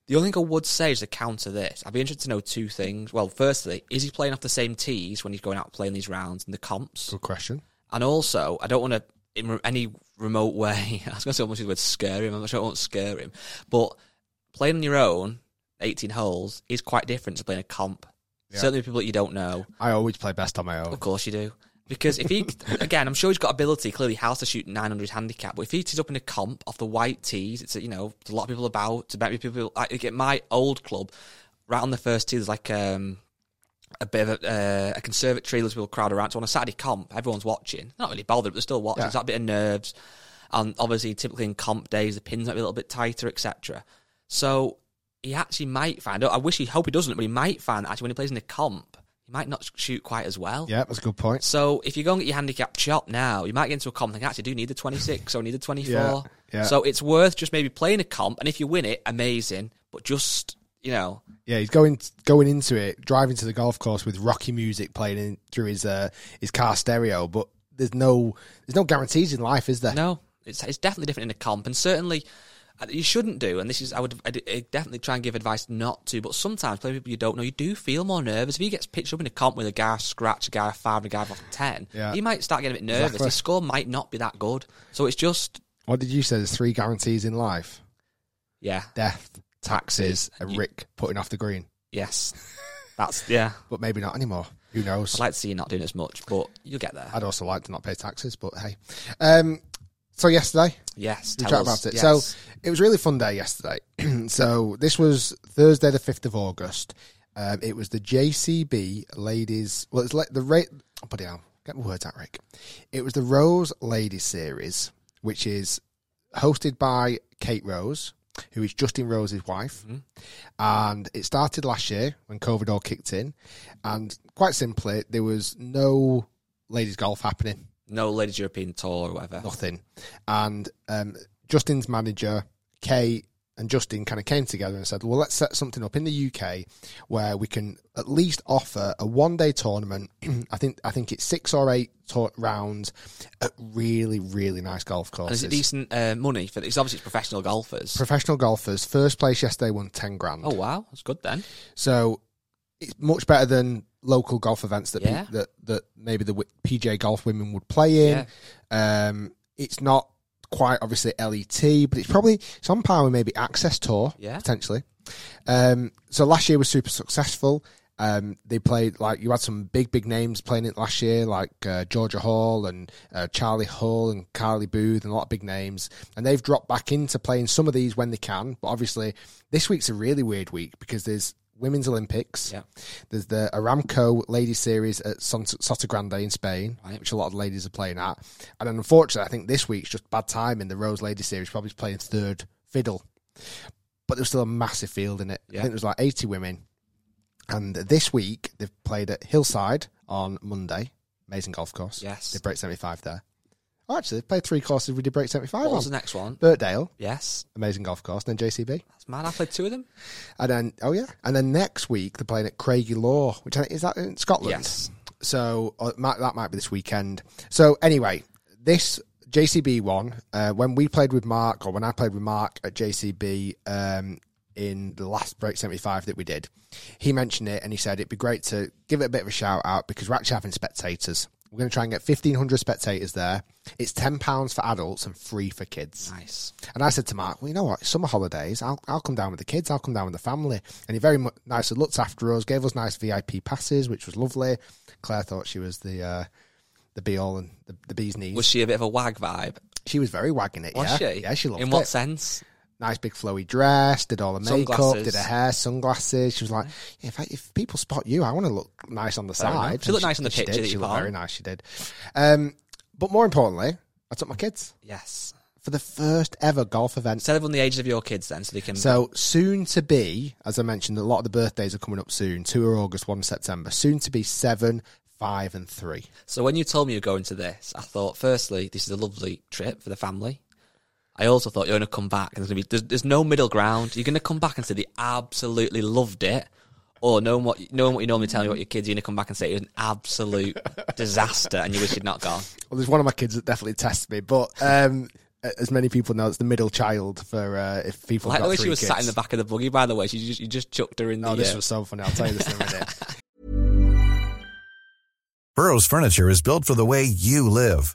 The 0.06 0.16
only 0.16 0.30
thing 0.30 0.42
I 0.42 0.46
would 0.46 0.66
say 0.66 0.92
is 0.92 1.00
to 1.00 1.06
counter 1.06 1.50
this. 1.50 1.82
I'd 1.86 1.92
be 1.94 2.00
interested 2.00 2.24
to 2.24 2.28
know 2.28 2.40
two 2.40 2.68
things. 2.68 3.12
Well, 3.12 3.28
firstly, 3.28 3.84
is 3.90 4.02
he 4.02 4.10
playing 4.10 4.34
off 4.34 4.40
the 4.40 4.48
same 4.50 4.74
tees 4.74 5.24
when 5.24 5.32
he's 5.32 5.40
going 5.40 5.56
out 5.56 5.72
playing 5.72 5.94
these 5.94 6.08
rounds 6.08 6.44
in 6.44 6.52
the 6.52 6.58
comps? 6.58 7.10
Good 7.10 7.22
question. 7.22 7.62
And 7.90 8.04
also, 8.04 8.58
I 8.60 8.66
don't 8.66 8.82
want 8.82 8.92
to, 8.92 9.02
in 9.34 9.58
any 9.64 9.88
remote 10.18 10.54
way, 10.56 11.02
I 11.06 11.14
was 11.14 11.24
going 11.24 11.30
to 11.30 11.34
say 11.34 11.42
almost 11.42 11.60
the 11.60 11.66
word 11.66 11.78
scare 11.78 12.22
him. 12.22 12.34
I'm 12.34 12.40
not 12.40 12.50
sure 12.50 12.60
I 12.60 12.64
won't 12.64 12.76
scare 12.76 13.16
him. 13.16 13.32
But 13.70 13.96
playing 14.52 14.76
on 14.76 14.82
your 14.82 14.96
own, 14.96 15.38
18 15.84 16.10
holes, 16.10 16.62
is 16.68 16.80
quite 16.80 17.06
different 17.06 17.38
to 17.38 17.44
playing 17.44 17.60
a 17.60 17.64
comp. 17.64 18.06
Certainly 18.52 18.78
with 18.80 18.84
people 18.86 19.00
that 19.00 19.06
you 19.06 19.12
don't 19.12 19.32
know. 19.32 19.66
I 19.80 19.90
always 19.90 20.16
play 20.16 20.32
best 20.32 20.58
on 20.58 20.66
my 20.66 20.78
own. 20.78 20.92
Of 20.92 21.00
course 21.00 21.26
you 21.26 21.32
do. 21.32 21.52
Because 21.88 22.18
if 22.18 22.28
he, 22.28 22.46
again, 22.80 23.06
I'm 23.06 23.14
sure 23.14 23.30
he's 23.30 23.38
got 23.38 23.50
ability. 23.50 23.90
Clearly, 23.90 24.14
has 24.14 24.38
to 24.38 24.46
shoot 24.46 24.66
900 24.66 25.10
handicap. 25.10 25.56
But 25.56 25.62
if 25.62 25.70
he 25.70 25.82
tees 25.82 26.00
up 26.00 26.08
in 26.08 26.16
a 26.16 26.20
comp 26.20 26.64
off 26.66 26.78
the 26.78 26.86
white 26.86 27.22
tees, 27.22 27.62
it's 27.62 27.76
a, 27.76 27.82
you 27.82 27.88
know, 27.88 28.14
there's 28.24 28.32
a 28.32 28.36
lot 28.36 28.44
of 28.44 28.48
people 28.48 28.66
about. 28.66 29.08
To 29.10 29.18
bet 29.18 29.38
people, 29.40 29.72
like 29.76 30.04
at 30.04 30.14
my 30.14 30.40
old 30.50 30.82
club, 30.82 31.10
right 31.66 31.82
on 31.82 31.90
the 31.90 31.98
first 31.98 32.28
tee, 32.28 32.36
there's 32.36 32.48
like 32.48 32.70
um, 32.70 33.18
a 34.00 34.06
bit 34.06 34.28
of 34.28 34.42
a, 34.42 34.50
uh, 34.50 34.92
a 34.96 35.00
conservatory. 35.00 35.60
There's 35.60 35.74
people 35.74 35.86
crowd 35.86 36.12
around. 36.12 36.30
So 36.30 36.38
on 36.38 36.44
a 36.44 36.48
Saturday 36.48 36.72
comp, 36.72 37.14
everyone's 37.14 37.44
watching. 37.44 37.92
Not 37.98 38.10
really 38.10 38.22
bothered, 38.22 38.52
but 38.52 38.54
they're 38.54 38.62
still 38.62 38.82
watching. 38.82 39.02
Yeah. 39.02 39.06
It's 39.06 39.14
that 39.14 39.26
bit 39.26 39.36
of 39.36 39.42
nerves. 39.42 39.94
And 40.52 40.74
obviously, 40.78 41.14
typically 41.14 41.44
in 41.44 41.54
comp 41.54 41.90
days, 41.90 42.14
the 42.14 42.20
pins 42.20 42.46
might 42.46 42.54
be 42.54 42.60
a 42.60 42.62
little 42.62 42.72
bit 42.72 42.88
tighter, 42.88 43.26
etc. 43.26 43.84
So 44.28 44.78
he 45.24 45.34
actually 45.34 45.66
might 45.66 46.02
find 46.02 46.22
out. 46.22 46.32
I 46.32 46.36
wish 46.36 46.58
he 46.58 46.64
hope 46.66 46.86
he 46.86 46.90
doesn't, 46.92 47.14
but 47.14 47.22
he 47.22 47.28
might 47.28 47.60
find 47.60 47.84
that 47.84 47.90
actually 47.90 48.04
when 48.06 48.10
he 48.10 48.14
plays 48.14 48.30
in 48.30 48.36
a 48.36 48.42
comp, 48.42 48.96
he 49.26 49.32
might 49.32 49.48
not 49.48 49.68
shoot 49.76 50.02
quite 50.02 50.26
as 50.26 50.38
well. 50.38 50.66
Yeah, 50.68 50.84
that's 50.84 50.98
a 50.98 51.02
good 51.02 51.16
point. 51.16 51.42
So 51.42 51.80
if 51.84 51.96
you 51.96 52.04
go 52.04 52.12
and 52.12 52.20
get 52.20 52.26
your 52.26 52.34
handicap 52.34 52.76
chopped 52.76 53.08
now, 53.08 53.44
you 53.44 53.52
might 53.52 53.68
get 53.68 53.74
into 53.74 53.88
a 53.88 53.92
comp 53.92 54.14
and 54.14 54.22
actually 54.22 54.42
do 54.42 54.54
need 54.54 54.68
the 54.68 54.74
26 54.74 55.34
or 55.34 55.42
need 55.42 55.52
the 55.52 55.58
24. 55.58 55.92
Yeah, 55.92 56.20
yeah. 56.52 56.62
So 56.64 56.82
it's 56.82 57.00
worth 57.00 57.36
just 57.36 57.52
maybe 57.52 57.68
playing 57.68 58.00
a 58.00 58.04
comp, 58.04 58.38
and 58.40 58.48
if 58.48 58.60
you 58.60 58.66
win 58.66 58.84
it, 58.84 59.02
amazing. 59.06 59.70
But 59.90 60.04
just 60.04 60.56
you 60.82 60.92
know, 60.92 61.22
Yeah, 61.46 61.58
he's 61.58 61.70
going 61.70 61.98
going 62.26 62.46
into 62.46 62.76
it, 62.76 63.00
driving 63.00 63.36
to 63.36 63.46
the 63.46 63.54
golf 63.54 63.78
course 63.78 64.04
with 64.04 64.18
rocky 64.18 64.52
music 64.52 64.92
playing 64.92 65.18
in, 65.18 65.38
through 65.50 65.66
his 65.66 65.86
uh, 65.86 66.10
his 66.40 66.50
car 66.50 66.76
stereo. 66.76 67.26
But 67.26 67.48
there's 67.74 67.94
no 67.94 68.36
there's 68.66 68.76
no 68.76 68.84
guarantees 68.84 69.32
in 69.32 69.40
life, 69.40 69.68
is 69.70 69.80
there? 69.80 69.94
no, 69.94 70.20
it's 70.44 70.62
it's 70.62 70.78
definitely 70.78 71.06
different 71.06 71.24
in 71.24 71.30
a 71.30 71.34
comp, 71.34 71.66
and 71.66 71.76
certainly. 71.76 72.24
Uh, 72.88 72.92
You 72.92 73.02
shouldn't 73.02 73.38
do, 73.38 73.58
and 73.60 73.68
this 73.68 73.80
is 73.80 73.92
I 73.92 74.00
would 74.00 74.14
I'd, 74.24 74.42
I'd 74.48 74.70
definitely 74.70 74.98
try 75.00 75.14
and 75.14 75.22
give 75.24 75.34
advice 75.34 75.68
not 75.68 76.06
to. 76.06 76.20
But 76.20 76.34
sometimes 76.34 76.80
playing 76.80 76.96
people 76.96 77.10
you 77.10 77.16
don't 77.16 77.36
know, 77.36 77.42
you 77.42 77.50
do 77.50 77.74
feel 77.74 78.04
more 78.04 78.22
nervous. 78.22 78.56
If 78.56 78.60
he 78.60 78.70
gets 78.70 78.86
pitched 78.86 79.12
up 79.12 79.20
in 79.20 79.26
a 79.26 79.30
comp 79.30 79.56
with 79.56 79.66
a 79.66 79.72
guy 79.72 79.96
scratch, 79.98 80.48
a 80.48 80.50
guy 80.50 80.70
five, 80.72 80.98
and 80.98 81.06
a 81.06 81.08
guy 81.08 81.22
off 81.22 81.42
ten, 81.50 81.86
Yeah. 81.92 82.12
he 82.14 82.20
might 82.20 82.42
start 82.44 82.62
getting 82.62 82.76
a 82.76 82.80
bit 82.80 82.84
nervous. 82.84 83.04
Exactly. 83.06 83.26
His 83.26 83.34
score 83.34 83.62
might 83.62 83.88
not 83.88 84.10
be 84.10 84.18
that 84.18 84.38
good. 84.38 84.64
So 84.92 85.06
it's 85.06 85.16
just 85.16 85.60
What 85.86 86.00
did 86.00 86.08
you 86.10 86.22
say? 86.22 86.36
There's 86.36 86.56
three 86.56 86.72
guarantees 86.72 87.24
in 87.24 87.34
life: 87.34 87.80
yeah, 88.60 88.82
death, 88.94 89.30
taxes, 89.62 90.30
and 90.40 90.52
You- 90.52 90.58
Rick 90.58 90.86
putting 90.96 91.16
off 91.16 91.28
the 91.28 91.36
green. 91.36 91.66
yes, 91.92 92.32
that's 92.96 93.28
yeah. 93.28 93.52
But 93.70 93.80
maybe 93.80 94.00
not 94.00 94.14
anymore. 94.14 94.46
Who 94.72 94.82
knows? 94.82 95.14
I'd 95.14 95.20
like 95.20 95.32
to 95.34 95.38
see 95.38 95.48
you 95.50 95.54
not 95.54 95.68
doing 95.68 95.82
as 95.82 95.94
much, 95.94 96.26
but 96.26 96.48
you'll 96.64 96.80
get 96.80 96.94
there. 96.94 97.08
I'd 97.14 97.22
also 97.22 97.44
like 97.44 97.62
to 97.64 97.70
not 97.72 97.84
pay 97.84 97.94
taxes, 97.94 98.34
but 98.34 98.52
hey. 98.58 98.76
Um, 99.20 99.60
so 100.14 100.28
yesterday, 100.28 100.74
Yes, 100.96 101.36
we 101.38 101.44
tell 101.44 101.50
chat 101.50 101.60
about 101.62 101.86
it. 101.86 101.94
Yes. 101.94 102.02
So 102.02 102.38
it 102.62 102.70
was 102.70 102.80
a 102.80 102.82
really 102.82 102.98
fun 102.98 103.18
day 103.18 103.34
yesterday. 103.34 103.78
so 104.28 104.76
this 104.78 104.98
was 104.98 105.36
Thursday, 105.46 105.90
the 105.90 105.98
fifth 105.98 106.24
of 106.26 106.36
August. 106.36 106.94
Um, 107.36 107.58
it 107.62 107.74
was 107.74 107.88
the 107.88 108.00
JCB 108.00 109.16
Ladies. 109.16 109.86
Well, 109.90 110.04
it's 110.04 110.14
like 110.14 110.28
the 110.28 110.42
rate. 110.42 110.68
Oh, 111.02 111.06
bloody 111.08 111.24
hell, 111.24 111.40
get 111.66 111.76
my 111.76 111.86
words 111.86 112.06
out, 112.06 112.16
Rick. 112.16 112.38
It 112.92 113.02
was 113.02 113.12
the 113.12 113.22
Rose 113.22 113.72
Ladies 113.80 114.22
Series, 114.22 114.92
which 115.22 115.46
is 115.46 115.80
hosted 116.36 116.78
by 116.78 117.18
Kate 117.40 117.64
Rose, 117.64 118.14
who 118.52 118.62
is 118.62 118.72
Justin 118.72 119.08
Rose's 119.08 119.46
wife. 119.46 119.84
And 120.58 121.08
it 121.12 121.24
started 121.24 121.64
last 121.64 121.90
year 121.90 122.14
when 122.26 122.38
COVID 122.38 122.68
all 122.70 122.80
kicked 122.80 123.12
in. 123.12 123.34
And 123.82 124.16
quite 124.36 124.54
simply, 124.54 125.02
there 125.10 125.24
was 125.24 125.56
no 125.58 126.26
ladies 126.68 126.96
golf 126.96 127.20
happening 127.20 127.66
no 127.88 128.10
ladies 128.10 128.38
European 128.38 128.72
tour 128.72 129.10
or 129.10 129.12
whatever. 129.14 129.40
nothing. 129.42 129.80
And 130.28 130.68
um, 130.88 131.14
Justin's 131.48 131.88
manager, 131.88 132.44
Kate, 132.80 133.26
and 133.56 133.70
Justin 133.70 134.04
kind 134.04 134.18
of 134.18 134.24
came 134.24 134.46
together 134.46 134.76
and 134.76 134.84
said, 134.84 135.04
"Well, 135.04 135.16
let's 135.18 135.34
set 135.34 135.54
something 135.54 135.84
up 135.84 135.94
in 135.94 136.02
the 136.02 136.32
UK 136.34 136.64
where 137.06 137.36
we 137.36 137.46
can 137.46 137.76
at 137.96 138.08
least 138.08 138.42
offer 138.46 138.94
a 138.98 139.06
one-day 139.06 139.52
tournament. 139.52 140.10
I 140.50 140.56
think 140.56 140.80
I 140.82 140.90
think 140.90 141.12
it's 141.12 141.22
six 141.22 141.54
or 141.54 141.70
eight 141.70 141.92
tour- 142.08 142.32
rounds 142.36 142.92
at 143.40 143.52
really 143.58 144.18
really 144.18 144.60
nice 144.60 144.82
golf 144.82 145.10
And 145.10 145.16
courses. 145.16 145.38
is 145.38 145.44
it 145.44 145.50
decent 145.50 145.92
uh, 145.94 146.16
money 146.16 146.48
for? 146.48 146.64
It's 146.64 146.76
obviously 146.76 146.96
it's 146.96 147.02
professional 147.04 147.42
golfers. 147.42 147.96
Professional 147.96 148.36
golfers, 148.36 148.84
first 148.84 149.20
place 149.20 149.40
yesterday 149.40 149.70
won 149.70 149.88
ten 149.90 150.16
grand. 150.18 150.42
oh 150.44 150.54
wow, 150.54 150.86
that's 150.90 151.02
good 151.02 151.22
then. 151.22 151.44
So 151.76 152.22
it's 152.80 152.94
much 152.98 153.24
better 153.28 153.46
than 153.46 153.84
local 154.04 154.38
golf 154.38 154.62
events 154.62 154.92
that 154.92 155.02
Yeah. 155.02 155.24
pe- 155.24 155.32
that 155.32 155.48
that 155.64 155.82
maybe 155.96 156.22
the 156.24 156.32
w- 156.34 156.48
PJ 156.62 156.98
golf 156.98 157.26
women 157.26 157.52
would 157.52 157.66
play 157.68 158.10
in. 158.12 158.26
Um, 158.70 159.32
it's 159.56 159.80
not 159.80 160.08
quite 160.50 160.78
obviously 160.82 161.12
LET, 161.18 161.90
but 161.90 161.98
it's 161.98 162.10
probably 162.10 162.34
it's 162.34 162.70
on 162.70 162.82
par 162.82 163.02
with 163.04 163.12
maybe 163.12 163.34
Access 163.34 163.78
Tour 163.78 164.14
Yeah. 164.18 164.36
potentially. 164.36 164.82
Um, 165.46 165.90
so 166.10 166.24
last 166.24 166.48
year 166.48 166.58
was 166.58 166.68
super 166.68 166.90
successful. 166.90 167.64
Um, 167.96 168.38
they 168.44 168.58
played 168.58 168.98
like 168.98 169.20
you 169.20 169.30
had 169.30 169.38
some 169.40 169.64
big 169.64 169.92
big 169.92 170.04
names 170.04 170.40
playing 170.40 170.64
it 170.64 170.76
last 170.76 171.00
year, 171.00 171.26
like 171.26 171.50
uh, 171.64 171.84
Georgia 171.84 172.18
Hall 172.18 172.66
and 172.66 172.90
uh, 173.14 173.28
Charley 173.28 173.66
Hull 173.66 174.10
and 174.10 174.30
Carly 174.32 174.66
Booth 174.66 175.04
and 175.04 175.12
a 175.12 175.14
lot 175.14 175.22
of 175.24 175.28
big 175.28 175.44
names. 175.44 175.90
And 176.16 176.26
they've 176.26 176.42
dropped 176.42 176.66
back 176.66 176.90
into 176.90 177.20
playing 177.20 177.46
some 177.46 177.68
of 177.68 177.74
these 177.74 177.96
when 177.96 178.10
they 178.10 178.16
can. 178.16 178.56
But 178.60 178.68
obviously, 178.68 179.14
this 179.52 179.68
week's 179.68 179.88
a 179.88 179.94
really 179.94 180.24
weird 180.24 180.50
week 180.50 180.76
because 180.80 181.04
there's 181.04 181.34
Women's 181.64 181.88
Olympics. 181.88 182.52
Yeah. 182.52 182.62
There's 183.08 183.24
the 183.26 183.48
Aramco 183.54 184.22
Ladies 184.28 184.58
Series 184.58 185.00
at 185.00 185.22
Son- 185.22 185.46
Sotogrande 185.46 186.22
in 186.22 186.28
Spain, 186.28 186.78
Right. 186.84 187.00
which 187.00 187.10
a 187.10 187.16
lot 187.16 187.26
of 187.26 187.32
ladies 187.34 187.64
are 187.64 187.70
playing 187.70 187.96
at. 187.98 188.18
And 188.60 188.68
then 188.68 188.76
unfortunately, 188.76 189.26
I 189.26 189.30
think 189.30 189.48
this 189.48 189.66
week's 189.66 189.88
just 189.88 190.08
bad 190.10 190.28
timing. 190.28 190.68
The 190.68 190.76
Rose 190.76 191.00
Ladies 191.00 191.26
Series 191.26 191.48
probably 191.48 191.70
playing 191.70 191.98
third 191.98 192.46
fiddle. 192.68 193.02
But 194.06 194.16
there's 194.16 194.28
still 194.28 194.42
a 194.42 194.46
massive 194.46 194.90
field 194.90 195.22
in 195.22 195.30
it. 195.30 195.40
I 195.48 195.54
Yeah. 195.54 195.60
think 195.62 195.72
there's 195.72 195.82
like 195.84 195.96
80 195.98 196.26
women. 196.26 196.66
And 197.48 197.74
this 197.74 198.12
week, 198.12 198.52
they've 198.58 198.84
played 198.84 199.08
at 199.10 199.24
Hillside 199.24 199.86
on 200.06 200.36
Monday. 200.42 200.92
Amazing 201.28 201.52
golf 201.52 201.72
course. 201.72 202.02
Yes. 202.02 202.32
They 202.32 202.38
break 202.40 202.58
75 202.58 203.00
there. 203.00 203.22
Oh, 203.88 203.98
actually, 203.98 204.18
they've 204.20 204.28
played 204.28 204.44
three 204.44 204.60
courses 204.62 204.94
we 204.94 205.02
did 205.02 205.12
break 205.12 205.28
75 205.28 205.60
What 205.62 205.68
on. 205.68 205.74
was 205.76 205.84
the 205.84 205.90
next 205.90 206.14
one? 206.14 206.36
Birkdale, 206.36 206.88
Yes, 206.98 207.44
amazing 207.54 207.82
golf 207.82 208.02
course, 208.02 208.24
and 208.26 208.38
then 208.38 208.48
JCB. 208.48 208.82
that's 208.90 209.08
mad. 209.08 209.26
I 209.26 209.30
played 209.30 209.50
two 209.50 209.66
of 209.66 209.70
them. 209.70 209.84
And 210.38 210.50
then, 210.50 210.72
oh 210.82 210.92
yeah, 210.92 211.06
and 211.22 211.36
then 211.36 211.52
next 211.52 211.90
week 211.90 212.16
they're 212.16 212.24
playing 212.24 212.46
at 212.46 212.56
Craigielaw, 212.56 213.44
which 213.44 213.56
I 213.56 213.60
think 213.60 213.72
is 213.72 213.82
that 213.82 213.96
in 213.98 214.16
Scotland. 214.16 214.50
Yes. 214.50 214.90
So 215.20 215.74
uh, 215.78 215.92
might, 215.98 216.18
that 216.18 216.34
might 216.34 216.48
be 216.50 216.56
this 216.56 216.70
weekend. 216.70 217.22
So 217.50 217.76
anyway, 217.82 218.22
this 218.62 219.00
JCB 219.30 219.82
one, 219.82 220.14
uh, 220.32 220.52
when 220.52 220.74
we 220.74 220.88
played 220.88 221.12
with 221.12 221.24
Mark, 221.26 221.66
or 221.66 221.72
when 221.72 221.84
I 221.84 221.92
played 221.92 222.14
with 222.14 222.22
Mark 222.22 222.60
at 222.64 222.74
JCB 222.74 223.54
um, 223.66 224.18
in 224.56 224.94
the 224.94 225.06
last 225.08 225.38
break 225.38 225.56
seventy 225.58 225.78
five 225.78 226.06
that 226.06 226.16
we 226.16 226.24
did, 226.24 226.48
he 226.98 227.12
mentioned 227.12 227.48
it 227.50 227.62
and 227.62 227.72
he 227.72 227.76
said 227.76 228.00
it'd 228.00 228.08
be 228.08 228.16
great 228.16 228.44
to 228.44 228.70
give 228.88 229.02
it 229.02 229.06
a 229.06 229.08
bit 229.10 229.22
of 229.22 229.28
a 229.28 229.32
shout 229.32 229.60
out 229.64 229.88
because 229.88 230.08
we're 230.08 230.14
actually 230.16 230.34
having 230.36 230.52
spectators. 230.52 231.28
We're 231.54 231.58
going 231.58 231.70
to 231.70 231.74
try 231.74 231.84
and 231.84 231.92
get 231.92 232.02
fifteen 232.02 232.34
hundred 232.34 232.58
spectators 232.58 233.12
there. 233.12 233.44
It's 233.78 233.92
ten 233.92 234.18
pounds 234.18 234.52
for 234.52 234.64
adults 234.66 235.06
and 235.06 235.16
free 235.16 235.50
for 235.50 235.64
kids. 235.64 236.10
Nice. 236.10 236.52
And 236.74 236.82
I 236.82 236.88
said 236.88 237.06
to 237.06 237.14
Mark, 237.14 237.40
well, 237.40 237.48
you 237.48 237.54
know 237.54 237.62
what? 237.62 237.84
Summer 237.84 238.08
holidays. 238.08 238.60
I'll, 238.60 238.80
I'll 238.88 239.00
come 239.00 239.14
down 239.14 239.30
with 239.30 239.38
the 239.38 239.44
kids. 239.44 239.70
I'll 239.70 239.78
come 239.78 239.94
down 239.94 240.06
with 240.06 240.14
the 240.14 240.18
family. 240.18 240.60
And 240.88 240.96
he 240.96 240.98
very 240.98 241.16
mu- 241.16 241.30
nicely 241.46 241.78
looked 241.78 242.00
after 242.00 242.34
us, 242.34 242.44
gave 242.44 242.64
us 242.64 242.74
nice 242.74 242.96
VIP 242.96 243.44
passes, 243.44 243.88
which 243.88 244.06
was 244.06 244.16
lovely. 244.16 244.56
Claire 245.02 245.22
thought 245.22 245.46
she 245.46 245.60
was 245.60 245.78
the 245.78 246.02
uh, 246.02 246.24
the 246.94 247.02
be 247.02 247.18
all 247.18 247.38
and 247.38 247.50
the, 247.66 247.76
the 247.86 247.94
bee's 247.94 248.16
knees. 248.16 248.34
Was 248.34 248.46
she 248.46 248.62
a 248.62 248.66
bit 248.66 248.74
of 248.74 248.82
a 248.82 248.88
wag 248.88 249.18
vibe? 249.20 249.56
she 249.86 249.98
was 249.98 250.10
very 250.10 250.30
wagging 250.30 250.64
it. 250.64 250.74
Was 250.74 251.00
yeah, 251.00 251.12
she? 251.12 251.20
yeah, 251.20 251.34
she 251.34 251.48
loved 251.48 251.62
In 251.62 251.70
what 251.70 251.82
it. 251.82 251.86
sense? 251.86 252.42
Nice 252.84 252.98
big 252.98 253.14
flowy 253.14 253.46
dress, 253.46 254.04
did 254.06 254.20
all 254.20 254.34
the 254.34 254.40
makeup, 254.40 254.76
Sunglasses. 254.76 255.04
did 255.04 255.14
her 255.14 255.22
hair, 255.22 255.52
sunglasses. 255.52 256.36
She 256.36 256.44
was 256.44 256.50
like, 256.50 256.66
yeah, 257.00 257.08
if, 257.08 257.18
I, 257.20 257.26
if 257.30 257.52
people 257.54 257.78
spot 257.78 258.06
you, 258.06 258.22
I 258.22 258.32
want 258.32 258.46
to 258.46 258.52
look 258.52 258.70
nice 258.90 259.18
on 259.18 259.26
the 259.26 259.34
Fair 259.34 259.50
side. 259.50 259.84
She 259.84 259.92
looked 259.92 260.04
nice 260.04 260.18
on 260.18 260.24
the 260.24 260.30
she 260.30 260.42
picture 260.42 260.52
did. 260.54 260.64
that 260.64 260.68
She 260.68 260.76
looked 260.78 260.94
very 260.94 261.10
nice. 261.10 261.30
She 261.30 261.42
did. 261.42 261.62
Um, 262.14 262.54
but 262.98 263.10
more 263.10 263.24
importantly, 263.24 263.76
I 264.10 264.14
took 264.14 264.28
my 264.28 264.36
kids 264.36 264.74
Yes. 264.82 265.34
for 265.60 265.70
the 265.70 265.78
first 265.78 266.36
ever 266.40 266.64
golf 266.64 266.96
event 266.98 267.24
Tell 267.24 267.34
everyone 267.36 267.52
the 267.52 267.60
ages 267.60 267.78
of 267.78 267.86
your 267.86 268.02
kids 268.02 268.28
then, 268.28 268.44
so 268.44 268.52
they 268.54 268.60
can. 268.60 268.76
So 268.76 269.10
soon 269.14 269.64
to 269.66 269.82
be, 269.82 270.34
as 270.44 270.58
I 270.58 270.62
mentioned, 270.62 270.98
a 270.98 271.02
lot 271.02 271.18
of 271.18 271.24
the 271.24 271.30
birthdays 271.30 271.74
are 271.74 271.78
coming 271.78 271.98
up 271.98 272.10
soon. 272.10 272.44
Two 272.44 272.66
are 272.66 272.76
August, 272.76 273.08
one 273.08 273.22
September. 273.22 273.70
Soon 273.70 273.98
to 274.00 274.10
be 274.10 274.22
seven, 274.22 274.82
five, 275.18 275.54
and 275.54 275.66
three. 275.68 276.04
So 276.26 276.44
when 276.44 276.54
you 276.54 276.64
told 276.64 276.86
me 276.88 276.92
you're 276.94 277.00
going 277.00 277.22
to 277.24 277.34
this, 277.34 277.72
I 277.74 277.80
thought, 277.80 278.16
firstly, 278.18 278.68
this 278.70 278.84
is 278.84 278.90
a 278.90 278.96
lovely 278.96 279.42
trip 279.50 279.82
for 279.82 279.88
the 279.88 279.96
family. 279.96 280.40
I 281.16 281.26
also 281.26 281.50
thought 281.50 281.66
you're 281.66 281.78
going 281.78 281.80
to 281.80 281.86
come 281.86 282.08
back 282.08 282.30
and 282.34 282.42
there's 282.42 282.48
going 282.48 282.62
to 282.62 282.68
be 282.68 282.76
there's, 282.76 282.82
there's 282.82 283.04
no 283.04 283.22
middle 283.22 283.48
ground. 283.48 283.94
You're 283.94 284.04
going 284.04 284.14
to 284.14 284.20
come 284.20 284.38
back 284.38 284.56
and 284.56 284.66
say 284.66 284.74
they 284.74 284.86
absolutely 284.98 285.82
loved 285.82 286.22
it, 286.24 286.48
or 287.00 287.20
knowing 287.20 287.44
what 287.44 287.72
knowing 287.72 287.94
what 287.94 288.00
you 288.00 288.06
normally 288.06 288.26
tell 288.26 288.42
me 288.42 288.48
about 288.48 288.58
your 288.58 288.64
kids, 288.64 288.88
you're 288.88 288.94
going 288.94 289.02
to 289.02 289.06
come 289.06 289.16
back 289.16 289.28
and 289.28 289.36
say 289.36 289.50
it 289.50 289.54
was 289.54 289.62
an 289.62 289.70
absolute 289.76 290.58
disaster 290.96 291.58
and 291.58 291.74
you 291.74 291.80
wish 291.80 291.94
you'd 291.94 292.04
not 292.04 292.20
gone. 292.20 292.42
Well, 292.68 292.78
there's 292.78 292.88
one 292.88 293.00
of 293.00 293.06
my 293.06 293.12
kids 293.12 293.34
that 293.34 293.44
definitely 293.44 293.74
tests 293.74 294.08
me, 294.10 294.20
but 294.20 294.50
um, 294.60 295.08
as 295.58 295.70
many 295.70 295.88
people 295.88 296.14
know, 296.14 296.26
it's 296.26 296.38
the 296.38 296.44
middle 296.44 296.70
child 296.70 297.24
for 297.26 297.58
uh, 297.58 297.82
if 297.84 298.06
people. 298.06 298.30
Like 298.30 298.40
got 298.40 298.46
the 298.46 298.50
way 298.50 298.56
she 298.56 298.68
was 298.68 298.80
kids. 298.80 298.88
sat 298.88 299.00
in 299.00 299.06
the 299.06 299.12
back 299.12 299.32
of 299.32 299.38
the 299.38 299.44
buggy. 299.44 299.68
By 299.68 299.86
the 299.86 299.94
way, 299.94 300.06
she 300.06 300.26
just 300.26 300.40
you 300.40 300.46
just 300.46 300.70
chucked 300.70 300.98
her 301.00 301.10
in 301.10 301.20
the. 301.20 301.28
Oh, 301.28 301.36
this 301.36 301.52
uh, 301.52 301.56
was 301.56 301.66
so 301.66 301.84
funny. 301.84 302.02
I'll 302.02 302.10
tell 302.10 302.26
you 302.26 302.32
this 302.32 302.46
in 302.46 302.60
a 302.60 302.64
minute. 302.64 302.94
Burrow's 305.56 305.86
furniture 305.86 306.28
is 306.28 306.42
built 306.42 306.64
for 306.64 306.74
the 306.74 306.84
way 306.84 307.04
you 307.04 307.48
live. 307.48 307.94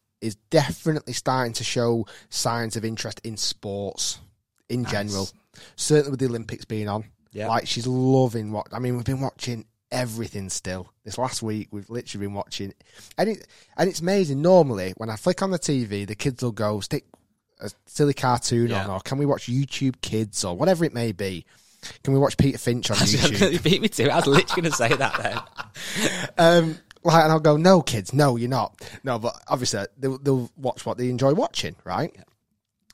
is 0.21 0.35
definitely 0.49 1.13
starting 1.13 1.53
to 1.53 1.63
show 1.63 2.05
signs 2.29 2.75
of 2.75 2.85
interest 2.85 3.19
in 3.23 3.37
sports 3.37 4.19
in 4.69 4.85
general. 4.85 5.29
Certainly 5.75 6.11
with 6.11 6.19
the 6.19 6.27
Olympics 6.27 6.63
being 6.65 6.87
on. 6.87 7.05
Yeah. 7.33 7.47
Like 7.47 7.67
she's 7.67 7.87
loving 7.87 8.51
what 8.51 8.67
I 8.71 8.79
mean, 8.79 8.95
we've 8.95 9.05
been 9.05 9.21
watching 9.21 9.65
everything 9.91 10.49
still. 10.49 10.89
This 11.03 11.17
last 11.17 11.41
week 11.41 11.67
we've 11.71 11.89
literally 11.89 12.25
been 12.27 12.33
watching 12.33 12.73
and 13.17 13.29
it 13.29 13.47
and 13.77 13.89
it's 13.89 13.99
amazing. 14.01 14.41
Normally 14.41 14.93
when 14.97 15.09
I 15.09 15.15
flick 15.15 15.41
on 15.41 15.51
the 15.51 15.59
TV, 15.59 16.05
the 16.07 16.15
kids 16.15 16.41
will 16.43 16.51
go, 16.51 16.79
stick 16.79 17.05
a 17.59 17.69
silly 17.85 18.13
cartoon 18.13 18.69
Yeah. 18.69 18.83
on 18.85 18.89
or 18.89 18.99
can 19.01 19.17
we 19.17 19.25
watch 19.25 19.47
YouTube 19.47 20.01
kids 20.01 20.43
or 20.45 20.55
whatever 20.55 20.85
it 20.85 20.93
may 20.93 21.11
be. 21.11 21.45
Can 22.03 22.13
we 22.13 22.19
watch 22.19 22.37
Peter 22.37 22.57
Finch 22.59 22.91
on 22.91 22.97
YouTube? 22.99 23.51
you 23.53 23.59
beat 23.59 23.81
me 23.81 23.89
to 23.89 24.03
it. 24.03 24.09
I 24.09 24.15
was 24.17 24.27
literally 24.27 24.61
going 24.61 24.71
to 24.71 24.77
say 24.77 24.89
that 24.95 25.17
then. 25.21 26.29
Um, 26.37 26.77
like, 27.03 27.23
and 27.23 27.31
I'll 27.31 27.39
go, 27.39 27.57
no, 27.57 27.81
kids, 27.81 28.13
no, 28.13 28.35
you're 28.35 28.49
not. 28.49 28.79
No, 29.03 29.19
but 29.19 29.35
obviously 29.47 29.85
they'll, 29.97 30.17
they'll 30.17 30.51
watch 30.55 30.85
what 30.85 30.97
they 30.97 31.09
enjoy 31.09 31.33
watching, 31.33 31.75
right? 31.83 32.15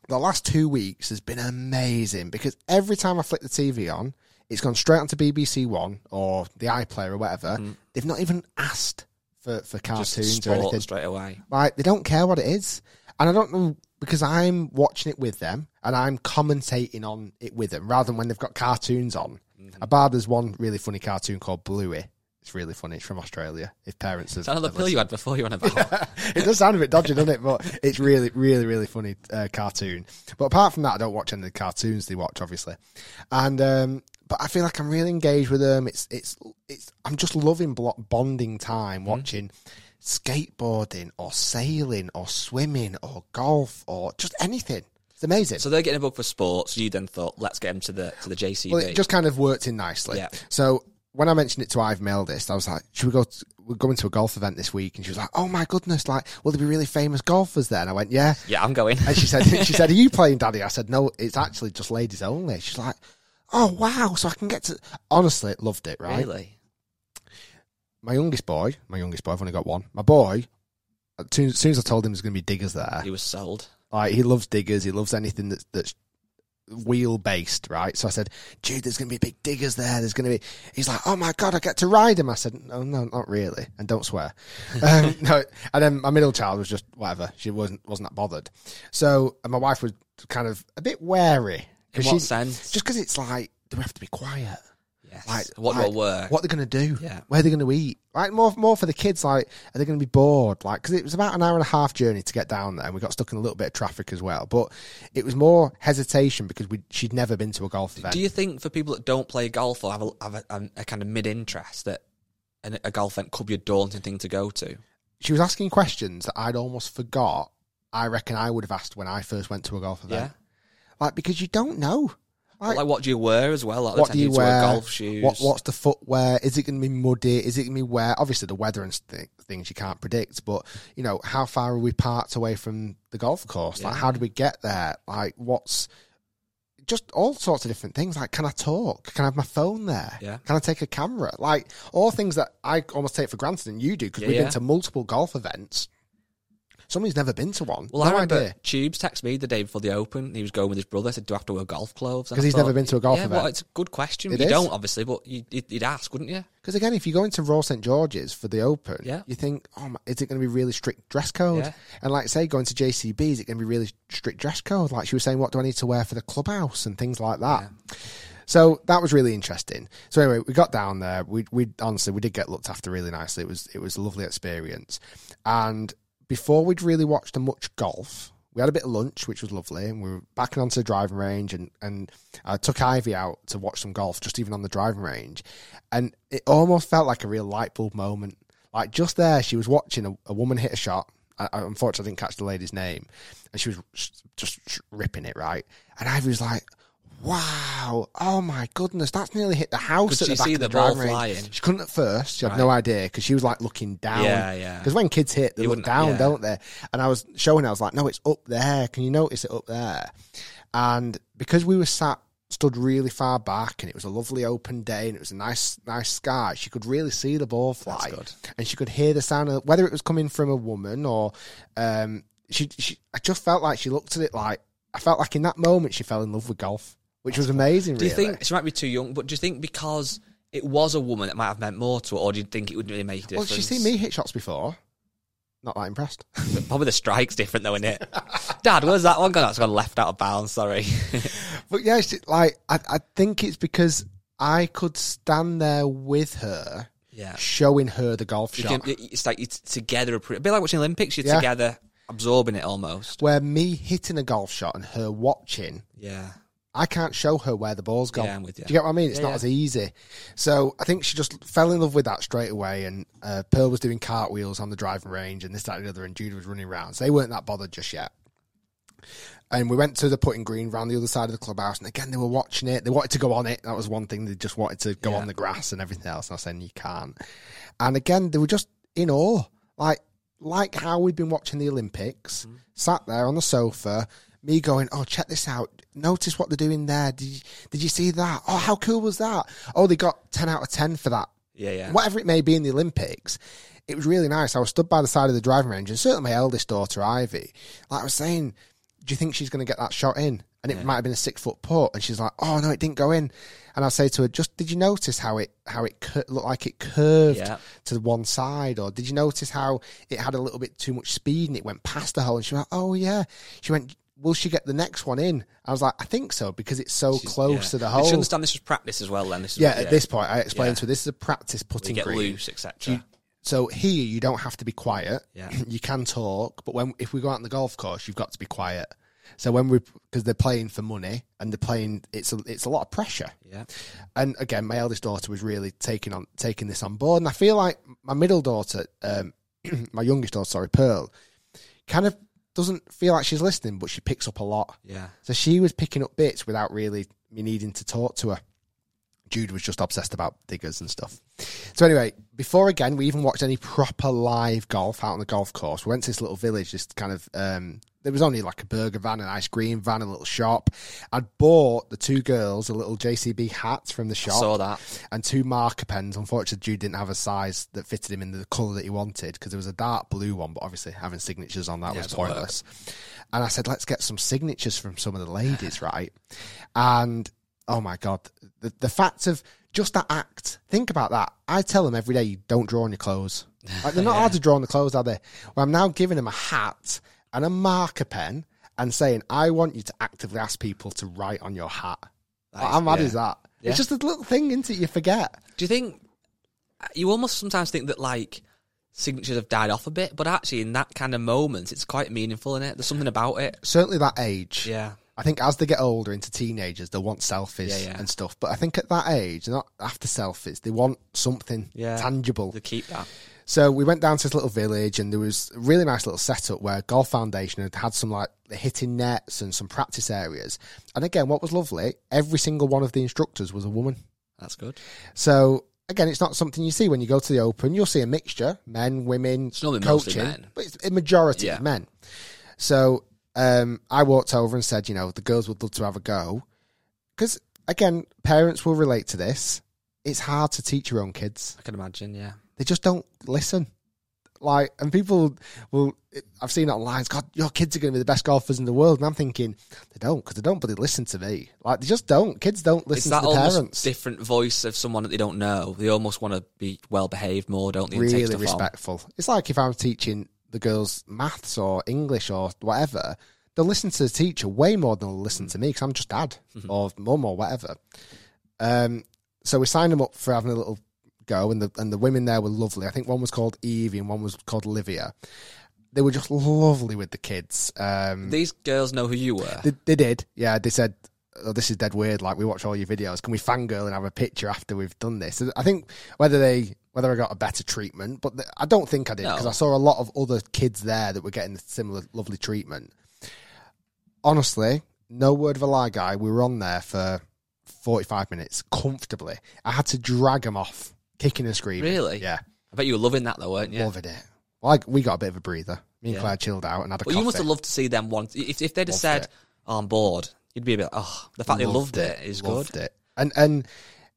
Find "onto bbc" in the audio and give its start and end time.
5.00-5.68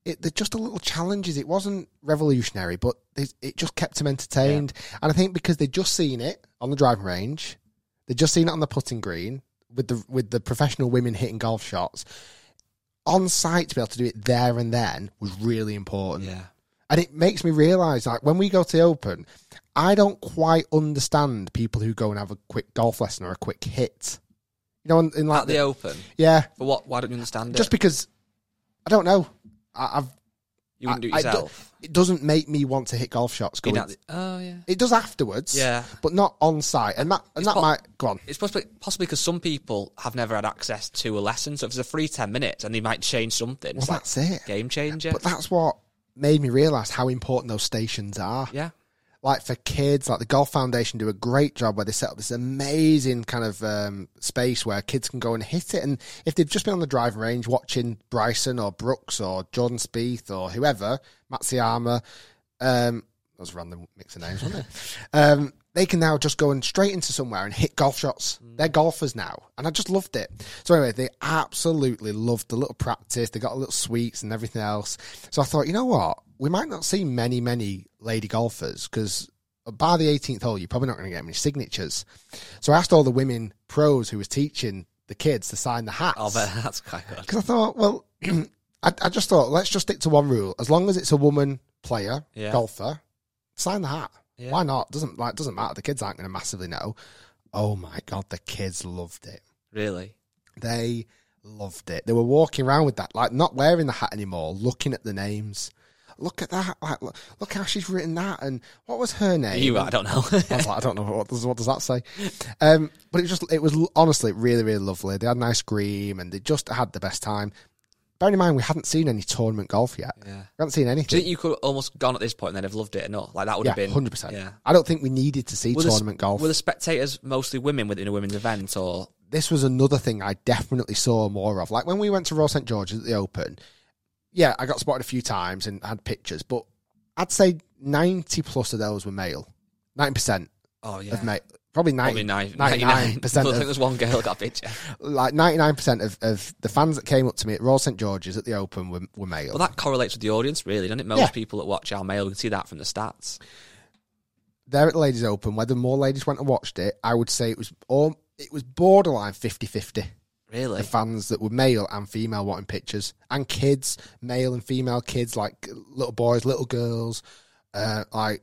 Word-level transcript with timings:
it, 0.05 0.20
they're 0.22 0.30
just 0.30 0.55
a 0.55 0.59
little 0.59 0.78
challenges. 0.78 1.36
It 1.36 1.46
wasn't 1.46 1.88
revolutionary, 2.03 2.76
but 2.76 2.96
they, 3.14 3.26
it 3.42 3.57
just 3.57 3.74
kept 3.74 3.96
them 3.96 4.07
entertained. 4.07 4.72
And 5.03 5.11
I 5.11 5.14
think 5.14 5.34
because 5.34 5.59
they'd 5.59 5.72
just 5.72 5.94
seen 5.94 6.20
it 6.22 6.46
on 6.61 6.70
the 6.70 6.76
driving 6.76 7.05
range, 7.05 7.57
they'd 8.07 8.16
just 8.18 8.32
seen 8.32 8.48
it 8.48 8.51
on 8.51 8.61
the 8.61 8.66
putting 8.66 9.01
green 9.01 9.42
with 9.74 9.88
the 9.88 10.03
with 10.09 10.30
the 10.30 10.40
professional 10.40 10.90
women 10.90 11.12
hitting 11.14 11.38
golf 11.38 11.62
shots. 11.62 12.05
On 13.07 13.28
site 13.28 13.68
to 13.70 13.74
be 13.74 13.80
able 13.80 13.88
to 13.88 13.98
do 13.98 14.05
it 14.07 14.24
there 14.24 14.59
and 14.59 14.72
then 14.72 15.11
was 15.20 15.32
really 15.40 15.74
important. 15.74 16.28
Yeah. 16.30 16.42
And 16.91 17.01
it 17.01 17.14
makes 17.14 17.45
me 17.45 17.53
realise, 17.53 18.05
like, 18.05 18.22
when 18.24 18.36
we 18.36 18.49
go 18.51 18.62
to 18.64 18.76
the 18.76 18.82
Open, 18.82 19.24
I 19.76 19.95
don't 19.95 20.20
quite 20.20 20.64
understand 20.72 21.53
people 21.53 21.80
who 21.80 21.95
go 21.95 22.11
and 22.11 22.18
have 22.18 22.32
a 22.32 22.36
quick 22.49 22.74
golf 22.74 23.01
lesson 23.01 23.24
or 23.24 23.30
a 23.30 23.36
quick 23.36 23.62
hit. 23.64 24.18
You 24.84 24.88
know, 24.88 24.99
in, 24.99 25.11
in 25.16 25.26
like 25.28 25.43
At 25.43 25.47
the 25.47 25.59
Open. 25.59 25.97
yeah, 26.18 26.47
For 26.59 26.66
what? 26.66 26.88
Why 26.88 27.01
don't 27.01 27.11
you 27.11 27.14
understand 27.14 27.55
it? 27.55 27.57
just 27.59 27.68
it? 27.68 27.70
because 27.70 28.09
I 28.86 28.91
don't 28.91 29.05
know. 29.05 29.26
I, 29.74 29.99
I've 29.99 30.07
you 30.80 30.88
wouldn't 30.88 31.03
do 31.03 31.09
it 31.09 31.14
I- 31.14 31.18
I 31.18 31.22
do- 31.22 31.28
yourself. 31.28 31.72
it 31.82 31.93
doesn't 31.93 32.22
make 32.22 32.49
me 32.49 32.64
want 32.64 32.88
to 32.88 32.97
hit 32.97 33.11
golf 33.11 33.34
shots. 33.34 33.61
Going, 33.61 33.74
the- 33.76 33.97
oh, 34.09 34.38
yeah. 34.38 34.55
it 34.66 34.78
does 34.78 34.93
afterwards, 34.95 35.55
Yeah. 35.57 35.84
but 36.03 36.14
not 36.14 36.36
on 36.41 36.62
site, 36.62 36.95
and 36.97 37.11
that 37.12 37.20
and 37.36 37.43
It's 37.43 37.47
that 37.47 37.55
po- 37.55 37.61
might 37.61 37.80
go 37.99 38.07
on. 38.09 38.20
It's 38.26 38.38
possibly 38.38 38.64
possibly 38.80 39.05
because 39.07 39.20
some 39.20 39.38
people 39.41 39.93
have 39.99 40.14
never 40.14 40.34
had 40.34 40.47
access 40.47 40.88
to 40.91 41.18
a 41.18 41.20
lesson, 41.20 41.57
so 41.59 41.66
if 41.66 41.72
it's 41.72 41.78
a 41.78 41.84
free 41.84 42.09
ten 42.09 42.32
minutes 42.32 42.64
and 42.64 42.74
they 42.74 42.80
might 42.80 43.03
change 43.03 43.34
something, 43.34 43.76
Well, 43.76 43.82
it's 43.82 43.91
like 43.91 44.01
that's 44.01 44.16
it. 44.16 44.43
game 44.47 44.70
changer. 44.70 45.12
But 45.12 45.22
that's 45.22 45.51
what 45.51 45.76
made 46.17 46.41
me 46.41 46.51
realise 46.51 46.91
how 46.91 47.09
important 47.09 47.51
those 47.51 47.63
stations 47.63 48.19
are. 48.19 48.49
yeah, 48.53 48.71
like 49.23 49.43
for 49.43 49.55
kids, 49.55 50.09
like 50.09 50.19
the 50.19 50.25
Golf 50.25 50.51
Foundation 50.51 50.99
do 50.99 51.09
a 51.09 51.15
great 51.15 51.55
job 51.55 51.77
where 51.77 51.85
they 51.85 51.93
set 51.93 52.11
up 52.11 52.17
this 52.17 52.31
amazing 52.31 53.25
kind 53.25 53.45
of 53.45 53.63
um, 53.63 54.09
space 54.19 54.65
where 54.65 54.81
kids 54.81 55.09
can 55.09 55.21
go 55.21 55.35
and 55.35 55.43
hit 55.43 55.75
it. 55.75 55.83
And 55.83 56.01
if 56.25 56.35
they've 56.35 56.49
just 56.49 56.65
been 56.65 56.75
on 56.75 56.81
the 56.81 56.87
driving 56.87 57.21
range 57.21 57.47
watching 57.47 57.99
Bryson 58.09 58.59
or 58.59 58.73
Brooks 58.73 59.21
or 59.21 59.47
Jordan 59.53 59.77
Spieth 59.77 60.31
or 60.31 60.51
whoever, 60.51 60.99
Matsuyama, 61.31 62.03
um, 62.61 63.05
a 63.49 63.57
random 63.57 63.86
mix 63.97 64.16
of 64.16 64.22
names, 64.22 64.43
wasn't 64.43 64.66
it? 64.66 64.99
Um, 65.14 65.53
they 65.72 65.86
can 65.86 66.01
now 66.01 66.18
just 66.18 66.36
go 66.36 66.51
and 66.51 66.62
straight 66.64 66.93
into 66.93 67.12
somewhere 67.12 67.45
and 67.45 67.55
hit 67.55 67.76
golf 67.76 67.97
shots. 67.97 68.38
They're 68.43 68.68
golfers 68.68 69.14
now, 69.16 69.45
and 69.57 69.66
I 69.66 69.70
just 69.70 69.88
loved 69.88 70.16
it. 70.16 70.28
So 70.64 70.74
anyway, 70.74 70.93
they 70.93 71.09
absolutely 71.22 72.12
loved 72.12 72.49
the 72.49 72.57
little 72.57 72.74
practice. 72.74 73.30
They 73.30 73.41
got 73.41 73.53
a 73.53 73.55
little 73.55 73.72
sweets 73.72 74.22
and 74.22 74.32
everything 74.32 74.62
else. 74.62 74.99
So 75.30 75.41
I 75.41 75.45
thought, 75.45 75.66
you 75.68 75.72
know 75.72 75.84
what, 75.84 76.18
we 76.38 76.51
might 76.51 76.68
not 76.68 76.84
see 76.84 77.05
many, 77.05 77.41
many 77.41 77.86
lady 78.01 78.26
golfers 78.28 78.88
because 78.88 79.30
by 79.72 79.97
the 79.97 80.07
18th 80.09 80.43
hole, 80.43 80.59
you're 80.59 80.66
probably 80.68 80.88
not 80.88 80.97
going 80.97 81.09
to 81.09 81.14
get 81.16 81.24
many 81.24 81.34
signatures. 81.34 82.05
So 82.61 82.72
I 82.72 82.78
asked 82.78 82.93
all 82.93 83.05
the 83.05 83.11
women 83.11 83.53
pros 83.68 84.11
who 84.11 84.18
was 84.18 84.26
teaching 84.28 84.86
the 85.07 85.14
kids 85.14 85.49
to 85.49 85.57
sign 85.57 85.84
the 85.84 85.93
hats. 85.93 86.16
oh, 86.18 86.30
that's 86.30 86.80
quite 86.80 87.07
good. 87.09 87.18
Because 87.20 87.38
I 87.38 87.43
thought, 87.43 87.76
well, 87.76 88.05
I, 88.82 88.93
I 89.03 89.09
just 89.09 89.28
thought, 89.28 89.51
let's 89.51 89.68
just 89.70 89.86
stick 89.86 90.01
to 90.01 90.09
one 90.09 90.28
rule. 90.28 90.55
As 90.59 90.68
long 90.70 90.88
as 90.88 90.97
it's 90.97 91.12
a 91.12 91.16
woman 91.16 91.61
player, 91.82 92.24
Yeah. 92.34 92.51
golfer, 92.53 93.01
sign 93.61 93.83
the 93.83 93.89
hat. 93.89 94.11
Yeah. 94.37 94.53
Why 94.53 94.63
not? 94.63 94.91
Doesn't 94.91 95.19
like 95.19 95.37
doesn't 95.37 95.55
matter. 95.55 95.75
The 95.75 95.83
kids 95.83 96.03
aren't 96.03 96.17
going 96.17 96.29
to 96.29 96.33
massively 96.33 96.69
know. 96.69 96.97
Oh 97.53 97.77
my 97.77 97.99
god, 98.07 98.25
the 98.29 98.39
kids 98.39 98.85
loved 98.85 99.27
it. 99.27 99.41
Really? 99.73 100.15
They 100.61 101.07
loved 101.45 101.91
it. 101.91 102.07
They 102.07 102.13
were 102.13 102.23
walking 102.23 102.67
around 102.67 102.87
with 102.87 102.97
that, 102.97 103.15
like 103.15 103.33
not 103.33 103.55
wearing 103.55 103.87
the 103.87 103.93
hat 103.93 104.13
anymore, 104.13 104.53
looking 104.53 104.93
at 104.95 105.05
the 105.05 105.13
names. 105.13 105.71
Look 106.19 106.43
at 106.43 106.51
that! 106.51 106.77
Like, 106.83 107.01
look, 107.01 107.17
look 107.39 107.53
how 107.55 107.65
she's 107.65 107.89
written 107.89 108.15
that, 108.17 108.43
and 108.43 108.61
what 108.85 108.99
was 108.99 109.13
her 109.13 109.39
name? 109.39 109.63
You, 109.63 109.79
I 109.79 109.89
don't 109.89 110.05
know. 110.05 110.23
I 110.33 110.57
was 110.57 110.67
like, 110.67 110.77
I 110.77 110.81
don't 110.81 110.95
know 110.95 111.03
what 111.03 111.29
does 111.29 111.47
what 111.47 111.57
does 111.57 111.65
that 111.65 111.81
say. 111.81 112.03
Um, 112.61 112.91
but 113.11 113.21
it 113.21 113.23
was 113.23 113.31
just 113.31 113.51
it 113.51 113.63
was 113.63 113.89
honestly 113.97 114.33
really 114.33 114.63
really 114.63 114.81
lovely. 114.81 115.17
They 115.17 115.27
had 115.27 115.39
an 115.39 115.43
ice 115.43 115.63
cream 115.63 116.21
and 116.21 116.31
they 116.31 116.41
just 116.41 116.69
had 116.69 116.93
the 116.93 117.01
best 117.01 117.23
time. 117.23 117.53
Bearing 118.21 118.35
in 118.35 118.39
mind 118.39 118.55
we 118.55 118.62
hadn't 118.62 118.85
seen 118.85 119.09
any 119.09 119.23
tournament 119.23 119.68
golf 119.68 119.99
yet. 119.99 120.14
Yeah. 120.27 120.37
We 120.37 120.62
hadn't 120.62 120.73
seen 120.73 120.89
anything. 120.89 121.07
Do 121.07 121.16
you 121.16 121.23
think 121.23 121.31
you 121.31 121.37
could 121.39 121.55
almost 121.62 121.99
gone 121.99 122.14
at 122.14 122.21
this 122.21 122.35
point 122.35 122.51
and 122.51 122.59
they'd 122.59 122.68
have 122.68 122.75
loved 122.75 122.95
it 122.95 123.07
or 123.07 123.09
not? 123.09 123.35
Like 123.35 123.47
that 123.47 123.57
would 123.57 123.64
yeah, 123.64 123.71
have 123.71 123.77
been 123.77 123.91
hundred 123.91 124.11
percent. 124.11 124.35
Yeah. 124.35 124.51
I 124.64 124.75
don't 124.75 124.87
think 124.87 125.03
we 125.03 125.09
needed 125.09 125.47
to 125.49 125.57
see 125.57 125.73
Were 125.73 125.83
the, 125.83 125.89
tournament 125.89 126.18
golf. 126.18 126.43
were 126.43 126.49
the 126.49 126.55
spectators 126.55 127.18
mostly 127.23 127.59
women 127.59 127.89
within 127.89 128.07
a 128.07 128.12
women's 128.12 128.35
event, 128.35 128.77
or 128.77 129.09
this 129.31 129.51
was 129.51 129.64
another 129.64 129.97
thing 129.97 130.23
I 130.23 130.35
definitely 130.45 130.95
saw 130.95 131.31
more 131.31 131.62
of. 131.62 131.71
Like 131.71 131.87
when 131.87 131.99
we 131.99 132.11
went 132.11 132.27
to 132.27 132.35
Royal 132.35 132.49
St 132.49 132.66
George's 132.66 132.99
at 132.99 133.05
the 133.07 133.14
Open, 133.14 133.59
yeah, 134.33 134.55
I 134.59 134.66
got 134.66 134.79
spotted 134.79 135.01
a 135.01 135.09
few 135.09 135.23
times 135.23 135.66
and 135.66 135.83
had 135.83 136.05
pictures, 136.05 136.43
but 136.43 136.66
I'd 137.16 137.33
say 137.33 137.57
ninety 137.81 138.43
plus 138.43 138.75
of 138.75 138.81
those 138.81 139.07
were 139.07 139.12
male. 139.12 139.49
Ninety 139.97 140.12
percent 140.12 140.51
oh 140.83 141.01
yeah, 141.01 141.14
of 141.14 141.25
male. 141.25 141.41
Probably 141.73 141.93
probably 141.93 142.25
90, 142.25 142.55
nine, 142.57 142.81
99 142.81 143.21
percent 143.21 143.47
I 143.49 143.53
think 143.53 143.64
there's 143.64 143.79
one 143.79 143.97
girl 143.97 144.11
that 144.16 144.25
got 144.25 144.37
a 144.37 144.41
picture. 144.41 144.66
like 144.99 145.33
99% 145.35 146.05
of, 146.05 146.18
of 146.21 146.53
the 146.61 146.68
fans 146.68 146.97
that 146.97 147.05
came 147.07 147.29
up 147.29 147.37
to 147.37 147.47
me 147.47 147.55
at 147.55 147.61
Royal 147.62 147.79
St 147.79 147.97
George's 147.97 148.37
at 148.37 148.45
the 148.45 148.55
Open 148.55 148.91
were, 148.91 149.03
were 149.16 149.27
male. 149.27 149.51
Well, 149.51 149.59
that 149.59 149.77
correlates 149.77 150.14
with 150.14 150.23
the 150.23 150.31
audience, 150.31 150.66
really, 150.66 150.89
doesn't 150.89 151.01
it? 151.01 151.07
Most 151.07 151.21
Yeah. 151.21 151.31
people 151.31 151.61
that 151.61 151.66
watch 151.66 151.93
our 151.93 152.03
male, 152.03 152.25
we 152.25 152.31
can 152.31 152.37
see 152.39 152.49
that 152.49 152.66
from 152.68 152.79
the 152.79 152.85
stats. 152.85 153.39
there 154.66 154.87
at 154.89 154.95
the 154.95 154.99
Ladies 154.99 155.23
Open, 155.25 155.55
whether 155.57 155.75
more 155.77 155.97
ladies 155.97 156.27
went 156.27 156.39
and 156.41 156.49
watched 156.49 156.79
it, 156.79 156.95
I 157.05 157.14
would 157.14 157.31
say 157.31 157.51
it 157.51 157.59
was 157.59 157.73
all, 157.89 158.16
it 158.39 158.53
was 158.53 158.62
borderline 158.64 159.33
50-50. 159.33 160.05
Really? 160.53 160.79
The 160.79 160.87
fans 160.87 161.29
that 161.29 161.41
were 161.41 161.51
male 161.51 161.87
and 161.93 162.09
female 162.09 162.45
wanting 162.45 162.66
pictures. 162.66 163.14
And 163.31 163.47
kids, 163.49 163.97
male 164.21 164.55
and 164.55 164.64
female 164.64 165.01
kids, 165.01 165.37
like 165.37 165.68
little 165.93 166.12
boys, 166.12 166.45
little 166.45 166.66
girls. 166.66 167.23
Uh, 167.73 168.03
like, 168.12 168.43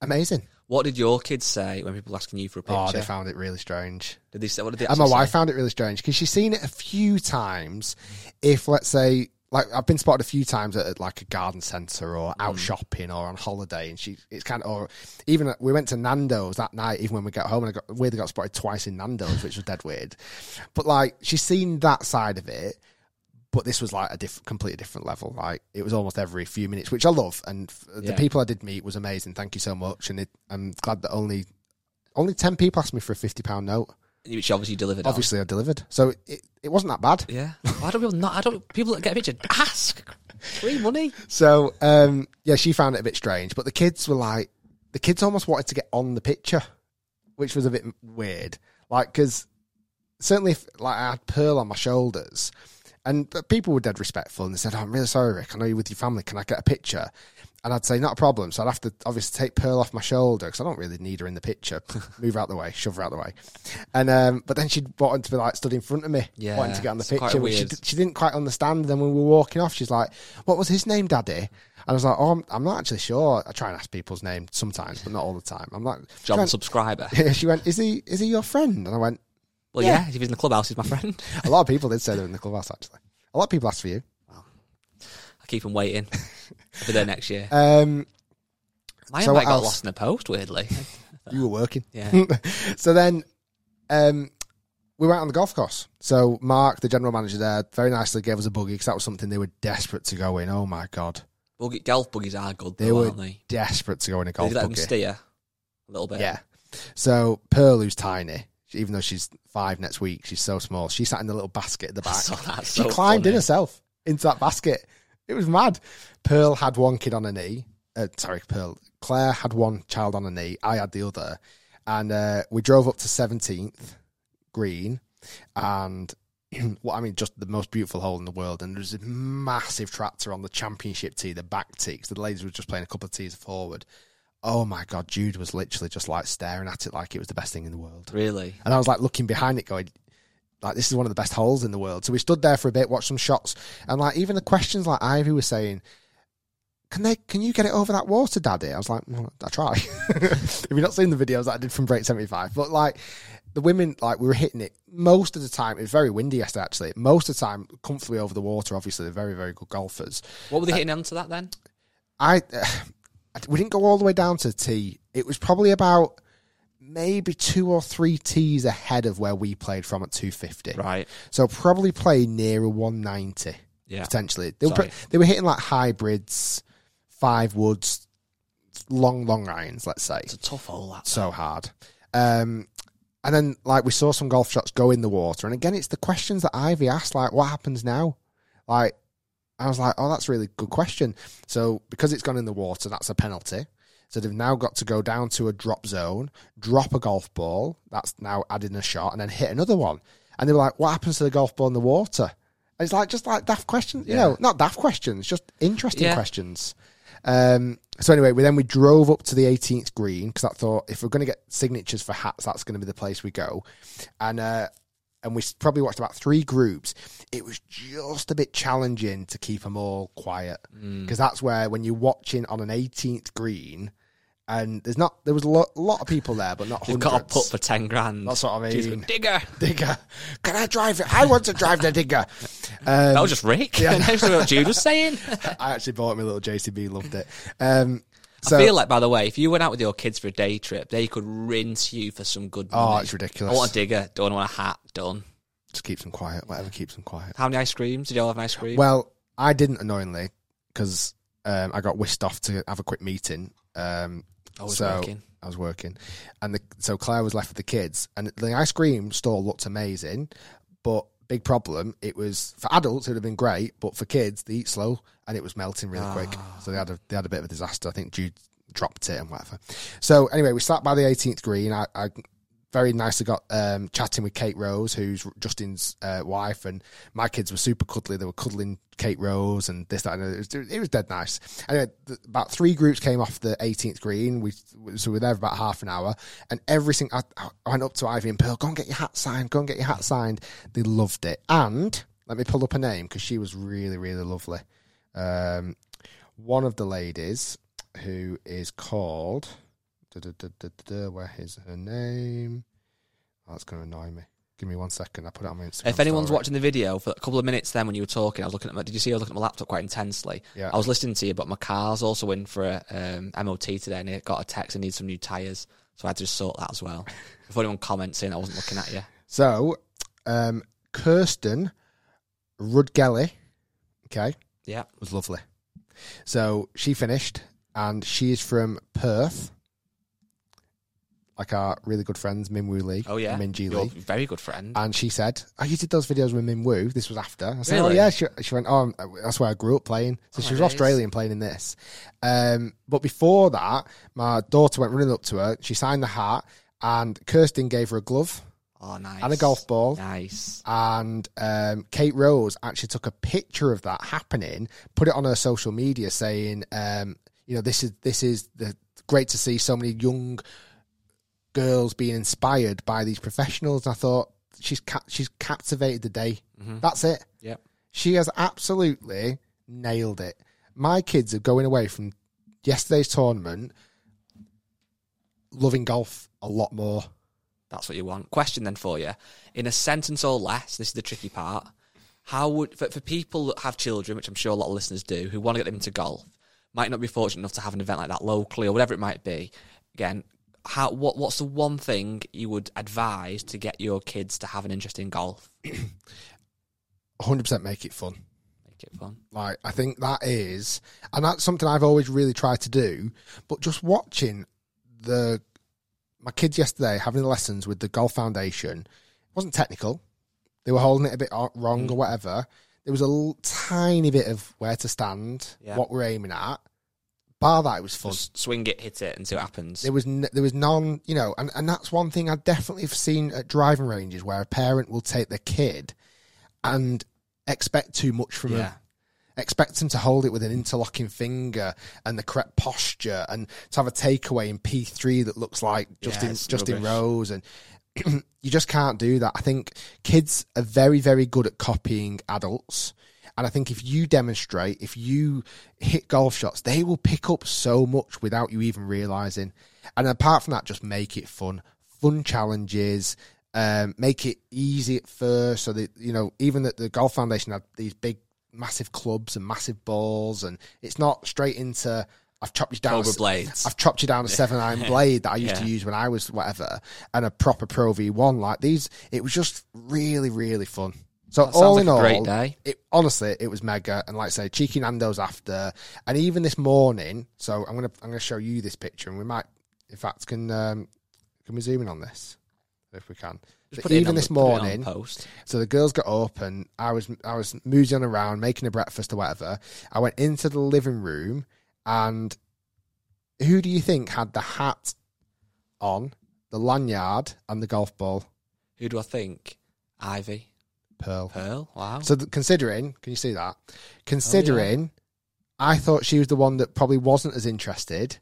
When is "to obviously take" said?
58.82-59.54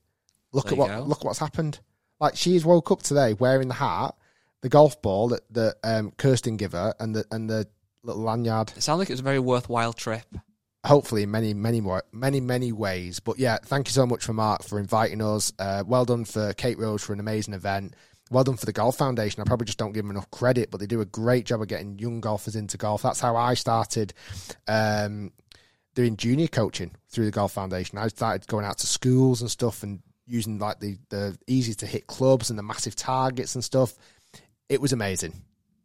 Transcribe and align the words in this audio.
Look 0.53 0.65
There 0.67 0.73
at 0.73 0.77
you 0.77 0.81
what 0.81 0.89
go. 0.89 1.03
look 1.05 1.25
what's 1.25 1.39
happened. 1.39 1.81
Like 2.21 2.37
she's 2.37 2.65
woke 2.65 2.91
up 2.91 3.03
today 3.03 3.35
wearing 3.35 3.69
the 3.69 3.75
hat, 3.75 4.15
the 4.63 4.69
golf 4.69 5.01
ball 5.03 5.29
that 5.29 5.43
that 5.53 5.77
um, 5.83 6.13
Kirsten 6.17 6.57
gave 6.57 6.73
her, 6.73 6.95
and 7.01 7.15
the 7.15 7.25
and 7.31 7.51
the 7.51 7.67
little 8.03 8.23
lanyard. 8.23 8.73
it 8.77 8.83
sounds 8.83 8.99
like 8.99 9.11
it 9.11 9.15
was 9.15 9.21
a 9.21 9.25
very 9.25 9.39
worthwhile 9.41 9.93
trip. 9.93 10.27
Hopefully, 10.85 11.23
in 11.25 11.31
many 11.31 11.55
many 11.55 11.81
more 11.81 12.03
many 12.13 12.41
many 12.41 12.71
ways. 12.71 13.19
But 13.19 13.39
yeah, 13.39 13.59
thank 13.65 13.89
you 13.89 13.93
so 13.93 14.07
much 14.07 14.25
for 14.25 14.33
Mark 14.33 14.63
for 14.63 14.79
inviting 14.79 15.21
us. 15.23 15.53
Uh, 15.59 15.83
well 15.87 16.05
done 16.05 16.25
for 16.25 16.53
Kate 16.55 16.79
Rose 16.79 17.03
for 17.03 17.13
an 17.13 17.21
amazing 17.21 17.55
event. 17.55 17.95
Well 18.31 18.45
done 18.45 18.57
for 18.57 18.67
the 18.67 18.73
Golf 18.73 18.97
Foundation. 18.97 19.43
I 19.43 19.45
probably 19.45 19.67
just 19.67 19.79
don't 19.79 19.93
give 19.93 20.05
them 20.05 20.11
enough 20.11 20.31
credit, 20.31 20.71
but 20.71 20.81
they 20.81 20.87
do 20.87 21.01
a 21.01 21.07
great 21.07 21.45
job 21.45 21.61
of 21.61 21.69
getting 21.69 21.99
young 21.99 22.21
golfers 22.21 22.57
into 22.57 22.79
golf. 22.79 23.03
That's 23.03 23.21
how 23.21 23.37
I 23.37 23.55
started 23.55 24.15
um, 24.67 25.31
doing 25.95 26.17
junior 26.17 26.49
coaching 26.49 26.93
through 27.09 27.27
the 27.27 27.31
Golf 27.31 27.53
Foundation. 27.53 27.99
I 27.99 28.09
started 28.09 28.47
going 28.47 28.65
out 28.65 28.79
to 28.79 28.87
schools 28.87 29.41
and 29.41 29.51
stuff 29.51 29.83
and 29.83 30.01
using 30.27 30.59
like 30.59 30.81
the, 30.81 30.99
the 31.11 31.39
easy 31.47 31.75
to 31.75 31.87
hit 31.87 32.07
clubs 32.07 32.51
and 32.51 32.59
the 32.59 32.63
massive 32.63 32.97
targets 32.97 33.55
and 33.55 33.63
stuff. 33.63 33.95
It 34.69 34.81
was 34.81 34.93
amazing. 34.93 35.35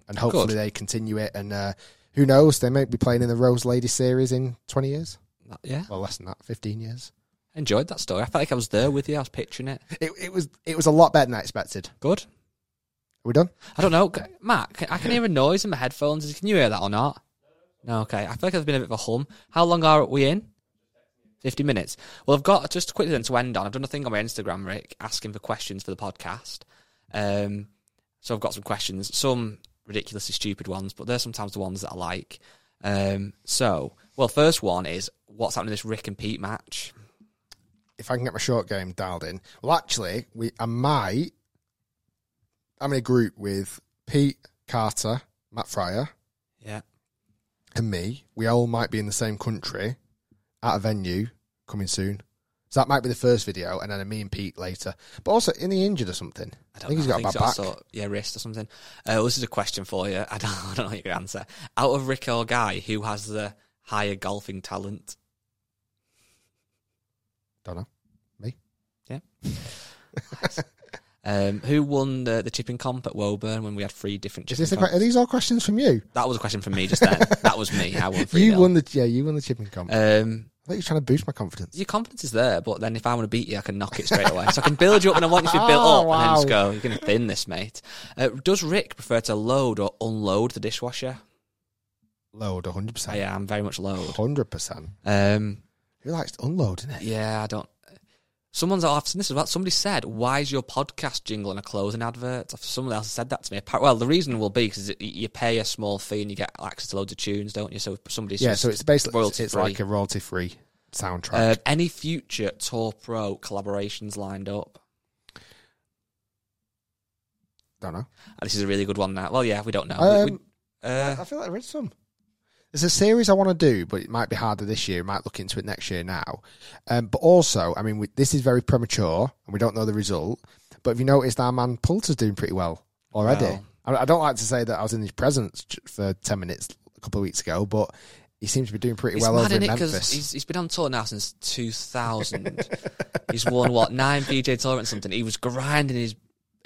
And 0.07 0.17
hopefully 0.17 0.47
Good. 0.47 0.57
they 0.57 0.71
continue 0.71 1.17
it. 1.17 1.31
And 1.35 1.53
uh, 1.53 1.73
who 2.13 2.25
knows, 2.25 2.59
they 2.59 2.69
might 2.69 2.89
be 2.89 2.97
playing 2.97 3.21
in 3.21 3.29
the 3.29 3.35
Rose 3.35 3.65
Lady 3.65 3.87
Series 3.87 4.31
in 4.31 4.55
20 4.67 4.89
years. 4.89 5.17
Yeah, 5.63 5.83
Well, 5.89 5.99
less 5.99 6.17
than 6.17 6.27
that, 6.27 6.37
15 6.43 6.79
years. 6.79 7.11
Enjoyed 7.59 7.87
that 7.89 7.99
story. 7.99 8.21
I 8.23 8.25
felt 8.25 8.41
like 8.41 8.51
I 8.51 8.55
was 8.55 8.69
there 8.69 8.89
with 8.89 9.07
you. 9.07 9.15
I 9.15 9.19
was 9.19 9.29
picturing 9.29 9.67
it. 9.67 9.81
It, 10.01 10.11
it 10.19 10.33
was 10.33 10.49
it 10.65 10.75
was 10.75 10.87
a 10.87 10.91
lot 10.91 11.13
better 11.13 11.25
than 11.27 11.35
I 11.35 11.39
expected. 11.41 11.89
Good. 11.99 12.21
Are 12.21 12.25
we 13.27 13.33
done? 13.33 13.49
I 13.77 13.81
don't 13.81 13.91
know, 13.91 14.11
Matt. 14.41 14.73
can- 14.73 14.87
I 14.89 14.97
can 14.97 15.11
hear 15.11 15.23
a 15.25 15.29
noise 15.29 15.63
in 15.65 15.69
my 15.71 15.77
headphones. 15.77 16.33
Can 16.39 16.47
you 16.47 16.55
hear 16.55 16.69
that 16.69 16.81
or 16.81 16.89
not? 16.89 17.21
No. 17.83 18.01
Okay. 18.01 18.23
I 18.25 18.27
feel 18.27 18.37
like 18.43 18.53
there's 18.53 18.65
been 18.65 18.75
a 18.75 18.79
bit 18.79 18.85
of 18.85 18.91
a 18.91 18.97
hum. 18.97 19.27
How 19.51 19.65
long 19.65 19.83
are 19.83 20.05
we 20.05 20.25
in? 20.25 20.47
Fifty 21.41 21.63
minutes. 21.63 21.95
Well, 22.25 22.35
I've 22.35 22.43
got 22.43 22.69
just 22.71 22.93
quickly 22.93 23.11
then 23.11 23.23
to 23.23 23.37
end 23.37 23.55
on. 23.55 23.65
I've 23.65 23.71
done 23.71 23.83
a 23.83 23.87
thing 23.87 24.05
on 24.05 24.11
my 24.11 24.21
Instagram, 24.21 24.65
Rick, 24.65 24.95
asking 24.99 25.33
for 25.33 25.39
questions 25.39 25.83
for 25.83 25.91
the 25.91 25.97
podcast. 25.97 26.59
Um, 27.13 27.67
so 28.19 28.33
I've 28.35 28.41
got 28.41 28.53
some 28.53 28.63
questions, 28.63 29.15
some 29.15 29.59
ridiculously 29.87 30.33
stupid 30.33 30.67
ones, 30.67 30.93
but 30.93 31.07
they're 31.07 31.17
sometimes 31.19 31.53
the 31.53 31.59
ones 31.59 31.81
that 31.81 31.91
I 31.93 31.95
like. 31.95 32.39
Um, 32.83 33.33
so, 33.45 33.95
well, 34.17 34.27
first 34.27 34.61
one 34.61 34.85
is 34.85 35.09
what's 35.27 35.55
happening 35.55 35.69
in 35.69 35.73
this 35.73 35.85
Rick 35.85 36.07
and 36.09 36.17
Pete 36.17 36.41
match? 36.41 36.93
If 37.99 38.09
I 38.09 38.15
can 38.15 38.23
get 38.23 38.33
my 38.33 38.39
short 38.39 38.67
game 38.67 38.93
dialed 38.93 39.23
in. 39.23 39.41
Well, 39.61 39.77
actually, 39.77 40.25
we 40.33 40.51
I 40.59 40.65
might. 40.65 41.31
I'm 42.81 42.91
in 42.93 42.97
a 42.99 43.01
group 43.01 43.37
with 43.37 43.79
Pete 44.07 44.37
Carter, 44.67 45.21
Matt 45.51 45.67
Fryer, 45.67 46.09
Yeah. 46.65 46.81
and 47.75 47.91
me. 47.91 48.25
We 48.35 48.47
all 48.47 48.67
might 48.67 48.89
be 48.89 48.99
in 48.99 49.05
the 49.05 49.11
same 49.11 49.37
country 49.37 49.97
at 50.63 50.75
a 50.75 50.79
venue 50.79 51.27
coming 51.67 51.87
soon. 51.87 52.21
So 52.69 52.79
that 52.79 52.87
might 52.87 53.01
be 53.03 53.09
the 53.09 53.15
first 53.15 53.45
video, 53.45 53.79
and 53.79 53.91
then 53.91 53.99
a 53.99 54.05
me 54.05 54.21
and 54.21 54.31
Pete 54.31 54.57
later. 54.57 54.93
But 55.23 55.31
also, 55.31 55.51
in 55.53 55.71
the 55.71 55.85
injured 55.85 56.07
or 56.07 56.13
something. 56.13 56.51
I, 56.75 56.79
don't 56.79 56.89
think 56.89 56.99
he's 56.99 57.07
got 57.07 57.19
a 57.19 57.23
bad 57.23 57.33
back. 57.33 57.41
also- 57.41 57.81
yeah, 57.91 58.05
wrist 58.05 58.35
or 58.35 58.39
something. 58.39 58.67
Uh, 59.05 59.13
well, 59.17 59.23
this 59.25 59.37
is 59.37 59.43
a 59.43 59.47
question 59.47 59.83
for 59.85 60.07
you. 60.07 60.23
I 60.31 60.37
don't, 60.37 60.51
I 60.51 60.73
don't 60.75 60.91
know 60.91 61.01
your 61.03 61.15
answer. 61.15 61.45
Out 61.75 61.91
of 61.91 62.07
Rick 62.07 62.27
or 62.29 62.45
Guy, 62.45 62.79
who 62.79 63.01
has 63.01 63.25
the 63.25 63.55
higher 63.81 64.15
golfing 64.15 64.61
talent? 64.61 65.17
Don't 67.69 67.77
know. 67.77 67.87
Me. 68.39 68.55
Yeah. 69.09 69.19
um, 71.25 71.59
who 71.59 71.83
won 71.83 72.23
the, 72.23 72.41
the 72.41 72.49
chipping 72.49 72.77
comp 72.77 73.05
at 73.05 73.15
Woburn 73.15 73.63
when 73.63 73.75
we 73.75 73.83
had 73.83 73.91
three 73.91 74.17
different 74.17 74.51
Is 74.51 74.57
this 74.57 74.73
comps? 74.73 74.91
are 74.93 74.99
these 74.99 75.15
all 75.15 75.27
questions 75.27 75.63
from 75.65 75.77
you? 75.77 76.01
That 76.13 76.27
was 76.27 76.37
a 76.37 76.39
question 76.39 76.61
from 76.61 76.73
me 76.73 76.87
just 76.87 77.01
then. 77.01 77.19
that 77.43 77.57
was 77.57 77.71
me. 77.77 77.95
I 77.97 78.07
won 78.07 78.25
three 78.25 78.45
You 78.45 78.57
won 78.59 78.73
the 78.73 78.87
yeah. 78.91 79.03
You 79.03 79.25
won 79.25 79.35
the 79.35 79.41
chipping 79.41 79.67
comp. 79.67 79.93
Um, 79.93 80.49
I 80.65 80.67
thought 80.67 80.73
you 80.73 80.77
were 80.79 80.81
trying 80.83 80.97
to 80.99 81.05
boost 81.05 81.27
my 81.27 81.33
confidence. 81.33 81.75
your 81.77 81.85
confidence 81.85 82.23
is 82.23 82.31
there, 82.31 82.61
but 82.61 82.79
then 82.79 82.95
if 82.95 83.05
I 83.05 83.13
want 83.15 83.25
to 83.25 83.29
beat 83.29 83.47
you, 83.47 83.57
I 83.57 83.61
can 83.61 83.77
knock 83.77 83.99
it 83.99 84.05
straight 84.07 84.29
away. 84.29 84.45
so 84.51 84.61
I 84.61 84.65
can 84.65 84.75
build 84.75 85.03
you 85.03 85.11
up, 85.11 85.15
and 85.17 85.25
I 85.25 85.27
want 85.27 85.45
you 85.45 85.51
to 85.51 85.59
be 85.59 85.65
built 85.67 85.81
Oh, 85.83 86.09
up, 86.11 86.19
and 86.19 86.27
then 86.29 86.35
just 86.35 86.47
go. 86.47 86.71
You're 86.71 86.81
going 86.81 86.97
to 86.97 87.05
thin 87.05 87.27
this, 87.27 87.47
mate. 87.47 87.81
Uh, 88.17 88.29
does 88.43 88.63
Rick 88.63 88.95
prefer 88.95 89.19
to 89.21 89.35
load 89.35 89.79
or 89.79 89.93
unload 90.01 90.51
the 90.51 90.59
dishwasher? 90.59 91.17
Load, 92.33 92.67
hundred 92.67 92.93
percent. 92.93 93.17
yeah, 93.17 93.35
I'm 93.35 93.47
very 93.47 93.63
much 93.63 93.79
load. 93.79 94.15
hundred 94.15 94.45
percent. 94.45 94.89
Um, 95.05 95.63
Who 96.01 96.11
likes 96.11 96.31
unloading 96.41 96.89
it? 96.91 97.01
Yeah, 97.01 97.43
I 97.43 97.47
don't. 97.47 97.67
Someone's 98.51 98.83
I've 98.83 99.07
seen 99.07 99.19
this 99.19 99.29
as 99.29 99.35
well. 99.35 99.45
Somebody 99.45 99.69
said, 99.71 100.05
"Why 100.05 100.39
is 100.39 100.51
your 100.51 100.63
podcast 100.63 101.23
jingle 101.23 101.51
in 101.51 101.57
a 101.59 101.61
closing 101.61 102.01
advert?" 102.01 102.49
Someone 102.59 102.95
else 102.95 103.11
said 103.11 103.29
that 103.29 103.43
to 103.43 103.53
me. 103.53 103.61
Well, 103.79 103.95
the 103.95 104.07
reason 104.07 104.39
will 104.39 104.49
be 104.49 104.65
because 104.65 104.91
you 104.99 105.29
pay 105.29 105.59
a 105.59 105.65
small 105.65 105.99
fee 105.99 106.21
and 106.23 106.31
you 106.31 106.35
get 106.35 106.51
access 106.59 106.89
to 106.89 106.95
loads 106.95 107.11
of 107.11 107.17
tunes, 107.19 107.53
don't 107.53 107.71
you? 107.71 107.77
So 107.79 107.97
somebody's 108.07 108.41
Yeah, 108.41 108.55
so 108.55 108.69
it's 108.69 108.81
basically 108.81 109.19
royalty 109.19 109.43
it's 109.43 109.53
free. 109.53 109.61
like 109.63 109.79
a 109.79 109.85
royalty 109.85 110.19
free 110.19 110.55
soundtrack. 110.91 111.33
Uh, 111.33 111.55
any 111.65 111.87
future 111.87 112.49
Tour 112.57 112.91
Pro 112.91 113.37
collaborations 113.37 114.17
lined 114.17 114.49
up? 114.49 114.81
Don't 117.81 117.93
know. 117.93 118.05
And 118.25 118.41
this 118.49 118.55
is 118.55 118.61
a 118.63 118.67
really 118.67 118.85
good 118.85 118.97
one. 118.97 119.13
Now, 119.13 119.31
well, 119.31 119.43
yeah, 119.45 119.61
we 119.61 119.71
don't 119.71 119.87
know. 119.87 119.99
We- 120.25 120.31
we- 120.31 120.37
Um, 120.37 120.41
uh, 120.81 121.15
I 121.19 121.23
feel 121.23 121.37
like 121.39 121.49
there 121.49 121.57
is 121.57 121.65
some. 121.67 121.91
There's 122.71 122.83
a 122.83 122.89
series 122.89 123.29
I 123.29 123.33
want 123.33 123.49
to 123.49 123.71
do, 123.71 123.85
but 123.85 124.01
it 124.01 124.09
might 124.09 124.29
be 124.29 124.35
harder 124.35 124.63
this 124.63 124.87
year. 124.87 125.03
Might 125.03 125.25
look 125.25 125.39
into 125.39 125.57
it 125.57 125.65
next 125.65 125.89
year 125.89 126.03
now. 126.03 126.41
Um, 126.87 127.07
but 127.07 127.17
also, 127.19 127.73
I 127.75 127.81
mean, 127.81 127.97
we, 127.97 128.07
this 128.15 128.33
is 128.33 128.41
very 128.41 128.61
premature, 128.61 129.31
and 129.45 129.53
we 129.53 129.59
don't 129.59 129.75
know 129.75 129.85
the 129.85 129.93
result. 129.93 130.39
But 130.83 130.91
have 130.91 130.99
you 130.99 131.05
noticed 131.05 131.39
our 131.39 131.51
man 131.51 131.77
Poulter's 131.77 132.15
doing 132.15 132.35
pretty 132.35 132.53
well 132.53 132.85
already? 133.13 133.45
Well. 133.45 133.65
I, 133.85 133.95
I 133.95 134.05
don't 134.05 134.19
like 134.19 134.35
to 134.35 134.43
say 134.43 134.63
that 134.63 134.79
I 134.79 134.83
was 134.83 134.93
in 134.93 135.01
his 135.01 135.11
presence 135.11 135.65
for 135.85 136.13
ten 136.13 136.39
minutes 136.39 136.69
a 136.95 137.01
couple 137.01 137.21
of 137.21 137.23
weeks 137.23 137.41
ago, 137.41 137.65
but 137.65 137.93
he 138.39 138.47
seems 138.47 138.67
to 138.67 138.73
be 138.73 138.79
doing 138.79 138.95
pretty 138.95 139.17
It's 139.17 139.27
well 139.27 139.39
over 139.39 139.53
in 139.53 139.65
Memphis. 139.65 140.11
He's, 140.11 140.31
he's 140.31 140.45
been 140.45 140.57
on 140.57 140.69
tour 140.69 140.89
now 140.89 141.03
since 141.03 141.33
2000. 141.41 142.67
he's 143.31 143.45
won, 143.45 143.71
what, 143.73 143.91
nine 143.91 144.21
PGA 144.21 144.59
Tour 144.59 144.79
and 144.79 144.87
something. 144.87 145.11
He 145.11 145.23
was 145.23 145.35
grinding 145.35 145.97
his 145.97 146.15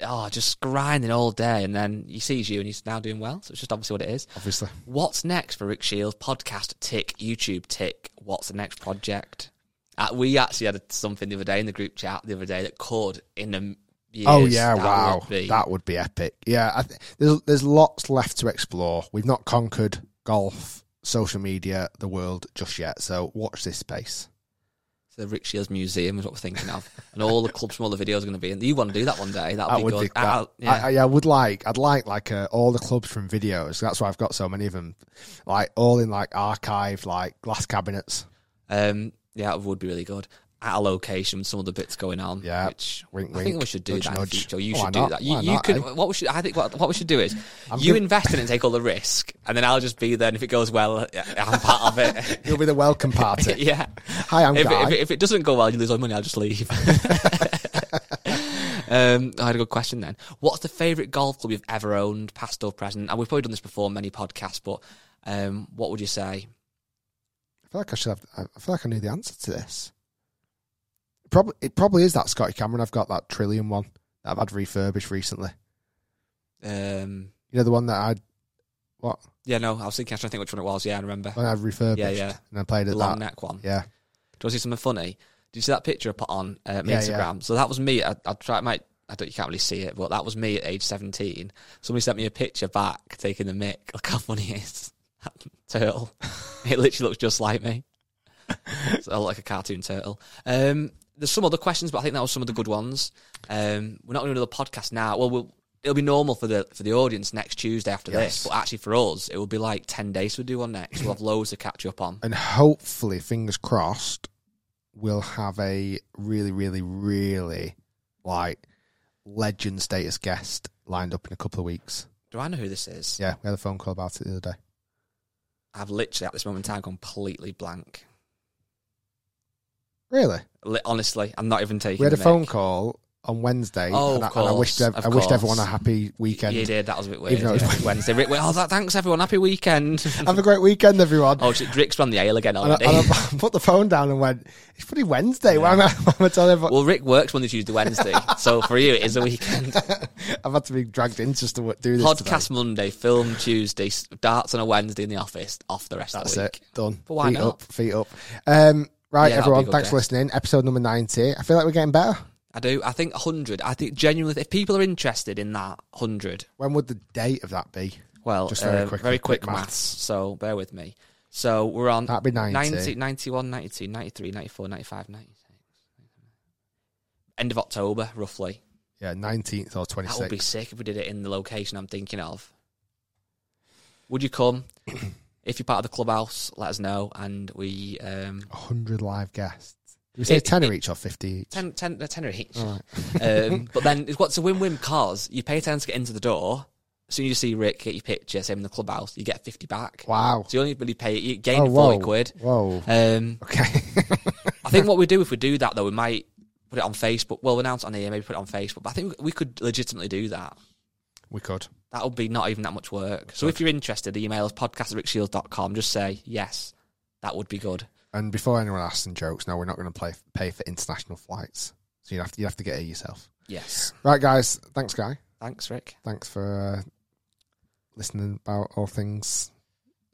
oh, 0.00 0.28
just 0.28 0.60
grinding 0.60 1.10
all 1.10 1.30
day, 1.32 1.64
and 1.64 1.74
then 1.74 2.04
he 2.08 2.18
sees 2.18 2.48
you, 2.50 2.60
and 2.60 2.66
he's 2.66 2.84
now 2.86 3.00
doing 3.00 3.18
well. 3.20 3.40
So 3.42 3.52
it's 3.52 3.60
just 3.60 3.72
obviously 3.72 3.94
what 3.94 4.02
it 4.02 4.10
is. 4.10 4.26
Obviously. 4.36 4.68
What's 4.84 5.24
next 5.24 5.56
for 5.56 5.66
Rick 5.66 5.82
Shiels? 5.82 6.14
Podcast 6.14 6.74
tick, 6.80 7.14
YouTube 7.18 7.66
tick. 7.66 8.10
What's 8.16 8.48
the 8.48 8.54
next 8.54 8.80
project? 8.80 9.50
Uh, 9.96 10.08
we 10.12 10.36
actually 10.38 10.66
had 10.66 10.80
something 10.92 11.28
the 11.28 11.36
other 11.36 11.44
day 11.44 11.60
in 11.60 11.66
the 11.66 11.72
group 11.72 11.94
chat 11.94 12.20
the 12.24 12.34
other 12.34 12.46
day 12.46 12.62
that 12.62 12.78
could 12.78 13.20
in 13.36 13.54
a 13.54 13.60
years, 14.12 14.26
Oh 14.28 14.44
yeah! 14.46 14.74
that 14.74 14.84
wow, 14.84 15.18
would 15.20 15.28
be- 15.28 15.48
that 15.48 15.70
would 15.70 15.84
be 15.84 15.96
epic. 15.98 16.34
Yeah, 16.46 16.72
I 16.74 16.82
th- 16.82 17.00
there's 17.18 17.40
there's 17.42 17.62
lots 17.62 18.10
left 18.10 18.38
to 18.38 18.48
explore. 18.48 19.04
We've 19.12 19.24
not 19.24 19.44
conquered 19.44 19.98
golf, 20.24 20.84
social 21.02 21.40
media, 21.40 21.88
the 21.98 22.08
world 22.08 22.46
just 22.54 22.78
yet. 22.78 23.00
So 23.00 23.30
watch 23.34 23.64
this 23.64 23.78
space. 23.78 24.28
The 25.16 25.26
Rick 25.28 25.44
Shiels 25.44 25.70
Museum 25.70 26.18
is 26.18 26.24
what 26.24 26.32
we're 26.34 26.38
thinking 26.40 26.68
of, 26.70 26.88
and 27.12 27.22
all 27.22 27.42
the 27.42 27.48
clubs 27.52 27.76
from 27.76 27.84
all 27.84 27.90
the 27.90 28.04
videos 28.04 28.18
are 28.18 28.26
going 28.26 28.32
to 28.32 28.38
be 28.38 28.50
in. 28.50 28.60
You 28.60 28.74
want 28.74 28.92
to 28.92 28.98
do 28.98 29.04
that 29.04 29.18
one 29.18 29.30
day? 29.32 29.54
That'd 29.54 29.58
That 29.58 29.76
be 29.76 29.82
would 29.84 29.92
good. 29.94 30.10
That, 30.14 30.24
I'll- 30.24 30.50
yeah. 30.58 30.72
I, 30.72 30.90
I, 30.90 31.02
I 31.02 31.04
would 31.04 31.24
like. 31.24 31.66
I'd 31.66 31.78
like 31.78 32.06
like 32.06 32.32
uh, 32.32 32.48
all 32.50 32.72
the 32.72 32.78
clubs 32.80 33.08
from 33.08 33.28
videos. 33.28 33.80
That's 33.80 34.00
why 34.00 34.08
I've 34.08 34.18
got 34.18 34.34
so 34.34 34.48
many 34.48 34.66
of 34.66 34.72
them. 34.72 34.96
Like 35.46 35.70
all 35.76 36.00
in 36.00 36.10
like 36.10 36.34
archive, 36.34 37.06
like 37.06 37.40
glass 37.42 37.64
cabinets. 37.66 38.26
Um, 38.68 39.12
yeah, 39.34 39.54
it 39.54 39.60
would 39.60 39.78
be 39.78 39.86
really 39.88 40.04
good. 40.04 40.26
At 40.64 40.76
a 40.76 40.80
location 40.80 41.40
with 41.40 41.46
some 41.46 41.60
of 41.60 41.66
the 41.66 41.74
bits 41.74 41.94
going 41.94 42.20
on. 42.20 42.40
Yeah. 42.42 42.68
Which 42.68 43.04
Wink, 43.12 43.36
I 43.36 43.44
think 43.44 43.60
we 43.60 43.66
should 43.66 43.84
do 43.84 43.92
Nudge, 43.94 44.04
that 44.06 44.14
in 44.14 44.20
the 44.22 44.26
future. 44.28 44.58
You 44.58 44.72
Why 44.72 44.80
should 44.84 44.92
do 44.94 45.08
that. 45.10 45.20
You, 45.22 45.34
Why 45.34 45.40
you 45.42 45.52
not, 45.52 45.64
could. 45.64 45.76
eh? 45.76 45.80
What 45.80 46.08
we 46.08 46.14
should. 46.14 46.28
I 46.28 46.40
think 46.40 46.56
what, 46.56 46.74
what 46.80 46.88
we 46.88 46.94
should 46.94 47.06
do 47.06 47.20
is 47.20 47.36
I'm 47.70 47.78
you 47.80 47.92
giv- 47.92 47.96
invest 47.96 48.28
in 48.32 48.36
it 48.36 48.40
and 48.40 48.48
take 48.48 48.64
all 48.64 48.70
the 48.70 48.80
risk, 48.80 49.34
and 49.46 49.54
then 49.54 49.62
I'll 49.62 49.78
just 49.80 49.98
be 49.98 50.14
there. 50.16 50.28
And 50.28 50.36
if 50.36 50.42
it 50.42 50.46
goes 50.46 50.70
well, 50.70 51.06
I'm 51.36 51.60
part 51.60 51.82
of 51.92 51.98
it. 51.98 52.40
You'll 52.46 52.56
be 52.56 52.64
the 52.64 52.72
welcome 52.74 53.12
party. 53.12 53.52
yeah. 53.58 53.86
Hi, 54.08 54.44
I'm 54.44 54.56
if, 54.56 54.64
it, 54.64 54.70
Guy. 54.70 54.82
if, 54.84 54.90
it, 54.92 54.98
if 55.00 55.10
it 55.10 55.20
doesn't 55.20 55.42
go 55.42 55.54
well, 55.58 55.68
you 55.68 55.76
lose 55.78 55.90
all 55.90 55.96
your 55.98 56.00
money. 56.00 56.14
I'll 56.14 56.22
just 56.22 56.38
leave. 56.38 56.66
um, 58.88 59.32
I 59.38 59.46
had 59.46 59.54
a 59.54 59.58
good 59.58 59.68
question 59.68 60.00
then. 60.00 60.16
What's 60.40 60.60
the 60.60 60.68
favourite 60.68 61.10
golf 61.10 61.38
club 61.40 61.50
you've 61.52 61.62
ever 61.68 61.94
owned, 61.94 62.32
past 62.34 62.64
or 62.64 62.72
present? 62.72 63.10
And 63.10 63.18
we've 63.18 63.28
probably 63.28 63.42
done 63.42 63.50
this 63.50 63.60
before, 63.60 63.86
on 63.86 63.92
many 63.92 64.10
podcasts, 64.10 64.62
but 64.62 64.80
um, 65.26 65.68
what 65.74 65.90
would 65.90 66.00
you 66.00 66.06
say? 66.06 66.46
I 67.64 67.68
feel 67.70 67.80
like 67.80 67.92
I 67.92 67.96
should 67.96 68.10
have. 68.10 68.24
I 68.36 68.60
feel 68.60 68.74
like 68.74 68.86
I 68.86 68.88
knew 68.88 69.00
the 69.00 69.10
answer 69.10 69.34
to 69.34 69.50
this. 69.50 69.92
Probably, 71.34 71.54
it 71.60 71.74
probably 71.74 72.04
is 72.04 72.12
that 72.12 72.28
Scotty 72.28 72.52
Cameron. 72.52 72.80
I've 72.80 72.90
got 72.92 73.08
that 73.08 73.28
Trillium 73.28 73.68
one 73.68 73.84
that 74.22 74.30
I've 74.30 74.38
had 74.38 74.52
refurbished 74.52 75.10
recently. 75.10 75.50
Um, 76.62 77.30
You 77.50 77.58
know 77.58 77.62
the 77.64 77.70
one 77.70 77.86
that 77.86 77.96
I, 77.96 78.14
what 78.98 79.18
yeah, 79.44 79.58
no, 79.58 79.76
I 79.78 79.84
was 79.86 79.96
thinking, 79.96 80.12
I 80.12 80.14
was 80.14 80.20
trying 80.20 80.28
to 80.28 80.32
think 80.32 80.40
which 80.40 80.52
one 80.52 80.60
it 80.60 80.64
was. 80.64 80.86
Yeah, 80.86 80.96
I 80.96 81.00
remember. 81.00 81.30
when 81.32 81.44
I 81.44 81.50
had 81.50 81.58
refurbished. 81.58 81.98
Yeah, 81.98 82.10
yeah. 82.10 82.36
And 82.50 82.60
I 82.60 82.62
played 82.62 82.86
The 82.86 82.96
long 82.96 83.18
that. 83.18 83.24
neck 83.24 83.42
one. 83.42 83.60
Yeah, 83.62 83.80
Do 83.80 83.86
you 83.86 83.88
want 83.88 84.40
to 84.40 84.50
see 84.50 84.58
something 84.58 84.76
funny? 84.78 85.18
Did 85.52 85.56
you 85.58 85.62
see 85.62 85.72
that 85.72 85.84
picture 85.84 86.08
I 86.08 86.12
put 86.12 86.30
on 86.30 86.58
uh, 86.64 86.82
my 86.84 86.92
Yeah, 86.92 87.00
Instagram? 87.00 87.42
So 87.42 87.54
that 87.54 87.68
was 87.68 87.78
me. 87.78 88.02
I. 88.02 88.14
I 88.24 88.60
might. 88.60 88.82
I 89.08 89.14
don't. 89.16 89.28
You 89.28 89.34
can't 89.34 89.48
really 89.48 89.58
see 89.58 89.80
it, 89.82 89.94
but 89.96 90.10
that 90.10 90.24
was 90.24 90.36
me 90.36 90.56
at 90.58 90.64
age 90.66 90.82
seventeen. 90.82 91.52
Somebody 91.80 92.00
sent 92.00 92.16
me 92.16 92.26
a 92.26 92.30
picture 92.30 92.68
back 92.68 93.16
taking 93.18 93.46
the 93.46 93.54
mic. 93.54 93.90
Look 93.92 94.06
how 94.06 94.18
funny 94.18 94.50
it 94.52 94.62
is. 94.62 94.92
Turtle. 95.68 96.10
it 96.64 96.78
literally 96.78 97.08
looks 97.08 97.18
just 97.18 97.40
like 97.40 97.60
me. 97.62 97.84
so 99.00 99.12
I 99.12 99.16
look 99.16 99.26
like 99.26 99.38
a 99.38 99.42
cartoon 99.42 99.80
turtle. 99.82 100.20
Um, 100.46 100.92
there's 101.16 101.30
some 101.30 101.44
other 101.44 101.56
questions, 101.56 101.90
but 101.90 101.98
I 101.98 102.02
think 102.02 102.14
that 102.14 102.20
was 102.20 102.32
some 102.32 102.42
of 102.42 102.46
the 102.46 102.52
good 102.52 102.68
ones. 102.68 103.12
Um, 103.48 103.98
we're 104.04 104.14
not 104.14 104.20
going 104.20 104.34
to 104.34 104.34
do 104.34 104.42
another 104.42 104.46
podcast 104.46 104.92
now. 104.92 105.16
Well, 105.18 105.30
we'll 105.30 105.54
it'll 105.82 105.94
be 105.94 106.02
normal 106.02 106.34
for 106.34 106.46
the 106.46 106.66
for 106.74 106.82
the 106.82 106.94
audience 106.94 107.32
next 107.34 107.56
Tuesday 107.56 107.90
after 107.92 108.10
Yes. 108.10 108.42
this, 108.42 108.46
but 108.48 108.56
actually 108.56 108.78
for 108.78 108.94
us, 108.94 109.28
it 109.28 109.36
will 109.36 109.46
be 109.46 109.58
like 109.58 109.84
ten 109.86 110.12
days 110.12 110.34
to 110.36 110.44
do 110.44 110.58
one 110.58 110.72
next. 110.72 111.02
We'll 111.02 111.12
have 111.14 111.20
loads 111.22 111.50
to 111.50 111.56
catch 111.56 111.84
up 111.86 112.00
on. 112.00 112.18
and 112.22 112.34
hopefully, 112.34 113.20
fingers 113.20 113.56
crossed, 113.56 114.28
we'll 114.94 115.20
have 115.20 115.58
a 115.58 115.98
really, 116.16 116.52
really, 116.52 116.82
really 116.82 117.76
like 118.24 118.66
legend 119.26 119.82
status 119.82 120.18
guest 120.18 120.68
lined 120.86 121.14
up 121.14 121.26
in 121.26 121.32
a 121.32 121.36
couple 121.36 121.60
of 121.60 121.64
weeks. 121.64 122.06
Do 122.30 122.38
I 122.40 122.48
know 122.48 122.56
who 122.56 122.68
this 122.68 122.88
is? 122.88 123.18
Yeah, 123.20 123.34
we 123.42 123.46
had 123.48 123.54
a 123.54 123.58
phone 123.58 123.78
call 123.78 123.92
about 123.92 124.16
it 124.20 124.24
the 124.24 124.30
other 124.30 124.40
day. 124.40 124.58
I've 125.74 125.90
literally 125.90 126.26
at 126.26 126.32
this 126.32 126.44
moment 126.46 126.66
in 126.66 126.72
time 126.74 126.82
completely 126.82 127.52
blank. 127.52 128.04
Really, 130.10 130.38
honestly, 130.84 131.32
I'm 131.38 131.48
not 131.48 131.62
even 131.62 131.78
taking. 131.78 132.00
we 132.00 132.04
had 132.04 132.12
a 132.12 132.16
phone 132.22 132.40
mic. 132.40 132.48
call 132.50 133.00
on 133.26 133.40
Wednesday, 133.40 133.90
Oh, 133.90 134.16
and, 134.16 134.24
I, 134.24 134.26
of 134.28 134.36
and 134.36 134.48
I 134.48 134.52
wished 134.52 134.78
ev- 134.82 134.96
I 135.02 135.08
wished 135.08 135.32
everyone 135.32 135.58
a 135.58 135.64
happy 135.64 136.12
weekend. 136.18 136.54
You 136.56 136.66
did. 136.66 136.84
That 136.84 136.98
was 136.98 137.06
a 137.06 137.10
bit 137.10 137.22
weird. 137.22 137.32
Even 137.38 137.46
though 137.46 137.54
yeah. 137.54 137.72
Wednesday. 137.82 138.12
Rick, 138.12 138.28
oh, 138.32 138.52
that, 138.52 138.68
thanks 138.68 138.94
everyone. 138.94 139.18
Happy 139.20 139.38
weekend. 139.38 140.00
Have 140.26 140.38
a 140.38 140.42
great 140.42 140.60
weekend, 140.60 141.00
everyone. 141.00 141.38
oh, 141.40 141.54
shit, 141.54 141.74
Rick's 141.74 141.98
on 142.00 142.10
the 142.10 142.18
ale 142.18 142.36
again 142.36 142.54
And 142.54 142.66
I, 142.70 142.76
already. 142.76 142.84
and 142.84 143.10
I 143.10 143.28
put 143.38 143.52
the 143.54 143.60
phone 143.60 143.88
down 143.88 144.10
and 144.10 144.20
went, 144.20 144.46
"It's 144.76 144.84
pretty 144.84 145.04
Wednesday. 145.04 145.56
Why 145.56 145.72
am 145.72 145.80
I, 145.80 145.88
why 145.88 146.12
am 146.20 146.26
I 146.26 146.28
telling 146.28 146.50
everyone?" 146.52 146.72
well, 146.74 146.84
Rick 146.84 147.00
works 147.00 147.32
Monday, 147.32 147.48
Tuesday, 147.48 147.72
Wednesday. 147.72 148.12
so 148.36 148.60
for 148.60 148.76
you, 148.76 148.92
it 148.92 149.02
is 149.02 149.16
a 149.16 149.22
weekend. 149.22 149.74
I've 150.44 150.52
had 150.52 150.66
to 150.66 150.74
be 150.74 150.84
dragged 150.84 151.18
in 151.18 151.32
just 151.32 151.56
to 151.56 151.74
do 151.80 151.96
this. 151.96 152.04
Podcast 152.06 152.48
today. 152.48 152.54
Monday, 152.56 152.90
film 152.90 153.36
Tuesday, 153.36 153.90
darts 154.20 154.52
on 154.52 154.60
a 154.60 154.66
Wednesday 154.66 155.04
in 155.04 155.08
the 155.08 155.16
office. 155.16 155.58
Off 155.70 155.88
the 155.88 155.96
rest 155.96 156.12
That's 156.12 156.32
of 156.32 156.36
the 156.36 156.44
it. 156.44 156.60
week. 156.60 156.74
Done. 156.74 157.00
But 157.06 157.14
why 157.14 157.28
feet 157.30 157.38
not? 157.38 157.46
up. 157.48 157.62
Feet 157.62 157.94
up. 157.94 158.08
Um, 158.46 158.88
right, 159.14 159.28
Yeah, 159.30 159.36
that'll 159.36 159.52
be 159.52 159.56
a 159.56 159.58
everyone. 159.60 159.72
Thanks 159.72 159.90
for 159.90 159.96
listening. 159.96 160.30
Episode 160.32 160.64
number 160.64 160.80
ninety. 160.80 161.34
I 161.36 161.42
feel 161.42 161.56
like 161.56 161.64
we're 161.66 161.72
getting 161.72 161.92
better. 161.92 162.18
I 162.56 162.60
do. 162.60 162.80
I 162.84 162.92
think 162.92 163.12
100. 163.14 163.60
I 163.62 163.74
think 163.74 163.94
genuinely, 163.94 164.40
if 164.40 164.48
people 164.48 164.76
are 164.76 164.82
interested 164.82 165.40
in 165.40 165.52
that 165.54 165.80
100, 165.98 166.44
When 166.56 166.72
would 166.74 166.86
the 166.86 166.94
date 167.12 167.42
of 167.42 167.50
that 167.50 167.72
be? 167.72 167.94
Well, 168.22 168.46
Just 168.48 168.62
very 168.62 168.82
uh, 168.82 168.86
quick- 168.88 169.00
very 169.00 169.18
quick, 169.18 169.40
quick 169.40 169.50
maths. 169.50 169.62
maths. 169.66 170.02
So 170.02 170.36
bear 170.36 170.54
with 170.54 170.72
me. 170.72 170.94
So 171.30 171.66
we're 171.66 171.88
on 171.88 172.06
That'd 172.06 172.22
be 172.22 172.30
90. 172.30 172.52
90, 172.52 172.94
91, 172.94 173.50
92, 173.50 173.88
93, 173.88 174.30
94, 174.30 174.68
95, 174.68 175.08
96. 175.08 175.40
End 177.36 177.50
of 177.50 177.58
October, 177.58 178.10
roughly. 178.14 178.60
Yeah, 179.00 179.14
nineteenth 179.14 179.74
or 179.76 179.84
twenty 179.84 180.06
That 180.08 180.18
would 180.20 180.30
be 180.30 180.38
sick 180.38 180.70
if 180.72 180.78
we 180.78 180.84
did 180.84 180.96
it 180.96 181.08
in 181.08 181.24
the 181.24 181.28
location 181.28 181.76
I'm 181.76 181.88
thinking 181.88 182.20
of. 182.20 182.52
Would 184.08 184.22
you 184.22 184.30
come? 184.30 184.64
if 185.44 185.58
you're 185.58 185.64
part 185.64 185.78
of 185.84 185.90
the 185.90 185.94
clubhouse, 185.94 186.50
let 186.56 186.70
us 186.70 186.78
know. 186.78 187.10
And 187.14 187.50
we. 187.54 187.98
Um, 188.00 188.42
hundred 188.50 189.02
live 189.02 189.32
guests. 189.32 189.76
Did 190.14 190.18
we 190.20 190.24
say 190.24 190.36
It- 190.36 190.44
ten 190.44 190.62
it- 190.62 190.72
each 190.72 190.88
or 190.88 190.94
fifty 190.94 191.28
each? 191.42 191.50
10, 191.50 191.72
10, 191.72 191.98
a 192.00 192.08
tenner 192.08 192.30
each. 192.30 192.56
Right. 192.56 192.80
um, 193.20 193.68
but 193.74 193.82
then 193.82 194.04
it's 194.08 194.18
what's 194.18 194.38
a 194.38 194.42
win-win 194.42 194.76
because 194.76 195.28
you 195.30 195.42
pay 195.42 195.60
ten 195.60 195.78
to 195.78 195.86
get 195.86 195.96
into 195.96 196.12
the 196.12 196.20
door. 196.20 196.66
As 197.08 197.16
soon 197.16 197.26
as 197.26 197.28
you 197.28 197.34
see 197.34 197.54
Rick 197.54 197.80
get 197.80 197.94
your 197.94 198.02
picture, 198.02 198.42
same 198.42 198.58
in 198.58 198.62
the 198.62 198.68
clubhouse, 198.70 199.16
you 199.16 199.24
get 199.24 199.44
fifty 199.44 199.66
back. 199.66 200.04
Wow. 200.08 200.44
So 200.48 200.56
you 200.56 200.60
only 200.62 200.74
really 200.74 200.94
pay 200.94 201.18
you 201.18 201.36
gain 201.36 201.60
Oh, 201.62 201.70
forty 201.70 201.98
whoa. 201.98 202.04
quid. 202.04 202.32
Whoa. 202.40 202.82
Um, 202.86 203.38
Okay. 203.42 203.62
I 204.64 204.70
think 204.70 204.86
what 204.86 204.96
we 204.96 205.06
do 205.06 205.20
if 205.20 205.30
we 205.30 205.36
do 205.36 205.58
that 205.58 205.74
though, 205.76 205.84
we 205.84 205.90
might 205.90 206.26
put 206.70 206.78
it 206.78 206.84
on 206.84 206.94
Facebook. 206.94 207.38
Well, 207.42 207.54
we'll 207.56 207.60
announce 207.60 207.82
it 207.84 207.88
on 207.88 207.94
here, 207.94 208.10
maybe 208.10 208.24
put 208.24 208.34
it 208.36 208.38
on 208.38 208.46
Facebook. 208.46 208.82
But 208.84 208.90
I 208.90 208.92
think 208.94 209.14
we 209.20 209.32
could 209.32 209.60
legitimately 209.60 210.08
do 210.08 210.28
that. 210.30 210.56
we 211.30 211.40
could. 211.40 211.66
That 211.94 212.02
would 212.02 212.16
be 212.16 212.28
not 212.28 212.50
even 212.50 212.64
that 212.64 212.72
much 212.72 212.90
work. 212.90 213.30
So 213.34 213.46
if 213.46 213.60
you're 213.60 213.68
interested, 213.68 214.16
email 214.16 214.46
us 214.46 214.52
podcast 214.52 214.96
at 214.96 215.04
rickshiels.com. 215.04 215.76
Just 215.76 215.90
say 215.90 216.20
yes. 216.24 216.74
That 217.22 217.36
would 217.36 217.48
be 217.48 217.58
good. 217.58 217.86
And 218.12 218.32
before 218.32 218.60
anyone 218.60 218.80
asks 218.80 219.04
some 219.04 219.14
jokes, 219.14 219.46
no, 219.46 219.56
we're 219.56 219.64
not 219.64 219.76
going 219.76 219.86
to 219.86 219.96
play 219.96 220.12
pay 220.34 220.50
for 220.50 220.64
international 220.66 221.16
flights. 221.16 221.72
So 222.02 222.16
you 222.16 222.20
have 222.20 222.32
to 222.32 222.40
you 222.40 222.46
have 222.46 222.56
to 222.56 222.64
get 222.64 222.80
it 222.80 222.82
yourself. 222.82 223.28
Yes. 223.46 223.92
Right, 224.02 224.20
guys. 224.20 224.56
Thanks, 224.74 224.92
guy. 224.92 225.18
Thanks, 225.40 225.70
Rick. 225.70 225.94
Thanks 226.04 226.28
for 226.28 226.78
uh, 226.78 226.90
listening 227.94 228.40
about 228.44 228.72
all 228.74 228.88
things 228.88 229.52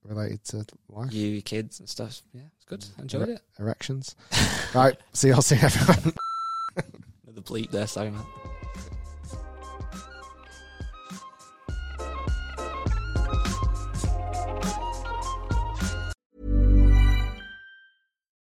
related 0.04 0.44
to 0.44 0.66
life. 0.90 1.14
You, 1.14 1.28
your 1.28 1.42
kids 1.42 1.80
and 1.80 1.88
stuff. 1.88 2.20
Yeah, 2.34 2.42
it's 2.56 2.66
good. 2.66 2.84
Enjoyed 2.98 3.30
it. 3.30 3.40
Erections. 3.58 4.16
right. 4.74 4.98
See 5.14 5.28
you 5.28 5.34
all 5.34 5.42
soon, 5.42 5.60
everyone. 5.60 6.12
The 7.32 7.42
bleep 7.42 7.70
there, 7.70 7.86
sorry, 7.86 8.10
man. 8.10 8.24